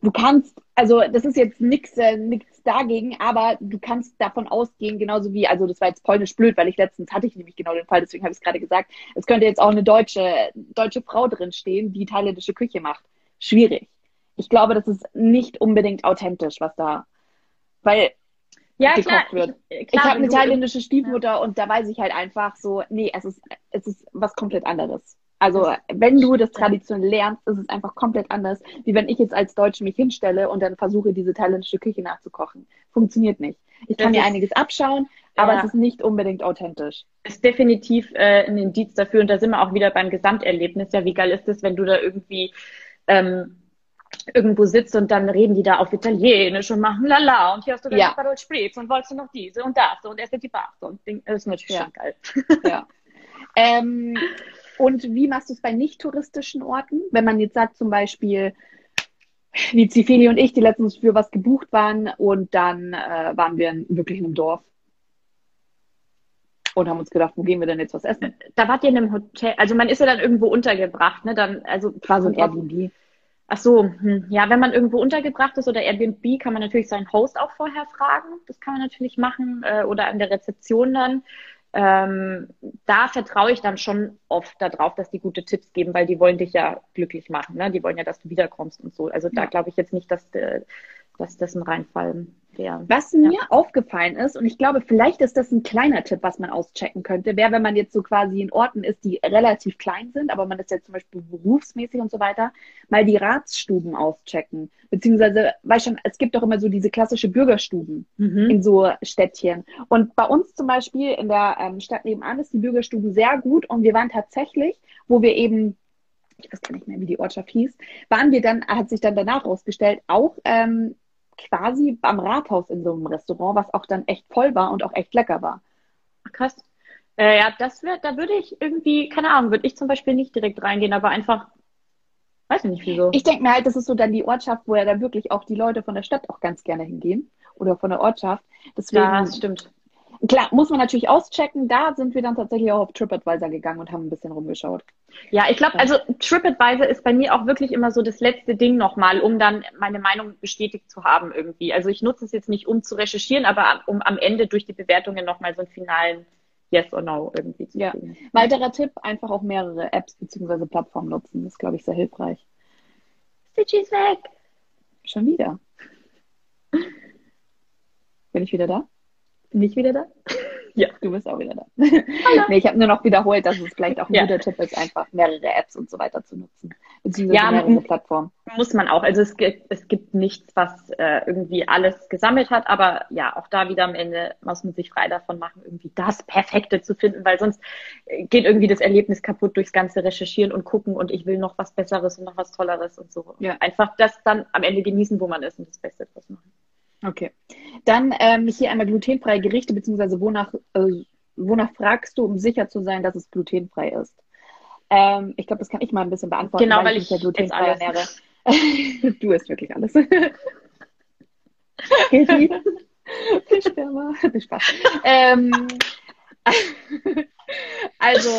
Du 0.03 0.13
kannst, 0.13 0.57
also 0.75 1.01
das 1.01 1.25
ist 1.25 1.37
jetzt 1.37 1.61
nichts 1.61 1.97
äh, 1.97 2.39
dagegen, 2.65 3.17
aber 3.19 3.57
du 3.61 3.79
kannst 3.79 4.15
davon 4.21 4.47
ausgehen, 4.47 4.99
genauso 4.99 5.33
wie, 5.33 5.47
also 5.49 5.67
das 5.67 5.81
war 5.81 5.89
jetzt 5.89 6.05
polnisch 6.05 6.37
blöd, 6.37 6.57
weil 6.57 6.69
ich 6.69 6.77
letztens 6.77 7.11
hatte 7.13 7.27
ich 7.27 7.35
nämlich 7.35 7.57
genau 7.57 7.75
den 7.75 7.87
Fall, 7.87 8.03
deswegen 8.03 8.23
habe 8.23 8.33
ich 8.33 8.39
es 8.39 8.43
gerade 8.43 8.61
gesagt, 8.61 8.93
es 9.15 9.27
könnte 9.27 9.47
jetzt 9.47 9.61
auch 9.61 9.71
eine 9.71 9.83
deutsche, 9.83 10.51
deutsche 10.55 11.03
Frau 11.03 11.29
drin 11.29 11.51
stehen, 11.51 11.93
die 11.93 12.07
thailändische 12.07 12.55
Küche 12.55 12.81
macht. 12.81 13.05
Schwierig. 13.39 13.89
Ich 14.37 14.49
glaube, 14.49 14.75
das 14.75 14.87
ist 14.87 15.05
nicht 15.15 15.61
unbedingt 15.61 16.05
authentisch, 16.05 16.61
was 16.61 16.75
da, 16.77 17.07
weil 17.87 18.11
ja, 18.79 18.95
gekocht 18.95 19.29
klar, 19.29 19.33
wird. 19.33 19.57
Ich, 19.69 19.79
äh, 19.79 19.87
ich 19.91 19.99
habe 19.99 20.17
eine 20.17 20.29
thailändische 20.29 20.81
Stiefmutter 20.81 21.29
ja. 21.29 21.37
und 21.37 21.57
da 21.57 21.69
weiß 21.69 21.89
ich 21.89 21.99
halt 21.99 22.15
einfach 22.15 22.57
so, 22.57 22.83
nee, 22.91 23.11
es 23.15 23.25
ist, 23.25 23.41
es 23.71 23.87
ist 23.87 24.05
was 24.13 24.35
komplett 24.35 24.67
anderes. 24.67 25.17
Also 25.39 25.75
wenn 25.93 26.21
du 26.21 26.37
das 26.37 26.51
traditionell 26.51 27.11
lernst, 27.11 27.47
ist 27.47 27.59
es 27.59 27.69
einfach 27.69 27.95
komplett 27.95 28.31
anders, 28.31 28.61
wie 28.85 28.95
wenn 28.95 29.09
ich 29.09 29.19
jetzt 29.19 29.35
als 29.35 29.55
Deutsche 29.55 29.85
mich 29.85 29.95
hinstelle 29.97 30.49
und 30.49 30.61
dann 30.61 30.77
versuche, 30.77 31.13
diese 31.13 31.35
thailändische 31.35 31.79
Küche 31.79 32.01
nachzukochen. 32.01 32.67
Funktioniert 32.91 33.39
nicht. 33.39 33.61
Ich 33.87 33.99
kann 33.99 34.13
das 34.13 34.17
mir 34.17 34.23
ist, 34.23 34.27
einiges 34.27 34.53
abschauen, 34.53 35.09
aber 35.35 35.53
ja. 35.53 35.59
es 35.59 35.67
ist 35.67 35.75
nicht 35.75 36.03
unbedingt 36.03 36.43
authentisch. 36.43 37.05
Ist 37.25 37.45
definitiv 37.45 38.11
äh, 38.15 38.47
ein 38.47 38.57
Indiz 38.57 38.95
dafür 38.95 39.21
und 39.21 39.29
da 39.29 39.39
sind 39.39 39.51
wir 39.51 39.61
auch 39.61 39.75
wieder 39.75 39.91
beim 39.91 40.09
Gesamterlebnis. 40.09 40.89
Ja, 40.93 41.05
wie 41.05 41.15
geil 41.15 41.31
ist 41.31 41.47
es, 41.49 41.63
wenn 41.63 41.77
du 41.77 41.85
da 41.85 41.99
irgendwie 41.99 42.53
ähm, 43.07 43.59
irgendwo 44.35 44.65
sitzt 44.65 44.97
und 44.97 45.11
dann 45.11 45.29
reden 45.29 45.55
die 45.55 45.63
da 45.63 45.79
auf 45.79 45.93
Italienisch 45.93 46.71
und 46.71 46.81
machen 46.81 47.07
lala 47.07 47.55
und 47.55 47.65
hier 47.65 47.75
hast 47.75 47.85
du 47.85 47.89
deine 47.89 48.03
ja. 48.03 48.13
Parol 48.13 48.37
Spritz 48.37 48.77
und 48.77 48.89
wolltest 48.89 49.13
du 49.13 49.17
noch 49.17 49.31
diese 49.33 49.63
und 49.63 49.77
das 49.77 50.05
und 50.05 50.19
erst 50.19 50.33
die 50.43 50.49
Bart 50.49 50.75
und 50.81 51.05
Ding. 51.07 51.23
Das 51.25 51.37
ist 51.37 51.47
natürlich 51.47 51.77
ja. 51.77 51.83
schon 51.85 51.93
geil. 51.93 52.15
Ja. 52.65 52.87
ähm, 53.57 54.17
und 54.79 55.03
wie 55.05 55.29
machst 55.29 55.49
du 55.49 55.55
es 55.55 55.61
bei 55.61 55.73
nicht 55.73 56.01
touristischen 56.01 56.63
Orten? 56.63 57.03
Wenn 57.11 57.25
man 57.25 57.41
jetzt 57.41 57.55
sagt 57.55 57.77
zum 57.77 57.91
Beispiel, 57.91 58.53
wie 59.73 59.89
Zifeli 59.89 60.29
und 60.29 60.37
ich, 60.37 60.53
die 60.53 60.61
letztens 60.61 60.97
für 60.97 61.15
was 61.15 61.31
gebucht 61.31 61.69
waren 61.73 62.11
und 62.19 62.55
dann 62.55 62.93
äh, 62.93 63.37
waren 63.37 63.57
wir 63.57 63.71
in, 63.71 63.87
wirklich 63.89 64.19
in 64.19 64.27
einem 64.27 64.35
Dorf 64.35 64.61
und 66.75 66.89
haben 66.89 66.99
uns 66.99 67.11
gedacht, 67.11 67.33
wo 67.37 67.43
gehen 67.43 67.61
wir 67.61 67.67
denn 67.67 67.79
jetzt 67.79 67.95
was 67.95 68.05
essen? 68.05 68.35
Da 68.55 68.69
wart 68.69 68.85
ihr 68.85 68.91
in 68.91 68.99
einem 68.99 69.13
Hotel, 69.13 69.55
also 69.57 69.75
man 69.75 69.89
ist 69.89 70.01
ja 70.01 70.07
dann 70.07 70.21
irgendwo 70.21 70.49
untergebracht, 70.49 71.25
ne? 71.25 71.35
Dann, 71.35 71.63
also 71.65 71.93
quasi 71.93 72.29
ein 72.29 72.35
Airbnb. 72.35 72.91
Ach 73.49 73.57
so, 73.59 73.85
hm. 73.85 74.27
ja, 74.29 74.51
wenn 74.51 74.59
man 74.59 74.73
irgendwo 74.73 75.01
untergebracht 75.01 75.57
ist 75.57 75.69
oder 75.69 75.83
Airbnb, 75.83 76.41
kann 76.41 76.53
man 76.53 76.63
natürlich 76.63 76.89
seinen 76.89 77.13
Host 77.13 77.39
auch 77.39 77.53
vorher 77.53 77.87
fragen. 77.87 78.29
Das 78.47 78.59
kann 78.61 78.75
man 78.75 78.83
natürlich 78.83 79.19
machen 79.19 79.63
äh, 79.65 79.85
oder 79.85 80.09
an 80.09 80.19
der 80.19 80.31
Rezeption 80.31 80.93
dann. 80.95 81.23
Ähm, 81.73 82.49
da 82.87 83.07
vertraue 83.09 83.53
ich 83.53 83.61
dann 83.61 83.77
schon 83.77 84.19
oft 84.29 84.61
darauf, 84.61 84.95
dass 84.95 85.11
die 85.11 85.21
gute 85.21 85.45
Tipps 85.45 85.73
geben, 85.75 85.93
weil 85.95 86.07
die 86.07 86.19
wollen 86.19 86.39
dich 86.39 86.55
ja 86.55 86.81
glücklich 86.95 87.29
machen. 87.29 87.57
Ne? 87.57 87.71
Die 87.71 87.83
wollen 87.83 87.99
ja, 87.99 88.05
dass 88.05 88.19
du 88.19 88.31
wiederkommst 88.31 88.81
und 88.81 88.95
so. 88.95 89.09
Also 89.09 89.29
da 89.33 89.45
glaube 89.45 89.69
ich 89.69 89.77
jetzt 89.77 89.93
nicht, 89.93 90.11
dass, 90.11 90.27
äh, 90.35 90.63
dass 91.17 91.37
das 91.37 91.55
ein 91.55 91.63
Reinfall 91.63 92.27
ja. 92.59 92.83
Was 92.89 93.13
mir 93.13 93.33
ja. 93.33 93.41
aufgefallen 93.51 94.17
ist, 94.17 94.37
und 94.37 94.47
ich 94.47 94.59
glaube, 94.59 94.81
vielleicht 94.81 95.21
ist 95.21 95.37
das 95.37 95.53
ein 95.53 95.63
kleiner 95.63 96.03
Tipp, 96.05 96.21
was 96.23 96.39
man 96.39 96.51
auschecken 96.51 97.03
könnte, 97.03 97.37
wäre, 97.37 97.53
wenn 97.53 97.63
man 97.63 97.77
jetzt 97.77 97.93
so 97.93 98.03
quasi 98.03 98.41
in 98.41 98.53
Orten 98.53 98.85
ist, 98.85 99.05
die 99.05 99.21
relativ 99.25 99.79
klein 99.79 100.11
sind, 100.13 100.31
aber 100.31 100.47
man 100.47 100.59
ist 100.59 100.71
jetzt 100.71 100.87
zum 100.87 100.95
Beispiel 100.95 101.23
berufsmäßig 101.23 102.01
und 102.01 102.11
so 102.11 102.19
weiter, 102.19 102.53
mal 102.89 103.05
die 103.05 103.17
Ratsstuben 103.17 103.95
auschecken. 103.95 104.71
Beziehungsweise, 104.91 105.53
weil 105.63 105.81
schon, 105.81 105.99
es 106.05 106.19
gibt 106.19 106.35
doch 106.35 106.43
immer 106.43 106.59
so 106.59 106.69
diese 106.69 106.91
klassische 106.91 107.29
Bürgerstuben 107.29 108.07
mhm. 108.17 108.51
in 108.51 108.63
so 108.63 108.91
Städtchen. 109.03 109.65
Und 109.89 110.15
bei 110.17 110.25
uns 110.25 110.55
zum 110.55 110.67
Beispiel 110.67 111.13
in 111.13 111.29
der 111.29 111.57
ähm, 111.61 111.81
Stadt 111.81 112.05
nebenan 112.05 112.39
ist 112.39 112.53
die 112.53 112.59
Bürgerstuben 112.59 113.13
sehr 113.13 113.39
gut 113.39 113.69
und 113.69 113.83
wir 113.83 113.95
waren 113.95 114.09
tatsächlich, 114.09 114.81
wo 115.09 115.23
wir 115.23 115.35
eben 115.35 115.77
ich 116.39 116.53
weiß 116.53 116.61
gar 116.61 116.75
nicht 116.75 116.87
mehr, 116.87 117.01
wie 117.01 117.07
die 117.07 117.19
Ortschaft 117.19 117.49
hieß, 117.49 117.75
waren 118.11 118.31
wir 118.31 118.43
dann, 118.43 118.63
hat 118.67 118.91
sich 118.91 119.01
dann 119.01 119.17
danach 119.17 119.45
herausgestellt, 119.45 120.01
auch 120.07 120.37
ähm, 120.45 120.95
quasi 121.37 121.99
am 122.03 122.21
Rathaus 122.21 122.71
in 122.71 122.83
so 122.83 122.93
einem 122.93 123.07
Restaurant, 123.07 123.57
was 123.57 123.73
auch 123.75 123.87
dann 123.87 124.07
echt 124.07 124.25
voll 124.31 124.55
war 124.55 124.71
und 124.73 124.83
auch 124.83 124.95
echt 124.95 125.15
lecker 125.15 125.43
war. 125.43 125.63
Krass. 126.33 126.57
Äh, 127.17 127.39
ja, 127.39 127.53
das 127.59 127.83
wird, 127.83 128.05
da 128.05 128.17
würde 128.17 128.35
ich 128.35 128.61
irgendwie, 128.61 129.09
keine 129.09 129.31
Ahnung, 129.31 129.51
würde 129.51 129.67
ich 129.67 129.77
zum 129.77 129.89
Beispiel 129.89 130.15
nicht 130.15 130.35
direkt 130.35 130.63
reingehen, 130.63 130.93
aber 130.93 131.09
einfach, 131.09 131.47
weiß 132.49 132.65
ich 132.65 132.71
nicht 132.71 132.87
wieso. 132.87 133.11
Ich 133.13 133.23
denke 133.23 133.43
mir 133.43 133.53
halt, 133.53 133.67
das 133.67 133.77
ist 133.77 133.87
so 133.87 133.95
dann 133.95 134.13
die 134.13 134.25
Ortschaft, 134.25 134.63
wo 134.67 134.77
ja 134.77 134.85
da 134.85 135.01
wirklich 135.01 135.31
auch 135.31 135.45
die 135.45 135.55
Leute 135.55 135.83
von 135.83 135.95
der 135.95 136.03
Stadt 136.03 136.29
auch 136.29 136.41
ganz 136.41 136.63
gerne 136.63 136.85
hingehen 136.85 137.31
oder 137.55 137.77
von 137.77 137.91
der 137.91 138.01
Ortschaft. 138.01 138.45
Deswegen, 138.77 139.05
ja, 139.05 139.21
das 139.23 139.37
stimmt. 139.37 139.73
Klar, 140.29 140.49
muss 140.53 140.71
man 140.71 140.79
natürlich 140.79 141.09
auschecken. 141.09 141.69
Da 141.69 141.95
sind 141.95 142.15
wir 142.15 142.23
dann 142.23 142.37
tatsächlich 142.37 142.73
auch 142.73 142.81
auf 142.81 142.93
TripAdvisor 142.93 143.49
gegangen 143.49 143.81
und 143.81 143.93
haben 143.93 144.07
ein 144.07 144.11
bisschen 144.11 144.33
rumgeschaut. 144.33 144.85
Ja, 145.31 145.45
ich 145.51 145.57
glaube, 145.57 145.79
also 145.79 145.97
TripAdvisor 146.19 146.87
ist 146.87 147.05
bei 147.05 147.13
mir 147.13 147.35
auch 147.35 147.47
wirklich 147.47 147.73
immer 147.73 147.91
so 147.91 148.03
das 148.03 148.21
letzte 148.21 148.57
Ding 148.57 148.77
nochmal, 148.77 149.21
um 149.21 149.39
dann 149.39 149.65
meine 149.79 149.99
Meinung 149.99 150.39
bestätigt 150.41 150.91
zu 150.91 151.05
haben 151.05 151.33
irgendwie. 151.33 151.73
Also 151.73 151.89
ich 151.89 152.03
nutze 152.03 152.25
es 152.25 152.33
jetzt 152.33 152.49
nicht, 152.49 152.67
um 152.67 152.83
zu 152.83 152.95
recherchieren, 152.95 153.45
aber 153.45 153.83
um 153.87 154.03
am 154.03 154.19
Ende 154.19 154.47
durch 154.47 154.67
die 154.67 154.73
Bewertungen 154.73 155.25
nochmal 155.25 155.55
so 155.55 155.63
einen 155.63 155.71
finalen 155.71 156.27
Yes 156.71 156.93
or 156.93 157.03
No 157.03 157.33
irgendwie 157.37 157.69
zu 157.69 157.79
ja. 157.79 157.91
kriegen. 157.91 158.17
Weiterer 158.33 158.73
Tipp, 158.73 158.93
einfach 159.03 159.31
auch 159.31 159.43
mehrere 159.43 159.93
Apps 159.93 160.17
bzw. 160.17 160.67
Plattformen 160.67 161.09
nutzen. 161.09 161.45
Das 161.45 161.55
ist, 161.55 161.59
glaube 161.59 161.77
ich, 161.77 161.85
sehr 161.85 161.95
hilfreich. 161.95 162.45
Stitchy 163.53 163.79
ist 163.79 163.93
weg. 163.93 164.19
Schon 165.05 165.27
wieder. 165.27 165.59
Bin 168.33 168.43
ich 168.43 168.53
wieder 168.53 168.67
da? 168.67 168.89
Bin 169.51 169.63
ich 169.63 169.77
wieder 169.77 169.93
da? 169.93 170.07
Ja, 170.79 170.89
du 171.01 171.11
bist 171.11 171.27
auch 171.27 171.39
wieder 171.39 171.55
da. 171.55 171.65
Hallo. 171.79 172.43
nee, 172.51 172.59
ich 172.59 172.67
habe 172.67 172.77
nur 172.77 172.87
noch 172.87 173.03
wiederholt, 173.03 173.47
dass 173.47 173.59
es 173.59 173.73
vielleicht 173.73 173.99
auch 173.99 174.11
ein 174.11 174.15
ja. 174.15 174.27
guter 174.27 174.41
Tipp 174.41 174.59
ist, 174.59 174.77
einfach 174.77 175.11
mehrere 175.11 175.47
Apps 175.57 175.75
und 175.75 175.89
so 175.89 175.99
weiter 175.99 176.23
zu 176.23 176.37
nutzen. 176.37 176.69
Beziehungsweise 177.03 177.43
ja, 177.43 177.51
mehrere 177.51 177.81
Plattformen. 177.81 178.31
Muss 178.59 178.75
man 178.75 178.87
auch. 178.87 179.03
Also 179.03 179.23
es 179.23 179.39
gibt, 179.39 179.63
es 179.71 179.89
gibt 179.89 180.13
nichts, 180.13 180.55
was 180.55 180.91
äh, 180.99 181.23
irgendwie 181.27 181.67
alles 181.67 182.11
gesammelt 182.11 182.51
hat, 182.51 182.67
aber 182.67 183.07
ja, 183.09 183.35
auch 183.37 183.49
da 183.49 183.71
wieder 183.71 183.85
am 183.85 183.95
Ende 183.95 184.35
muss 184.43 184.65
man 184.65 184.75
sich 184.75 184.91
frei 184.91 185.09
davon 185.09 185.39
machen, 185.39 185.63
irgendwie 185.65 185.91
das 185.95 186.23
Perfekte 186.25 186.83
zu 186.83 186.95
finden, 186.95 187.25
weil 187.25 187.39
sonst 187.39 187.59
äh, 188.05 188.25
geht 188.27 188.45
irgendwie 188.45 188.69
das 188.69 188.81
Erlebnis 188.81 189.23
kaputt 189.23 189.57
durchs 189.57 189.73
ganze 189.73 190.05
Recherchieren 190.05 190.53
und 190.53 190.65
gucken 190.65 190.95
und 190.95 191.11
ich 191.11 191.25
will 191.25 191.39
noch 191.39 191.57
was 191.57 191.73
Besseres 191.73 192.19
und 192.19 192.25
noch 192.27 192.37
was 192.37 192.53
Tolleres 192.53 192.99
und 192.99 193.11
so. 193.11 193.35
Ja. 193.39 193.57
Einfach 193.61 193.97
das 193.97 194.13
dann 194.25 194.45
am 194.53 194.63
Ende 194.63 194.83
genießen, 194.83 195.19
wo 195.21 195.27
man 195.27 195.43
ist 195.43 195.59
und 195.59 195.71
das 195.71 195.79
Beste 195.79 196.07
draus 196.13 196.29
machen. 196.29 196.53
Okay. 197.05 197.31
Dann 197.85 198.15
ähm, 198.19 198.49
hier 198.49 198.71
einmal 198.71 198.87
glutenfreie 198.87 199.41
Gerichte, 199.41 199.75
beziehungsweise 199.75 200.21
wonach, 200.21 200.55
äh, 200.75 201.05
wonach 201.37 201.73
fragst 201.75 202.19
du, 202.19 202.25
um 202.25 202.39
sicher 202.39 202.69
zu 202.69 202.83
sein, 202.83 203.03
dass 203.03 203.15
es 203.17 203.31
glutenfrei 203.31 203.91
ist? 203.91 204.15
Ähm, 204.89 205.35
ich 205.37 205.47
glaube, 205.47 205.59
das 205.59 205.69
kann 205.69 205.81
ich 205.81 205.93
mal 205.93 206.03
ein 206.03 206.11
bisschen 206.11 206.31
beantworten. 206.31 206.65
Genau, 206.65 206.79
weil, 206.79 206.87
weil 206.87 206.97
ich, 206.97 207.05
ich 207.05 207.11
ja 207.11 207.19
glutenfrei 207.19 207.67
ernähre. 207.67 208.07
du 209.21 209.33
isst 209.33 209.49
wirklich 209.49 209.75
alles. 209.75 209.93
Sperma. 213.61 214.15
Spaß. 214.39 214.75
ähm, 215.05 215.69
also, 217.99 218.31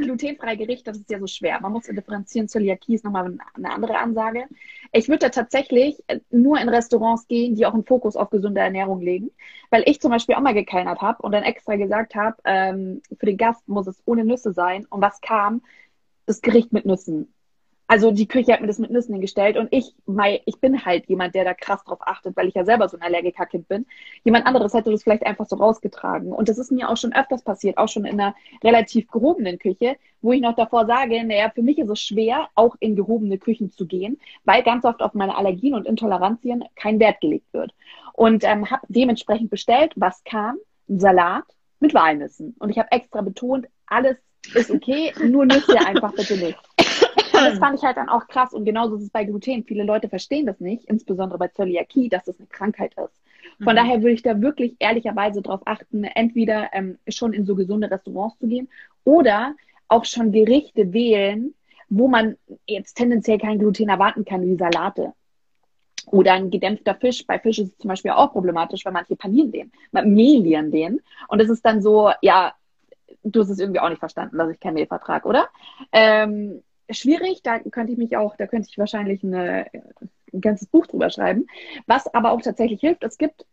glutenfreie 0.00 0.56
Gericht, 0.56 0.86
das 0.86 0.98
ist 0.98 1.10
ja 1.10 1.18
so 1.18 1.26
schwer. 1.26 1.60
Man 1.60 1.72
muss 1.72 1.86
differenzieren. 1.86 2.48
Zöliakie 2.48 2.94
ist 2.94 3.04
nochmal 3.04 3.38
eine 3.54 3.70
andere 3.70 3.98
Ansage. 3.98 4.46
Ich 4.92 5.08
würde 5.08 5.20
da 5.20 5.28
tatsächlich 5.30 6.02
nur 6.30 6.60
in 6.60 6.68
Restaurants 6.68 7.26
gehen, 7.26 7.54
die 7.54 7.64
auch 7.64 7.72
einen 7.72 7.84
Fokus 7.86 8.14
auf 8.14 8.28
gesunde 8.30 8.60
Ernährung 8.60 9.00
legen. 9.00 9.30
Weil 9.70 9.84
ich 9.86 10.00
zum 10.00 10.10
Beispiel 10.10 10.34
auch 10.34 10.40
mal 10.40 10.54
gekellnert 10.54 11.00
habe 11.00 11.22
und 11.22 11.32
dann 11.32 11.44
extra 11.44 11.76
gesagt 11.76 12.14
habe, 12.14 12.36
ähm, 12.44 13.02
für 13.18 13.26
den 13.26 13.38
Gast 13.38 13.66
muss 13.68 13.86
es 13.86 14.02
ohne 14.04 14.24
Nüsse 14.24 14.52
sein. 14.52 14.86
Und 14.90 15.00
was 15.00 15.20
kam? 15.22 15.62
Das 16.26 16.42
Gericht 16.42 16.72
mit 16.72 16.84
Nüssen. 16.86 17.32
Also 17.92 18.10
die 18.10 18.26
Küche 18.26 18.54
hat 18.54 18.62
mir 18.62 18.68
das 18.68 18.78
mit 18.78 18.90
Nüssen 18.90 19.12
hingestellt 19.12 19.58
und 19.58 19.68
ich, 19.70 19.94
mein, 20.06 20.38
ich 20.46 20.58
bin 20.62 20.82
halt 20.86 21.10
jemand, 21.10 21.34
der 21.34 21.44
da 21.44 21.52
krass 21.52 21.84
drauf 21.84 21.98
achtet, 22.00 22.34
weil 22.38 22.48
ich 22.48 22.54
ja 22.54 22.64
selber 22.64 22.88
so 22.88 22.96
ein 22.96 23.02
Allergikerkind 23.02 23.68
bin. 23.68 23.84
Jemand 24.24 24.46
anderes 24.46 24.72
hätte 24.72 24.90
das 24.90 25.02
vielleicht 25.02 25.26
einfach 25.26 25.44
so 25.44 25.56
rausgetragen. 25.56 26.32
Und 26.32 26.48
das 26.48 26.56
ist 26.56 26.72
mir 26.72 26.88
auch 26.88 26.96
schon 26.96 27.12
öfters 27.12 27.42
passiert, 27.42 27.76
auch 27.76 27.88
schon 27.88 28.06
in 28.06 28.18
einer 28.18 28.34
relativ 28.64 29.08
gehobenen 29.08 29.58
Küche, 29.58 29.96
wo 30.22 30.32
ich 30.32 30.40
noch 30.40 30.56
davor 30.56 30.86
sage, 30.86 31.22
naja, 31.22 31.50
für 31.54 31.60
mich 31.60 31.78
ist 31.78 31.90
es 31.90 32.00
schwer, 32.00 32.48
auch 32.54 32.76
in 32.80 32.96
gehobene 32.96 33.36
Küchen 33.36 33.70
zu 33.70 33.86
gehen, 33.86 34.18
weil 34.44 34.62
ganz 34.62 34.86
oft 34.86 35.02
auf 35.02 35.12
meine 35.12 35.36
Allergien 35.36 35.74
und 35.74 35.86
Intoleranzien 35.86 36.64
kein 36.76 36.98
Wert 36.98 37.20
gelegt 37.20 37.52
wird. 37.52 37.74
Und 38.14 38.42
ähm, 38.44 38.70
habe 38.70 38.86
dementsprechend 38.88 39.50
bestellt, 39.50 39.92
was 39.96 40.24
kam? 40.24 40.56
Ein 40.88 40.98
Salat 40.98 41.44
mit 41.78 41.92
Walnüssen. 41.92 42.56
Und 42.58 42.70
ich 42.70 42.78
habe 42.78 42.90
extra 42.90 43.20
betont, 43.20 43.66
alles 43.84 44.16
ist 44.54 44.70
okay, 44.70 45.12
nur 45.22 45.44
Nüsse 45.44 45.78
einfach 45.86 46.14
bitte 46.14 46.38
nicht. 46.38 46.58
Und 47.44 47.50
das 47.50 47.58
fand 47.58 47.78
ich 47.78 47.84
halt 47.84 47.96
dann 47.96 48.08
auch 48.08 48.26
krass. 48.28 48.52
Und 48.52 48.64
genauso 48.64 48.96
ist 48.96 49.02
es 49.02 49.10
bei 49.10 49.24
Gluten. 49.24 49.64
Viele 49.64 49.84
Leute 49.84 50.08
verstehen 50.08 50.46
das 50.46 50.60
nicht, 50.60 50.84
insbesondere 50.86 51.38
bei 51.38 51.48
Zöliakie, 51.48 52.08
dass 52.08 52.24
das 52.24 52.38
eine 52.38 52.48
Krankheit 52.48 52.94
ist. 52.94 53.20
Von 53.62 53.74
mhm. 53.74 53.76
daher 53.76 54.02
würde 54.02 54.14
ich 54.14 54.22
da 54.22 54.40
wirklich 54.40 54.76
ehrlicherweise 54.78 55.42
darauf 55.42 55.62
achten, 55.66 56.04
entweder 56.04 56.70
ähm, 56.72 56.98
schon 57.08 57.32
in 57.32 57.44
so 57.44 57.54
gesunde 57.54 57.90
Restaurants 57.90 58.38
zu 58.38 58.46
gehen 58.46 58.68
oder 59.04 59.54
auch 59.88 60.04
schon 60.04 60.32
Gerichte 60.32 60.92
wählen, 60.92 61.54
wo 61.88 62.08
man 62.08 62.36
jetzt 62.66 62.94
tendenziell 62.94 63.38
kein 63.38 63.58
Gluten 63.58 63.88
erwarten 63.88 64.24
kann, 64.24 64.42
wie 64.42 64.56
Salate. 64.56 65.12
Oder 66.06 66.32
ein 66.32 66.50
gedämpfter 66.50 66.94
Fisch. 66.94 67.26
Bei 67.26 67.38
Fisch 67.38 67.58
ist 67.58 67.72
es 67.72 67.78
zum 67.78 67.88
Beispiel 67.88 68.10
auch 68.12 68.32
problematisch, 68.32 68.84
weil 68.84 68.92
manche 68.92 69.14
panieren 69.14 69.52
den, 69.52 69.72
mehlieren 69.92 70.70
den. 70.70 71.00
Und 71.28 71.40
es 71.40 71.50
ist 71.50 71.64
dann 71.64 71.82
so, 71.82 72.10
ja, 72.22 72.54
du 73.22 73.40
hast 73.40 73.50
es 73.50 73.60
irgendwie 73.60 73.80
auch 73.80 73.88
nicht 73.88 74.00
verstanden, 74.00 74.38
dass 74.38 74.50
ich 74.50 74.58
kein 74.58 74.74
Mehl 74.74 74.86
vertrage, 74.86 75.28
oder? 75.28 75.48
Ähm, 75.92 76.62
schwierig, 76.92 77.42
da 77.42 77.58
könnte 77.58 77.92
ich 77.92 77.98
mich 77.98 78.16
auch, 78.16 78.36
da 78.36 78.46
könnte 78.46 78.68
ich 78.70 78.78
wahrscheinlich 78.78 79.22
eine, 79.22 79.66
ein 80.32 80.40
ganzes 80.40 80.68
Buch 80.68 80.86
drüber 80.86 81.10
schreiben. 81.10 81.46
Was 81.86 82.12
aber 82.14 82.32
auch 82.32 82.42
tatsächlich 82.42 82.80
hilft, 82.80 83.04
es 83.04 83.18
gibt 83.18 83.46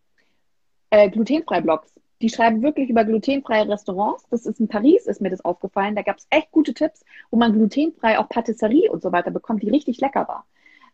äh, 0.89 1.09
glutenfreie 1.09 1.61
Blogs. 1.61 1.93
Die 2.21 2.29
schreiben 2.29 2.61
wirklich 2.61 2.89
über 2.89 3.05
glutenfreie 3.05 3.67
Restaurants. 3.67 4.27
Das 4.29 4.45
ist 4.45 4.59
in 4.59 4.67
Paris, 4.67 5.05
ist 5.05 5.21
mir 5.21 5.29
das 5.29 5.45
aufgefallen. 5.45 5.95
Da 5.95 6.01
gab 6.01 6.17
es 6.17 6.27
echt 6.29 6.51
gute 6.51 6.73
Tipps, 6.73 7.03
wo 7.31 7.37
man 7.37 7.53
glutenfrei 7.53 8.19
auch 8.19 8.27
Patisserie 8.27 8.91
und 8.91 9.01
so 9.01 9.11
weiter 9.11 9.31
bekommt, 9.31 9.63
die 9.63 9.69
richtig 9.69 10.01
lecker 10.01 10.27
war. 10.27 10.45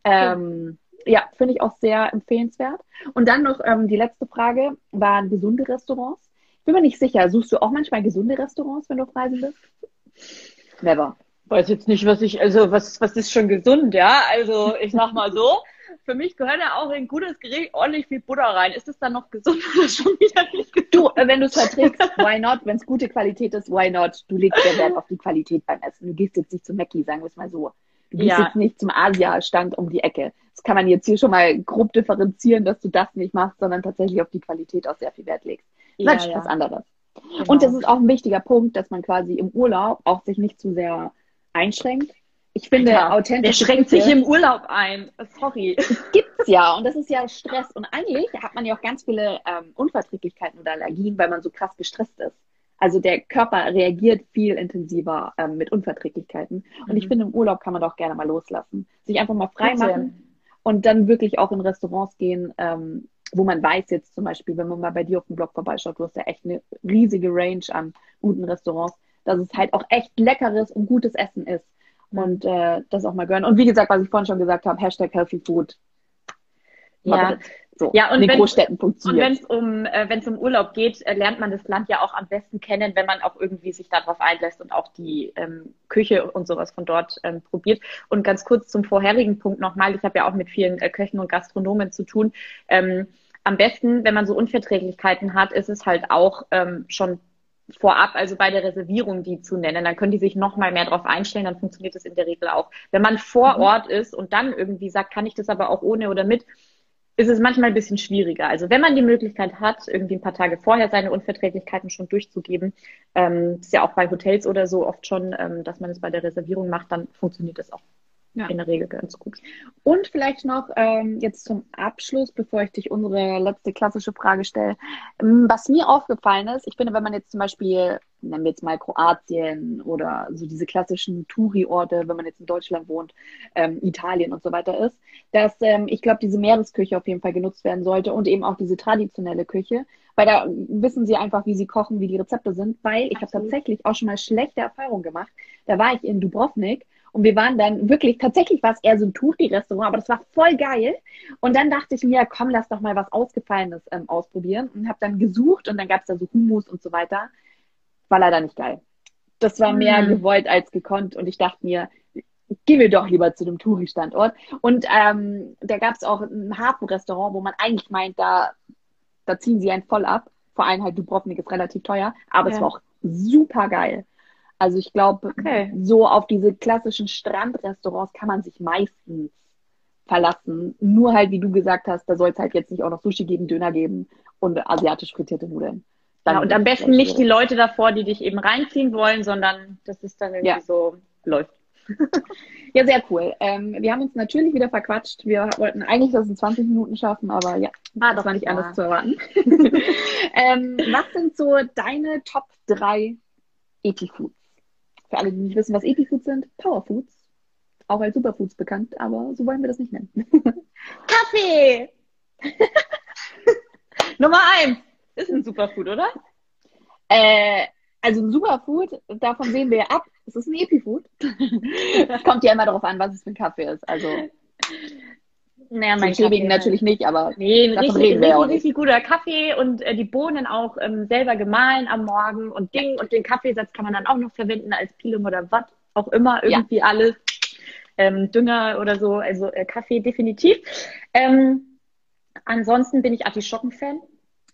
Ähm, 0.04 0.78
ja, 1.06 1.24
finde 1.36 1.54
ich 1.56 1.62
auch 1.62 1.78
sehr 1.78 2.14
empfehlenswert. 2.14 2.82
Und 3.14 3.28
dann 3.28 3.44
noch 3.44 3.60
ähm, 3.64 3.88
die 3.88 3.96
letzte 3.96 4.28
Frage, 4.28 4.78
waren 4.92 5.30
gesunde 5.30 5.68
Restaurants? 5.68 6.30
Bin 6.64 6.76
mir 6.76 6.82
nicht 6.82 7.00
sicher. 7.00 7.30
Suchst 7.30 7.52
du 7.52 7.62
auch 7.62 7.72
manchmal 7.72 8.04
gesunde 8.04 8.38
Restaurants, 8.38 8.90
wenn 8.90 8.98
du 8.98 9.04
auf 9.04 9.16
Reisen 9.16 9.42
bist? 9.42 10.82
Never. 10.82 11.16
Weiß 11.48 11.70
jetzt 11.70 11.88
nicht, 11.88 12.06
was 12.06 12.22
ich, 12.22 12.42
also 12.42 12.72
was, 12.72 13.00
was 13.02 13.16
ist 13.16 13.32
schon 13.32 13.48
gesund, 13.48 13.94
ja? 13.94 14.24
Also 14.32 14.76
ich 14.82 14.92
sag 14.92 15.14
mal 15.14 15.32
so, 15.32 15.60
für 16.06 16.16
mich 16.16 16.38
gehört 16.38 16.60
ja 16.60 16.76
auch 16.76 16.90
in 16.90 17.04
ein 17.04 17.08
gutes 17.08 17.40
Gericht 17.40 17.74
ordentlich 17.74 18.08
viel 18.08 18.20
Butter 18.20 18.44
rein. 18.44 18.72
Ist 18.72 18.88
es 18.88 18.98
dann 19.00 19.14
noch 19.14 19.30
gesund 19.30 19.58
oder 19.78 19.90
schon 19.90 20.14
wieder 20.20 20.44
nicht 20.54 20.74
gesund? 20.74 20.94
Du, 20.94 21.10
äh, 21.16 21.28
wenn 21.28 21.40
du 21.40 21.48
es 21.48 21.54
verträgst, 21.54 22.00
why 22.18 22.40
not? 22.40 22.62
Wenn 22.64 22.78
es 22.78 22.86
gute 22.86 23.10
Qualität 23.10 23.54
ist, 23.54 23.70
why 23.70 23.90
not? 23.90 24.24
Du 24.28 24.38
legst 24.38 24.64
ja 24.64 24.78
Wert 24.78 24.98
auf 24.98 25.08
die 25.08 25.18
Qualität 25.18 25.66
beim 25.66 25.82
Essen. 25.82 26.08
Du 26.08 26.14
gehst 26.14 26.38
jetzt 26.38 26.54
nicht 26.54 26.66
zum 26.66 26.78
Mackie, 26.78 27.04
sagen 27.04 27.22
wir 27.22 27.28
es 27.28 27.36
mal 27.36 27.50
so. 27.50 27.72
Du 28.12 28.18
gehst 28.18 28.38
ja. 28.38 28.46
jetzt 28.46 28.56
nicht 28.56 28.80
zum 28.80 28.90
Asia-Stand 28.92 29.78
um 29.78 29.90
die 29.90 30.02
Ecke. 30.02 30.32
Das 30.56 30.64
kann 30.64 30.76
man 30.76 30.88
jetzt 30.88 31.06
hier 31.06 31.18
schon 31.18 31.32
mal 31.32 31.58
grob 31.60 31.92
differenzieren, 31.94 32.64
dass 32.64 32.80
du 32.80 32.90
das 32.90 33.14
nicht 33.16 33.34
machst, 33.34 33.60
sondern 33.60 33.84
tatsächlich 33.84 34.22
auf 34.22 34.30
die 34.30 34.40
Qualität 34.40 34.88
auch 34.88 34.98
sehr 34.98 35.12
viel 35.12 35.26
Wert 35.26 35.44
legst. 35.44 35.68
Ja, 35.98 36.12
Mensch, 36.12 36.28
ja. 36.28 36.38
was 36.38 36.46
anderes. 36.46 36.84
Genau. 37.16 37.52
Und 37.52 37.64
das 37.64 37.74
ist 37.74 37.88
auch 37.88 37.98
ein 37.98 38.08
wichtiger 38.08 38.40
Punkt, 38.40 38.76
dass 38.76 38.90
man 38.90 39.02
quasi 39.02 39.36
im 39.36 39.50
Urlaub 39.50 40.00
auch 40.04 40.24
sich 40.24 40.38
nicht 40.38 40.60
zu 40.60 40.74
sehr 40.74 41.12
einschränkt. 41.56 42.12
Ich 42.54 42.70
finde 42.70 42.92
ja, 42.92 43.12
authentisch. 43.12 43.60
Der 43.60 43.66
schränkt 43.66 43.90
sich 43.90 44.08
im 44.08 44.24
Urlaub 44.24 44.62
ein. 44.68 45.12
Sorry. 45.40 45.76
Gibt's 46.14 46.48
ja. 46.48 46.78
Und 46.78 46.86
das 46.86 46.96
ist 46.96 47.10
ja 47.10 47.28
Stress. 47.28 47.70
Und 47.74 47.86
eigentlich 47.92 48.32
hat 48.42 48.56
man 48.56 48.66
ja 48.66 48.76
auch 48.76 48.82
ganz 48.82 49.04
viele 49.04 49.42
ähm, 49.46 49.72
Unverträglichkeiten 49.76 50.60
oder 50.60 50.72
Allergien, 50.72 51.18
weil 51.18 51.30
man 51.30 51.42
so 51.42 51.50
krass 51.50 51.76
gestresst 51.76 52.18
ist. 52.20 52.38
Also 52.78 53.00
der 53.00 53.22
Körper 53.22 53.74
reagiert 53.74 54.26
viel 54.34 54.56
intensiver 54.56 55.34
ähm, 55.38 55.58
mit 55.58 55.72
Unverträglichkeiten. 55.72 56.64
Und 56.82 56.92
mhm. 56.92 56.98
ich 56.98 57.08
finde, 57.08 57.26
im 57.26 57.32
Urlaub 57.32 57.60
kann 57.60 57.74
man 57.74 57.82
doch 57.82 57.98
gerne 57.98 58.16
mal 58.16 58.28
loslassen. 58.28 58.88
Sich 59.06 59.20
einfach 59.20 59.34
mal 59.34 59.50
frei 59.50 59.76
machen 59.76 60.40
und 60.64 60.86
dann 60.86 61.08
wirklich 61.08 61.38
auch 61.40 61.52
in 61.52 61.62
Restaurants 61.62 62.18
gehen, 62.18 62.54
ähm, 62.58 63.10
wo 63.34 63.44
man 63.44 63.62
weiß 63.62 63.90
jetzt 63.90 64.16
zum 64.16 64.24
Beispiel, 64.24 64.56
wenn 64.56 64.68
man 64.68 64.80
mal 64.80 64.92
bei 64.92 65.04
dir 65.04 65.18
auf 65.18 65.28
dem 65.28 65.36
Blog 65.36 65.52
vorbeischaut, 65.54 66.00
du 66.00 66.06
hast 66.06 66.16
ja 66.16 66.24
echt 66.24 66.46
eine 66.46 66.62
riesige 66.84 67.30
Range 67.32 67.66
an 67.70 67.94
guten 68.22 68.44
Restaurants, 68.46 68.98
dass 69.26 69.40
es 69.40 69.50
halt 69.54 69.74
auch 69.74 69.84
echt 69.90 70.12
leckeres 70.18 70.72
und 70.72 70.86
gutes 70.86 71.16
Essen 71.16 71.46
ist. 71.46 71.66
Und 72.12 72.46
äh, 72.46 72.82
das 72.90 73.04
auch 73.04 73.14
mal 73.14 73.28
gönnen. 73.28 73.44
Und 73.44 73.58
wie 73.58 73.66
gesagt, 73.66 73.90
was 73.90 74.02
ich 74.02 74.10
vorhin 74.10 74.26
schon 74.26 74.40
gesagt 74.40 74.66
habe, 74.66 74.82
Hashtag 74.82 75.14
Healthy 75.14 75.42
Food. 75.46 75.76
Ja. 77.04 77.38
So, 77.78 77.92
ja, 77.94 78.10
und 78.10 78.22
in 78.22 78.30
den 78.30 78.38
Großstädten 78.38 78.78
funktioniert. 78.78 79.26
Und 79.26 79.26
wenn 79.26 79.34
es 79.34 79.46
um, 79.46 79.86
äh, 79.86 80.08
wenn's 80.08 80.28
um 80.28 80.38
Urlaub 80.38 80.74
geht, 80.74 81.06
äh, 81.06 81.14
lernt 81.14 81.42
man 81.42 81.52
das 81.52 81.68
Land 81.68 81.90
ja 81.90 82.02
auch 82.02 82.14
am 82.14 82.26
besten 82.28 82.62
kennen, 82.62 82.94
wenn 82.96 83.06
man 83.06 83.22
auch 83.22 83.36
irgendwie 83.38 83.74
sich 83.74 83.90
darauf 83.90 84.22
einlässt 84.22 84.62
und 84.62 84.72
auch 84.72 84.94
die 84.94 85.34
ähm, 85.36 85.74
Küche 85.90 86.32
und 86.32 86.48
sowas 86.48 86.72
von 86.72 86.86
dort 86.86 87.18
ähm, 87.24 87.42
probiert. 87.42 87.82
Und 88.08 88.24
ganz 88.24 88.46
kurz 88.46 88.70
zum 88.70 88.86
vorherigen 88.86 89.40
Punkt 89.40 89.60
nochmal, 89.60 89.94
ich 89.94 90.04
habe 90.04 90.20
ja 90.20 90.30
auch 90.30 90.34
mit 90.34 90.50
vielen 90.50 90.80
äh, 90.80 90.90
Köchen 90.90 91.20
und 91.20 91.30
Gastronomen 91.30 91.92
zu 91.92 92.04
tun. 92.04 92.32
Ähm, 92.70 93.08
am 93.44 93.58
besten, 93.58 94.06
wenn 94.06 94.14
man 94.14 94.26
so 94.26 94.36
Unverträglichkeiten 94.38 95.34
hat, 95.34 95.52
ist 95.52 95.70
es 95.70 95.86
halt 95.86 96.10
auch 96.12 96.44
ähm, 96.52 96.86
schon 96.88 97.20
vorab, 97.80 98.12
also 98.14 98.36
bei 98.36 98.52
der 98.52 98.64
Reservierung, 98.64 99.24
die 99.24 99.42
zu 99.42 99.58
nennen. 99.58 99.84
Dann 99.84 99.96
können 99.96 100.12
die 100.12 100.18
sich 100.18 100.36
noch 100.36 100.58
mal 100.58 100.72
mehr 100.72 100.86
darauf 100.86 101.06
einstellen, 101.06 101.46
dann 101.46 101.60
funktioniert 101.60 101.96
das 101.96 102.06
in 102.06 102.16
der 102.16 102.28
Regel 102.28 102.50
auch. 102.50 102.70
Wenn 102.92 103.02
man 103.02 103.18
vor 103.18 103.56
mhm. 103.56 103.64
Ort 103.64 103.88
ist 103.88 104.14
und 104.14 104.34
dann 104.34 104.54
irgendwie 104.54 104.90
sagt, 104.90 105.14
kann 105.14 105.26
ich 105.26 105.34
das 105.34 105.50
aber 105.50 105.70
auch 105.70 105.82
ohne 105.82 106.10
oder 106.10 106.24
mit, 106.24 106.46
ist 107.18 107.30
es 107.30 107.40
manchmal 107.40 107.70
ein 107.70 107.74
bisschen 107.74 107.98
schwieriger. 107.98 108.48
Also 108.50 108.70
wenn 108.70 108.82
man 108.82 108.96
die 108.96 109.02
Möglichkeit 109.02 109.60
hat, 109.60 109.88
irgendwie 109.88 110.16
ein 110.16 110.22
paar 110.22 110.34
Tage 110.34 110.58
vorher 110.58 110.90
seine 110.90 111.12
Unverträglichkeiten 111.12 111.90
schon 111.90 112.10
durchzugeben, 112.10 112.74
ähm, 113.16 113.60
ist 113.62 113.74
ja 113.74 113.84
auch 113.84 113.94
bei 113.94 114.10
Hotels 114.10 114.46
oder 114.46 114.68
so 114.68 114.86
oft 114.86 115.08
schon, 115.08 115.34
ähm, 115.38 115.64
dass 115.64 115.80
man 115.80 115.90
es 115.90 116.02
bei 116.02 116.10
der 116.10 116.24
Reservierung 116.24 116.70
macht, 116.70 116.92
dann 116.92 117.08
funktioniert 117.14 117.58
das 117.58 117.72
auch 117.72 117.82
ja. 118.36 118.48
in 118.48 118.58
der 118.58 118.68
Regel 118.68 118.88
ganz 118.88 119.18
gut. 119.18 119.38
Und 119.84 120.08
vielleicht 120.08 120.46
noch 120.46 120.70
ähm, 120.76 121.20
jetzt 121.20 121.46
zum 121.46 121.66
Abschluss, 121.72 122.32
bevor 122.32 122.62
ich 122.64 122.72
dich 122.72 122.92
unsere 122.92 123.40
letzte 123.40 123.74
klassische 123.74 124.14
Frage 124.14 124.44
stelle. 124.44 124.78
Ähm, 125.22 125.48
was 125.50 125.70
mir 125.70 125.88
aufgefallen 125.88 126.48
ist, 126.50 126.68
ich 126.68 126.76
finde, 126.76 126.94
wenn 126.94 127.04
man 127.04 127.14
jetzt 127.14 127.32
zum 127.32 127.40
Beispiel, 127.40 128.00
nennen 128.22 128.44
wir 128.44 128.52
jetzt 128.52 128.64
mal 128.64 128.78
Kroatien 128.78 129.82
oder 129.82 130.28
so 130.32 130.46
diese 130.46 130.66
klassischen 130.66 131.28
Touri-Orte, 131.28 132.04
wenn 132.08 132.16
man 132.16 132.26
jetzt 132.26 132.40
in 132.40 132.46
Deutschland 132.46 132.88
wohnt, 132.88 133.14
ähm, 133.56 133.80
Italien 133.82 134.34
und 134.34 134.44
so 134.44 134.52
weiter 134.52 134.78
ist, 134.80 134.98
dass 135.32 135.56
ähm, 135.62 135.88
ich 135.88 136.02
glaube, 136.02 136.20
diese 136.22 136.38
Meeresküche 136.38 136.98
auf 136.98 137.08
jeden 137.08 137.22
Fall 137.22 137.34
genutzt 137.34 137.64
werden 137.64 137.84
sollte 137.84 138.14
und 138.14 138.28
eben 138.28 138.44
auch 138.44 138.58
diese 138.58 138.78
traditionelle 138.78 139.46
Küche, 139.46 139.86
weil 140.16 140.26
da 140.26 140.48
wissen 140.48 141.06
sie 141.06 141.16
einfach, 141.16 141.46
wie 141.46 141.56
sie 141.56 141.68
kochen, 141.68 142.00
wie 142.00 142.08
die 142.08 142.18
Rezepte 142.18 142.54
sind, 142.54 142.78
weil 142.84 143.08
ich 143.12 143.18
habe 143.18 143.32
tatsächlich 143.32 143.86
auch 143.86 143.96
schon 143.96 144.08
mal 144.08 144.18
schlechte 144.18 144.62
Erfahrungen 144.62 145.04
gemacht. 145.04 145.32
Da 145.66 145.78
war 145.78 145.94
ich 145.94 146.04
in 146.04 146.22
Dubrovnik 146.22 146.86
und 147.16 147.24
wir 147.24 147.38
waren 147.38 147.58
dann 147.58 147.88
wirklich, 147.88 148.18
tatsächlich 148.18 148.62
war 148.62 148.74
es 148.74 148.80
eher 148.84 149.00
so 149.00 149.06
ein 149.06 149.14
Touri-Restaurant, 149.14 149.88
aber 149.88 149.98
das 150.00 150.10
war 150.10 150.20
voll 150.34 150.58
geil. 150.58 150.96
Und 151.40 151.56
dann 151.56 151.70
dachte 151.70 151.96
ich 151.96 152.04
mir, 152.04 152.26
komm, 152.26 152.50
lass 152.50 152.68
doch 152.68 152.82
mal 152.82 152.94
was 152.98 153.10
Ausgefallenes 153.10 153.84
ähm, 153.94 154.10
ausprobieren. 154.10 154.70
Und 154.76 154.90
habe 154.90 154.98
dann 155.00 155.18
gesucht 155.18 155.70
und 155.70 155.78
dann 155.78 155.88
gab 155.88 156.02
es 156.02 156.08
da 156.08 156.18
so 156.18 156.28
Hummus 156.34 156.68
und 156.68 156.84
so 156.84 156.92
weiter. 156.92 157.30
War 158.10 158.20
leider 158.20 158.42
nicht 158.42 158.58
geil. 158.58 158.82
Das 159.40 159.62
war 159.62 159.72
mehr 159.72 160.02
mhm. 160.02 160.10
gewollt 160.10 160.46
als 160.46 160.72
gekonnt. 160.72 161.16
Und 161.16 161.28
ich 161.28 161.38
dachte 161.38 161.60
mir, 161.62 161.88
gehen 162.66 162.82
wir 162.82 162.90
doch 162.90 163.08
lieber 163.08 163.34
zu 163.34 163.46
dem 163.46 163.60
Touri-Standort. 163.60 164.36
Und 164.60 164.86
ähm, 164.94 165.56
da 165.62 165.78
gab 165.78 165.96
es 165.96 166.04
auch 166.04 166.20
ein 166.20 166.58
Hafenrestaurant, 166.58 167.34
wo 167.34 167.40
man 167.40 167.54
eigentlich 167.58 167.90
meint, 167.90 168.20
da, 168.20 168.52
da 169.26 169.40
ziehen 169.40 169.62
sie 169.62 169.72
einen 169.72 169.84
voll 169.84 170.04
ab. 170.04 170.30
Vor 170.54 170.66
allem 170.66 170.84
halt 170.84 170.98
Dubrovnik 170.98 171.40
ist 171.40 171.50
relativ 171.50 171.82
teuer, 171.84 172.14
aber 172.30 172.50
ja. 172.50 172.56
es 172.56 172.62
war 172.62 172.68
auch 172.68 172.82
super 173.02 173.70
geil. 173.70 174.06
Also 174.58 174.78
ich 174.78 174.94
glaube, 174.94 175.28
okay. 175.28 175.74
so 175.82 176.08
auf 176.08 176.28
diese 176.28 176.54
klassischen 176.54 177.08
Strandrestaurants 177.08 178.14
kann 178.14 178.28
man 178.28 178.42
sich 178.42 178.60
meistens 178.60 179.32
verlassen. 180.08 180.76
Nur 180.80 181.14
halt, 181.14 181.32
wie 181.32 181.40
du 181.40 181.52
gesagt 181.52 181.88
hast, 181.88 182.06
da 182.06 182.16
soll 182.16 182.30
es 182.30 182.40
halt 182.40 182.54
jetzt 182.54 182.72
nicht 182.72 182.84
auch 182.84 182.90
noch 182.90 183.02
Sushi 183.02 183.26
geben, 183.26 183.48
Döner 183.48 183.72
geben 183.72 184.08
und 184.40 184.58
asiatisch 184.70 185.14
frittierte 185.14 185.48
Nudeln. 185.48 185.84
Dann 186.24 186.36
ja, 186.36 186.42
und 186.42 186.54
am 186.54 186.64
besten 186.64 186.92
nicht 186.92 187.18
die 187.18 187.24
Leute 187.24 187.56
davor, 187.56 187.92
die 187.92 188.04
dich 188.04 188.24
eben 188.24 188.40
reinziehen 188.40 188.94
wollen, 188.94 189.24
sondern 189.24 189.80
das 189.86 190.02
ist 190.04 190.22
dann 190.22 190.34
irgendwie 190.34 190.48
ja. 190.48 190.62
so 190.62 190.98
läuft. 191.24 191.52
ja, 192.74 192.86
sehr 192.86 193.04
cool. 193.10 193.34
Ähm, 193.40 193.76
wir 193.80 193.92
haben 193.92 194.02
uns 194.02 194.16
natürlich 194.16 194.54
wieder 194.54 194.70
verquatscht. 194.70 195.26
Wir 195.26 195.50
wollten 195.58 195.84
eigentlich 195.84 196.14
das 196.14 196.28
in 196.28 196.36
20 196.36 196.68
Minuten 196.68 196.98
schaffen, 196.98 197.30
aber 197.30 197.58
ja, 197.58 197.70
ah, 198.00 198.14
das 198.16 198.26
war 198.26 198.34
nicht 198.34 198.48
anders 198.48 198.74
zu 198.74 198.84
erwarten. 198.84 199.16
ähm, 199.36 200.78
was 200.92 201.12
sind 201.14 201.38
so 201.38 201.58
deine 201.76 202.24
Top 202.24 202.46
3 202.68 203.18
Eti-Foods? 203.84 204.45
Für 205.10 205.18
alle, 205.18 205.32
die 205.32 205.40
nicht 205.40 205.56
wissen, 205.56 205.74
was 205.74 205.84
Epifoods 205.84 206.26
sind, 206.26 206.46
Powerfoods. 206.58 207.14
Auch 207.88 208.02
als 208.02 208.16
Superfoods 208.16 208.56
bekannt, 208.56 209.00
aber 209.00 209.34
so 209.36 209.46
wollen 209.46 209.62
wir 209.62 209.68
das 209.68 209.80
nicht 209.80 209.94
nennen. 209.94 210.10
Kaffee! 211.08 211.90
Nummer 214.18 214.40
eins 214.54 214.80
ist 215.16 215.30
ein 215.30 215.44
Superfood, 215.44 215.88
oder? 215.88 216.10
Äh, 217.10 217.68
also 218.02 218.22
ein 218.22 218.32
Superfood, 218.32 219.02
davon 219.08 219.52
sehen 219.52 219.70
wir 219.72 219.92
ab, 219.92 220.06
Es 220.26 220.36
ist 220.36 220.48
ein 220.48 220.56
Epifood. 220.56 221.06
Es 221.20 222.24
kommt 222.24 222.44
ja 222.44 222.54
immer 222.54 222.66
darauf 222.66 222.84
an, 222.84 223.00
was 223.00 223.14
es 223.14 223.24
für 223.24 223.32
ein 223.32 223.36
Kaffee 223.36 223.66
ist. 223.66 223.88
Also 223.88 224.08
naja, 225.70 225.98
mein 225.98 226.14
Kaffee 226.14 226.44
natürlich 226.44 226.82
nicht, 226.82 227.06
aber 227.06 227.32
nee, 227.38 227.70
richtig, 227.70 227.96
reden 227.96 228.22
wir 228.22 228.38
richtig, 228.38 228.56
richtig 228.56 228.74
guter 228.76 229.02
Kaffee 229.02 229.54
und 229.56 229.82
äh, 229.82 229.96
die 229.96 230.04
Bohnen 230.04 230.46
auch 230.46 230.78
ähm, 230.80 231.08
selber 231.08 231.36
gemahlen 231.36 231.88
am 231.88 232.06
Morgen 232.06 232.52
und 232.52 232.74
Ding 232.74 233.00
und 233.00 233.12
den 233.12 233.24
Kaffeesatz 233.24 233.72
kann 233.74 233.86
man 233.86 233.94
dann 233.94 234.06
auch 234.06 234.18
noch 234.18 234.32
verwenden 234.34 234.74
als 234.74 234.94
Pilum 234.94 235.26
oder 235.26 235.50
was 235.52 235.66
auch 235.94 236.08
immer, 236.10 236.44
irgendwie 236.44 236.78
ja. 236.78 236.86
alles. 236.86 237.16
Ähm, 237.98 238.30
Dünger 238.30 238.78
oder 238.82 239.00
so, 239.00 239.16
also 239.16 239.50
äh, 239.54 239.64
Kaffee 239.64 240.02
definitiv. 240.02 240.58
Ähm, 241.14 241.80
ansonsten 242.44 243.02
bin 243.02 243.14
ich 243.14 243.26
Artischocken-Fan. 243.26 244.02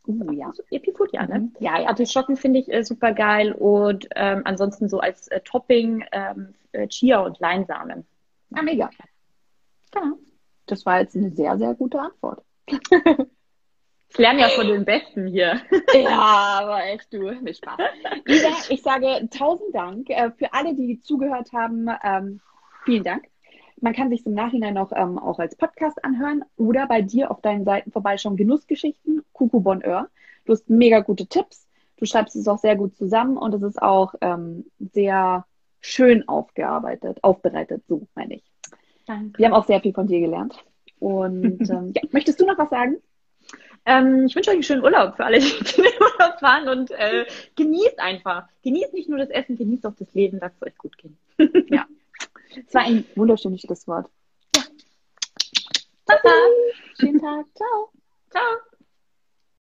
Uh, 0.07 0.31
ja. 0.31 0.51
Epifood, 0.69 1.11
ja, 1.11 1.25
ne? 1.25 1.39
Mhm. 1.39 1.55
Ja, 1.59 1.73
Artischocken 1.87 2.35
finde 2.35 2.59
ich 2.59 2.71
äh, 2.71 2.83
super 2.83 3.13
geil 3.13 3.51
und 3.51 4.07
ähm, 4.15 4.41
ansonsten 4.45 4.89
so 4.89 4.99
als 4.99 5.27
äh, 5.29 5.41
Topping 5.41 6.03
ähm, 6.11 6.53
äh, 6.71 6.87
Chia 6.87 7.19
und 7.19 7.39
Leinsamen. 7.39 8.05
Ah, 8.53 8.61
mega. 8.61 8.91
Genau. 9.91 10.17
Das 10.71 10.85
war 10.85 11.01
jetzt 11.01 11.15
eine 11.17 11.31
sehr, 11.31 11.57
sehr 11.57 11.73
gute 11.75 11.99
Antwort. 11.99 12.43
Ich 14.13 14.17
lerne 14.17 14.41
ja 14.41 14.49
von 14.49 14.67
den 14.67 14.85
Besten 14.85 15.27
hier. 15.27 15.61
Ja, 15.93 16.59
aber 16.61 16.85
echt 16.85 17.13
du, 17.13 17.31
nicht 17.31 17.63
Spaß. 17.63 17.79
Lisa, 18.25 18.49
ich 18.69 18.81
sage 18.81 19.29
tausend 19.29 19.73
Dank 19.73 20.09
äh, 20.09 20.31
für 20.31 20.53
alle, 20.53 20.75
die 20.75 20.99
zugehört 20.99 21.53
haben. 21.53 21.87
Ähm, 22.03 22.41
vielen 22.83 23.03
Dank. 23.03 23.25
Man 23.79 23.93
kann 23.93 24.09
sich 24.09 24.25
im 24.25 24.33
Nachhinein 24.33 24.73
noch 24.73 24.91
ähm, 24.93 25.17
auch 25.17 25.39
als 25.39 25.55
Podcast 25.55 26.03
anhören 26.03 26.43
oder 26.57 26.87
bei 26.87 27.01
dir 27.01 27.31
auf 27.31 27.41
deinen 27.41 27.65
Seiten 27.65 27.91
vorbeischauen. 27.91 28.37
Genussgeschichten, 28.37 29.23
Kuku 29.33 29.59
Bonheur. 29.59 30.09
Du 30.45 30.53
hast 30.53 30.69
mega 30.69 30.99
gute 30.99 31.27
Tipps. 31.27 31.67
Du 31.97 32.05
schreibst 32.05 32.35
es 32.35 32.47
auch 32.47 32.59
sehr 32.59 32.75
gut 32.75 32.95
zusammen 32.95 33.37
und 33.37 33.53
es 33.53 33.61
ist 33.61 33.81
auch 33.81 34.13
ähm, 34.21 34.65
sehr 34.79 35.45
schön 35.79 36.27
aufgearbeitet, 36.27 37.19
aufbereitet, 37.23 37.83
so 37.87 38.07
meine 38.15 38.35
ich. 38.35 38.50
Danke. 39.05 39.37
Wir 39.37 39.47
haben 39.47 39.53
auch 39.53 39.65
sehr 39.65 39.81
viel 39.81 39.93
von 39.93 40.07
dir 40.07 40.19
gelernt. 40.19 40.55
Und 40.99 41.61
ähm, 41.69 41.93
ja, 41.95 42.01
möchtest 42.11 42.39
du 42.39 42.45
noch 42.45 42.57
was 42.57 42.69
sagen? 42.69 42.97
Ähm, 43.85 44.25
ich 44.27 44.35
wünsche 44.35 44.51
euch 44.51 44.55
einen 44.55 44.63
schönen 44.63 44.83
Urlaub 44.83 45.15
für 45.15 45.25
alle, 45.25 45.39
die 45.39 45.47
in 45.47 45.83
den 45.83 45.93
Urlaub 45.99 46.39
fahren 46.39 46.69
und 46.69 46.91
äh, 46.91 47.25
genießt 47.55 47.99
einfach. 47.99 48.47
Genießt 48.63 48.93
nicht 48.93 49.09
nur 49.09 49.17
das 49.17 49.29
Essen, 49.29 49.57
genießt 49.57 49.85
auch 49.85 49.95
das 49.97 50.13
Leben, 50.13 50.39
lasst 50.39 50.55
es 50.61 50.67
euch 50.67 50.77
gut 50.77 50.97
gehen. 50.97 51.17
ja. 51.67 51.85
Es 52.67 52.73
war 52.73 52.83
ein 52.83 53.05
wunderschönes 53.15 53.61
Schlusswort. 53.61 54.09
Ja. 54.55 54.63
Ciao. 56.05 56.31
Schönen 56.99 57.19
Tag. 57.19 57.45
Ciao. 57.55 57.89
Ciao. 58.29 58.70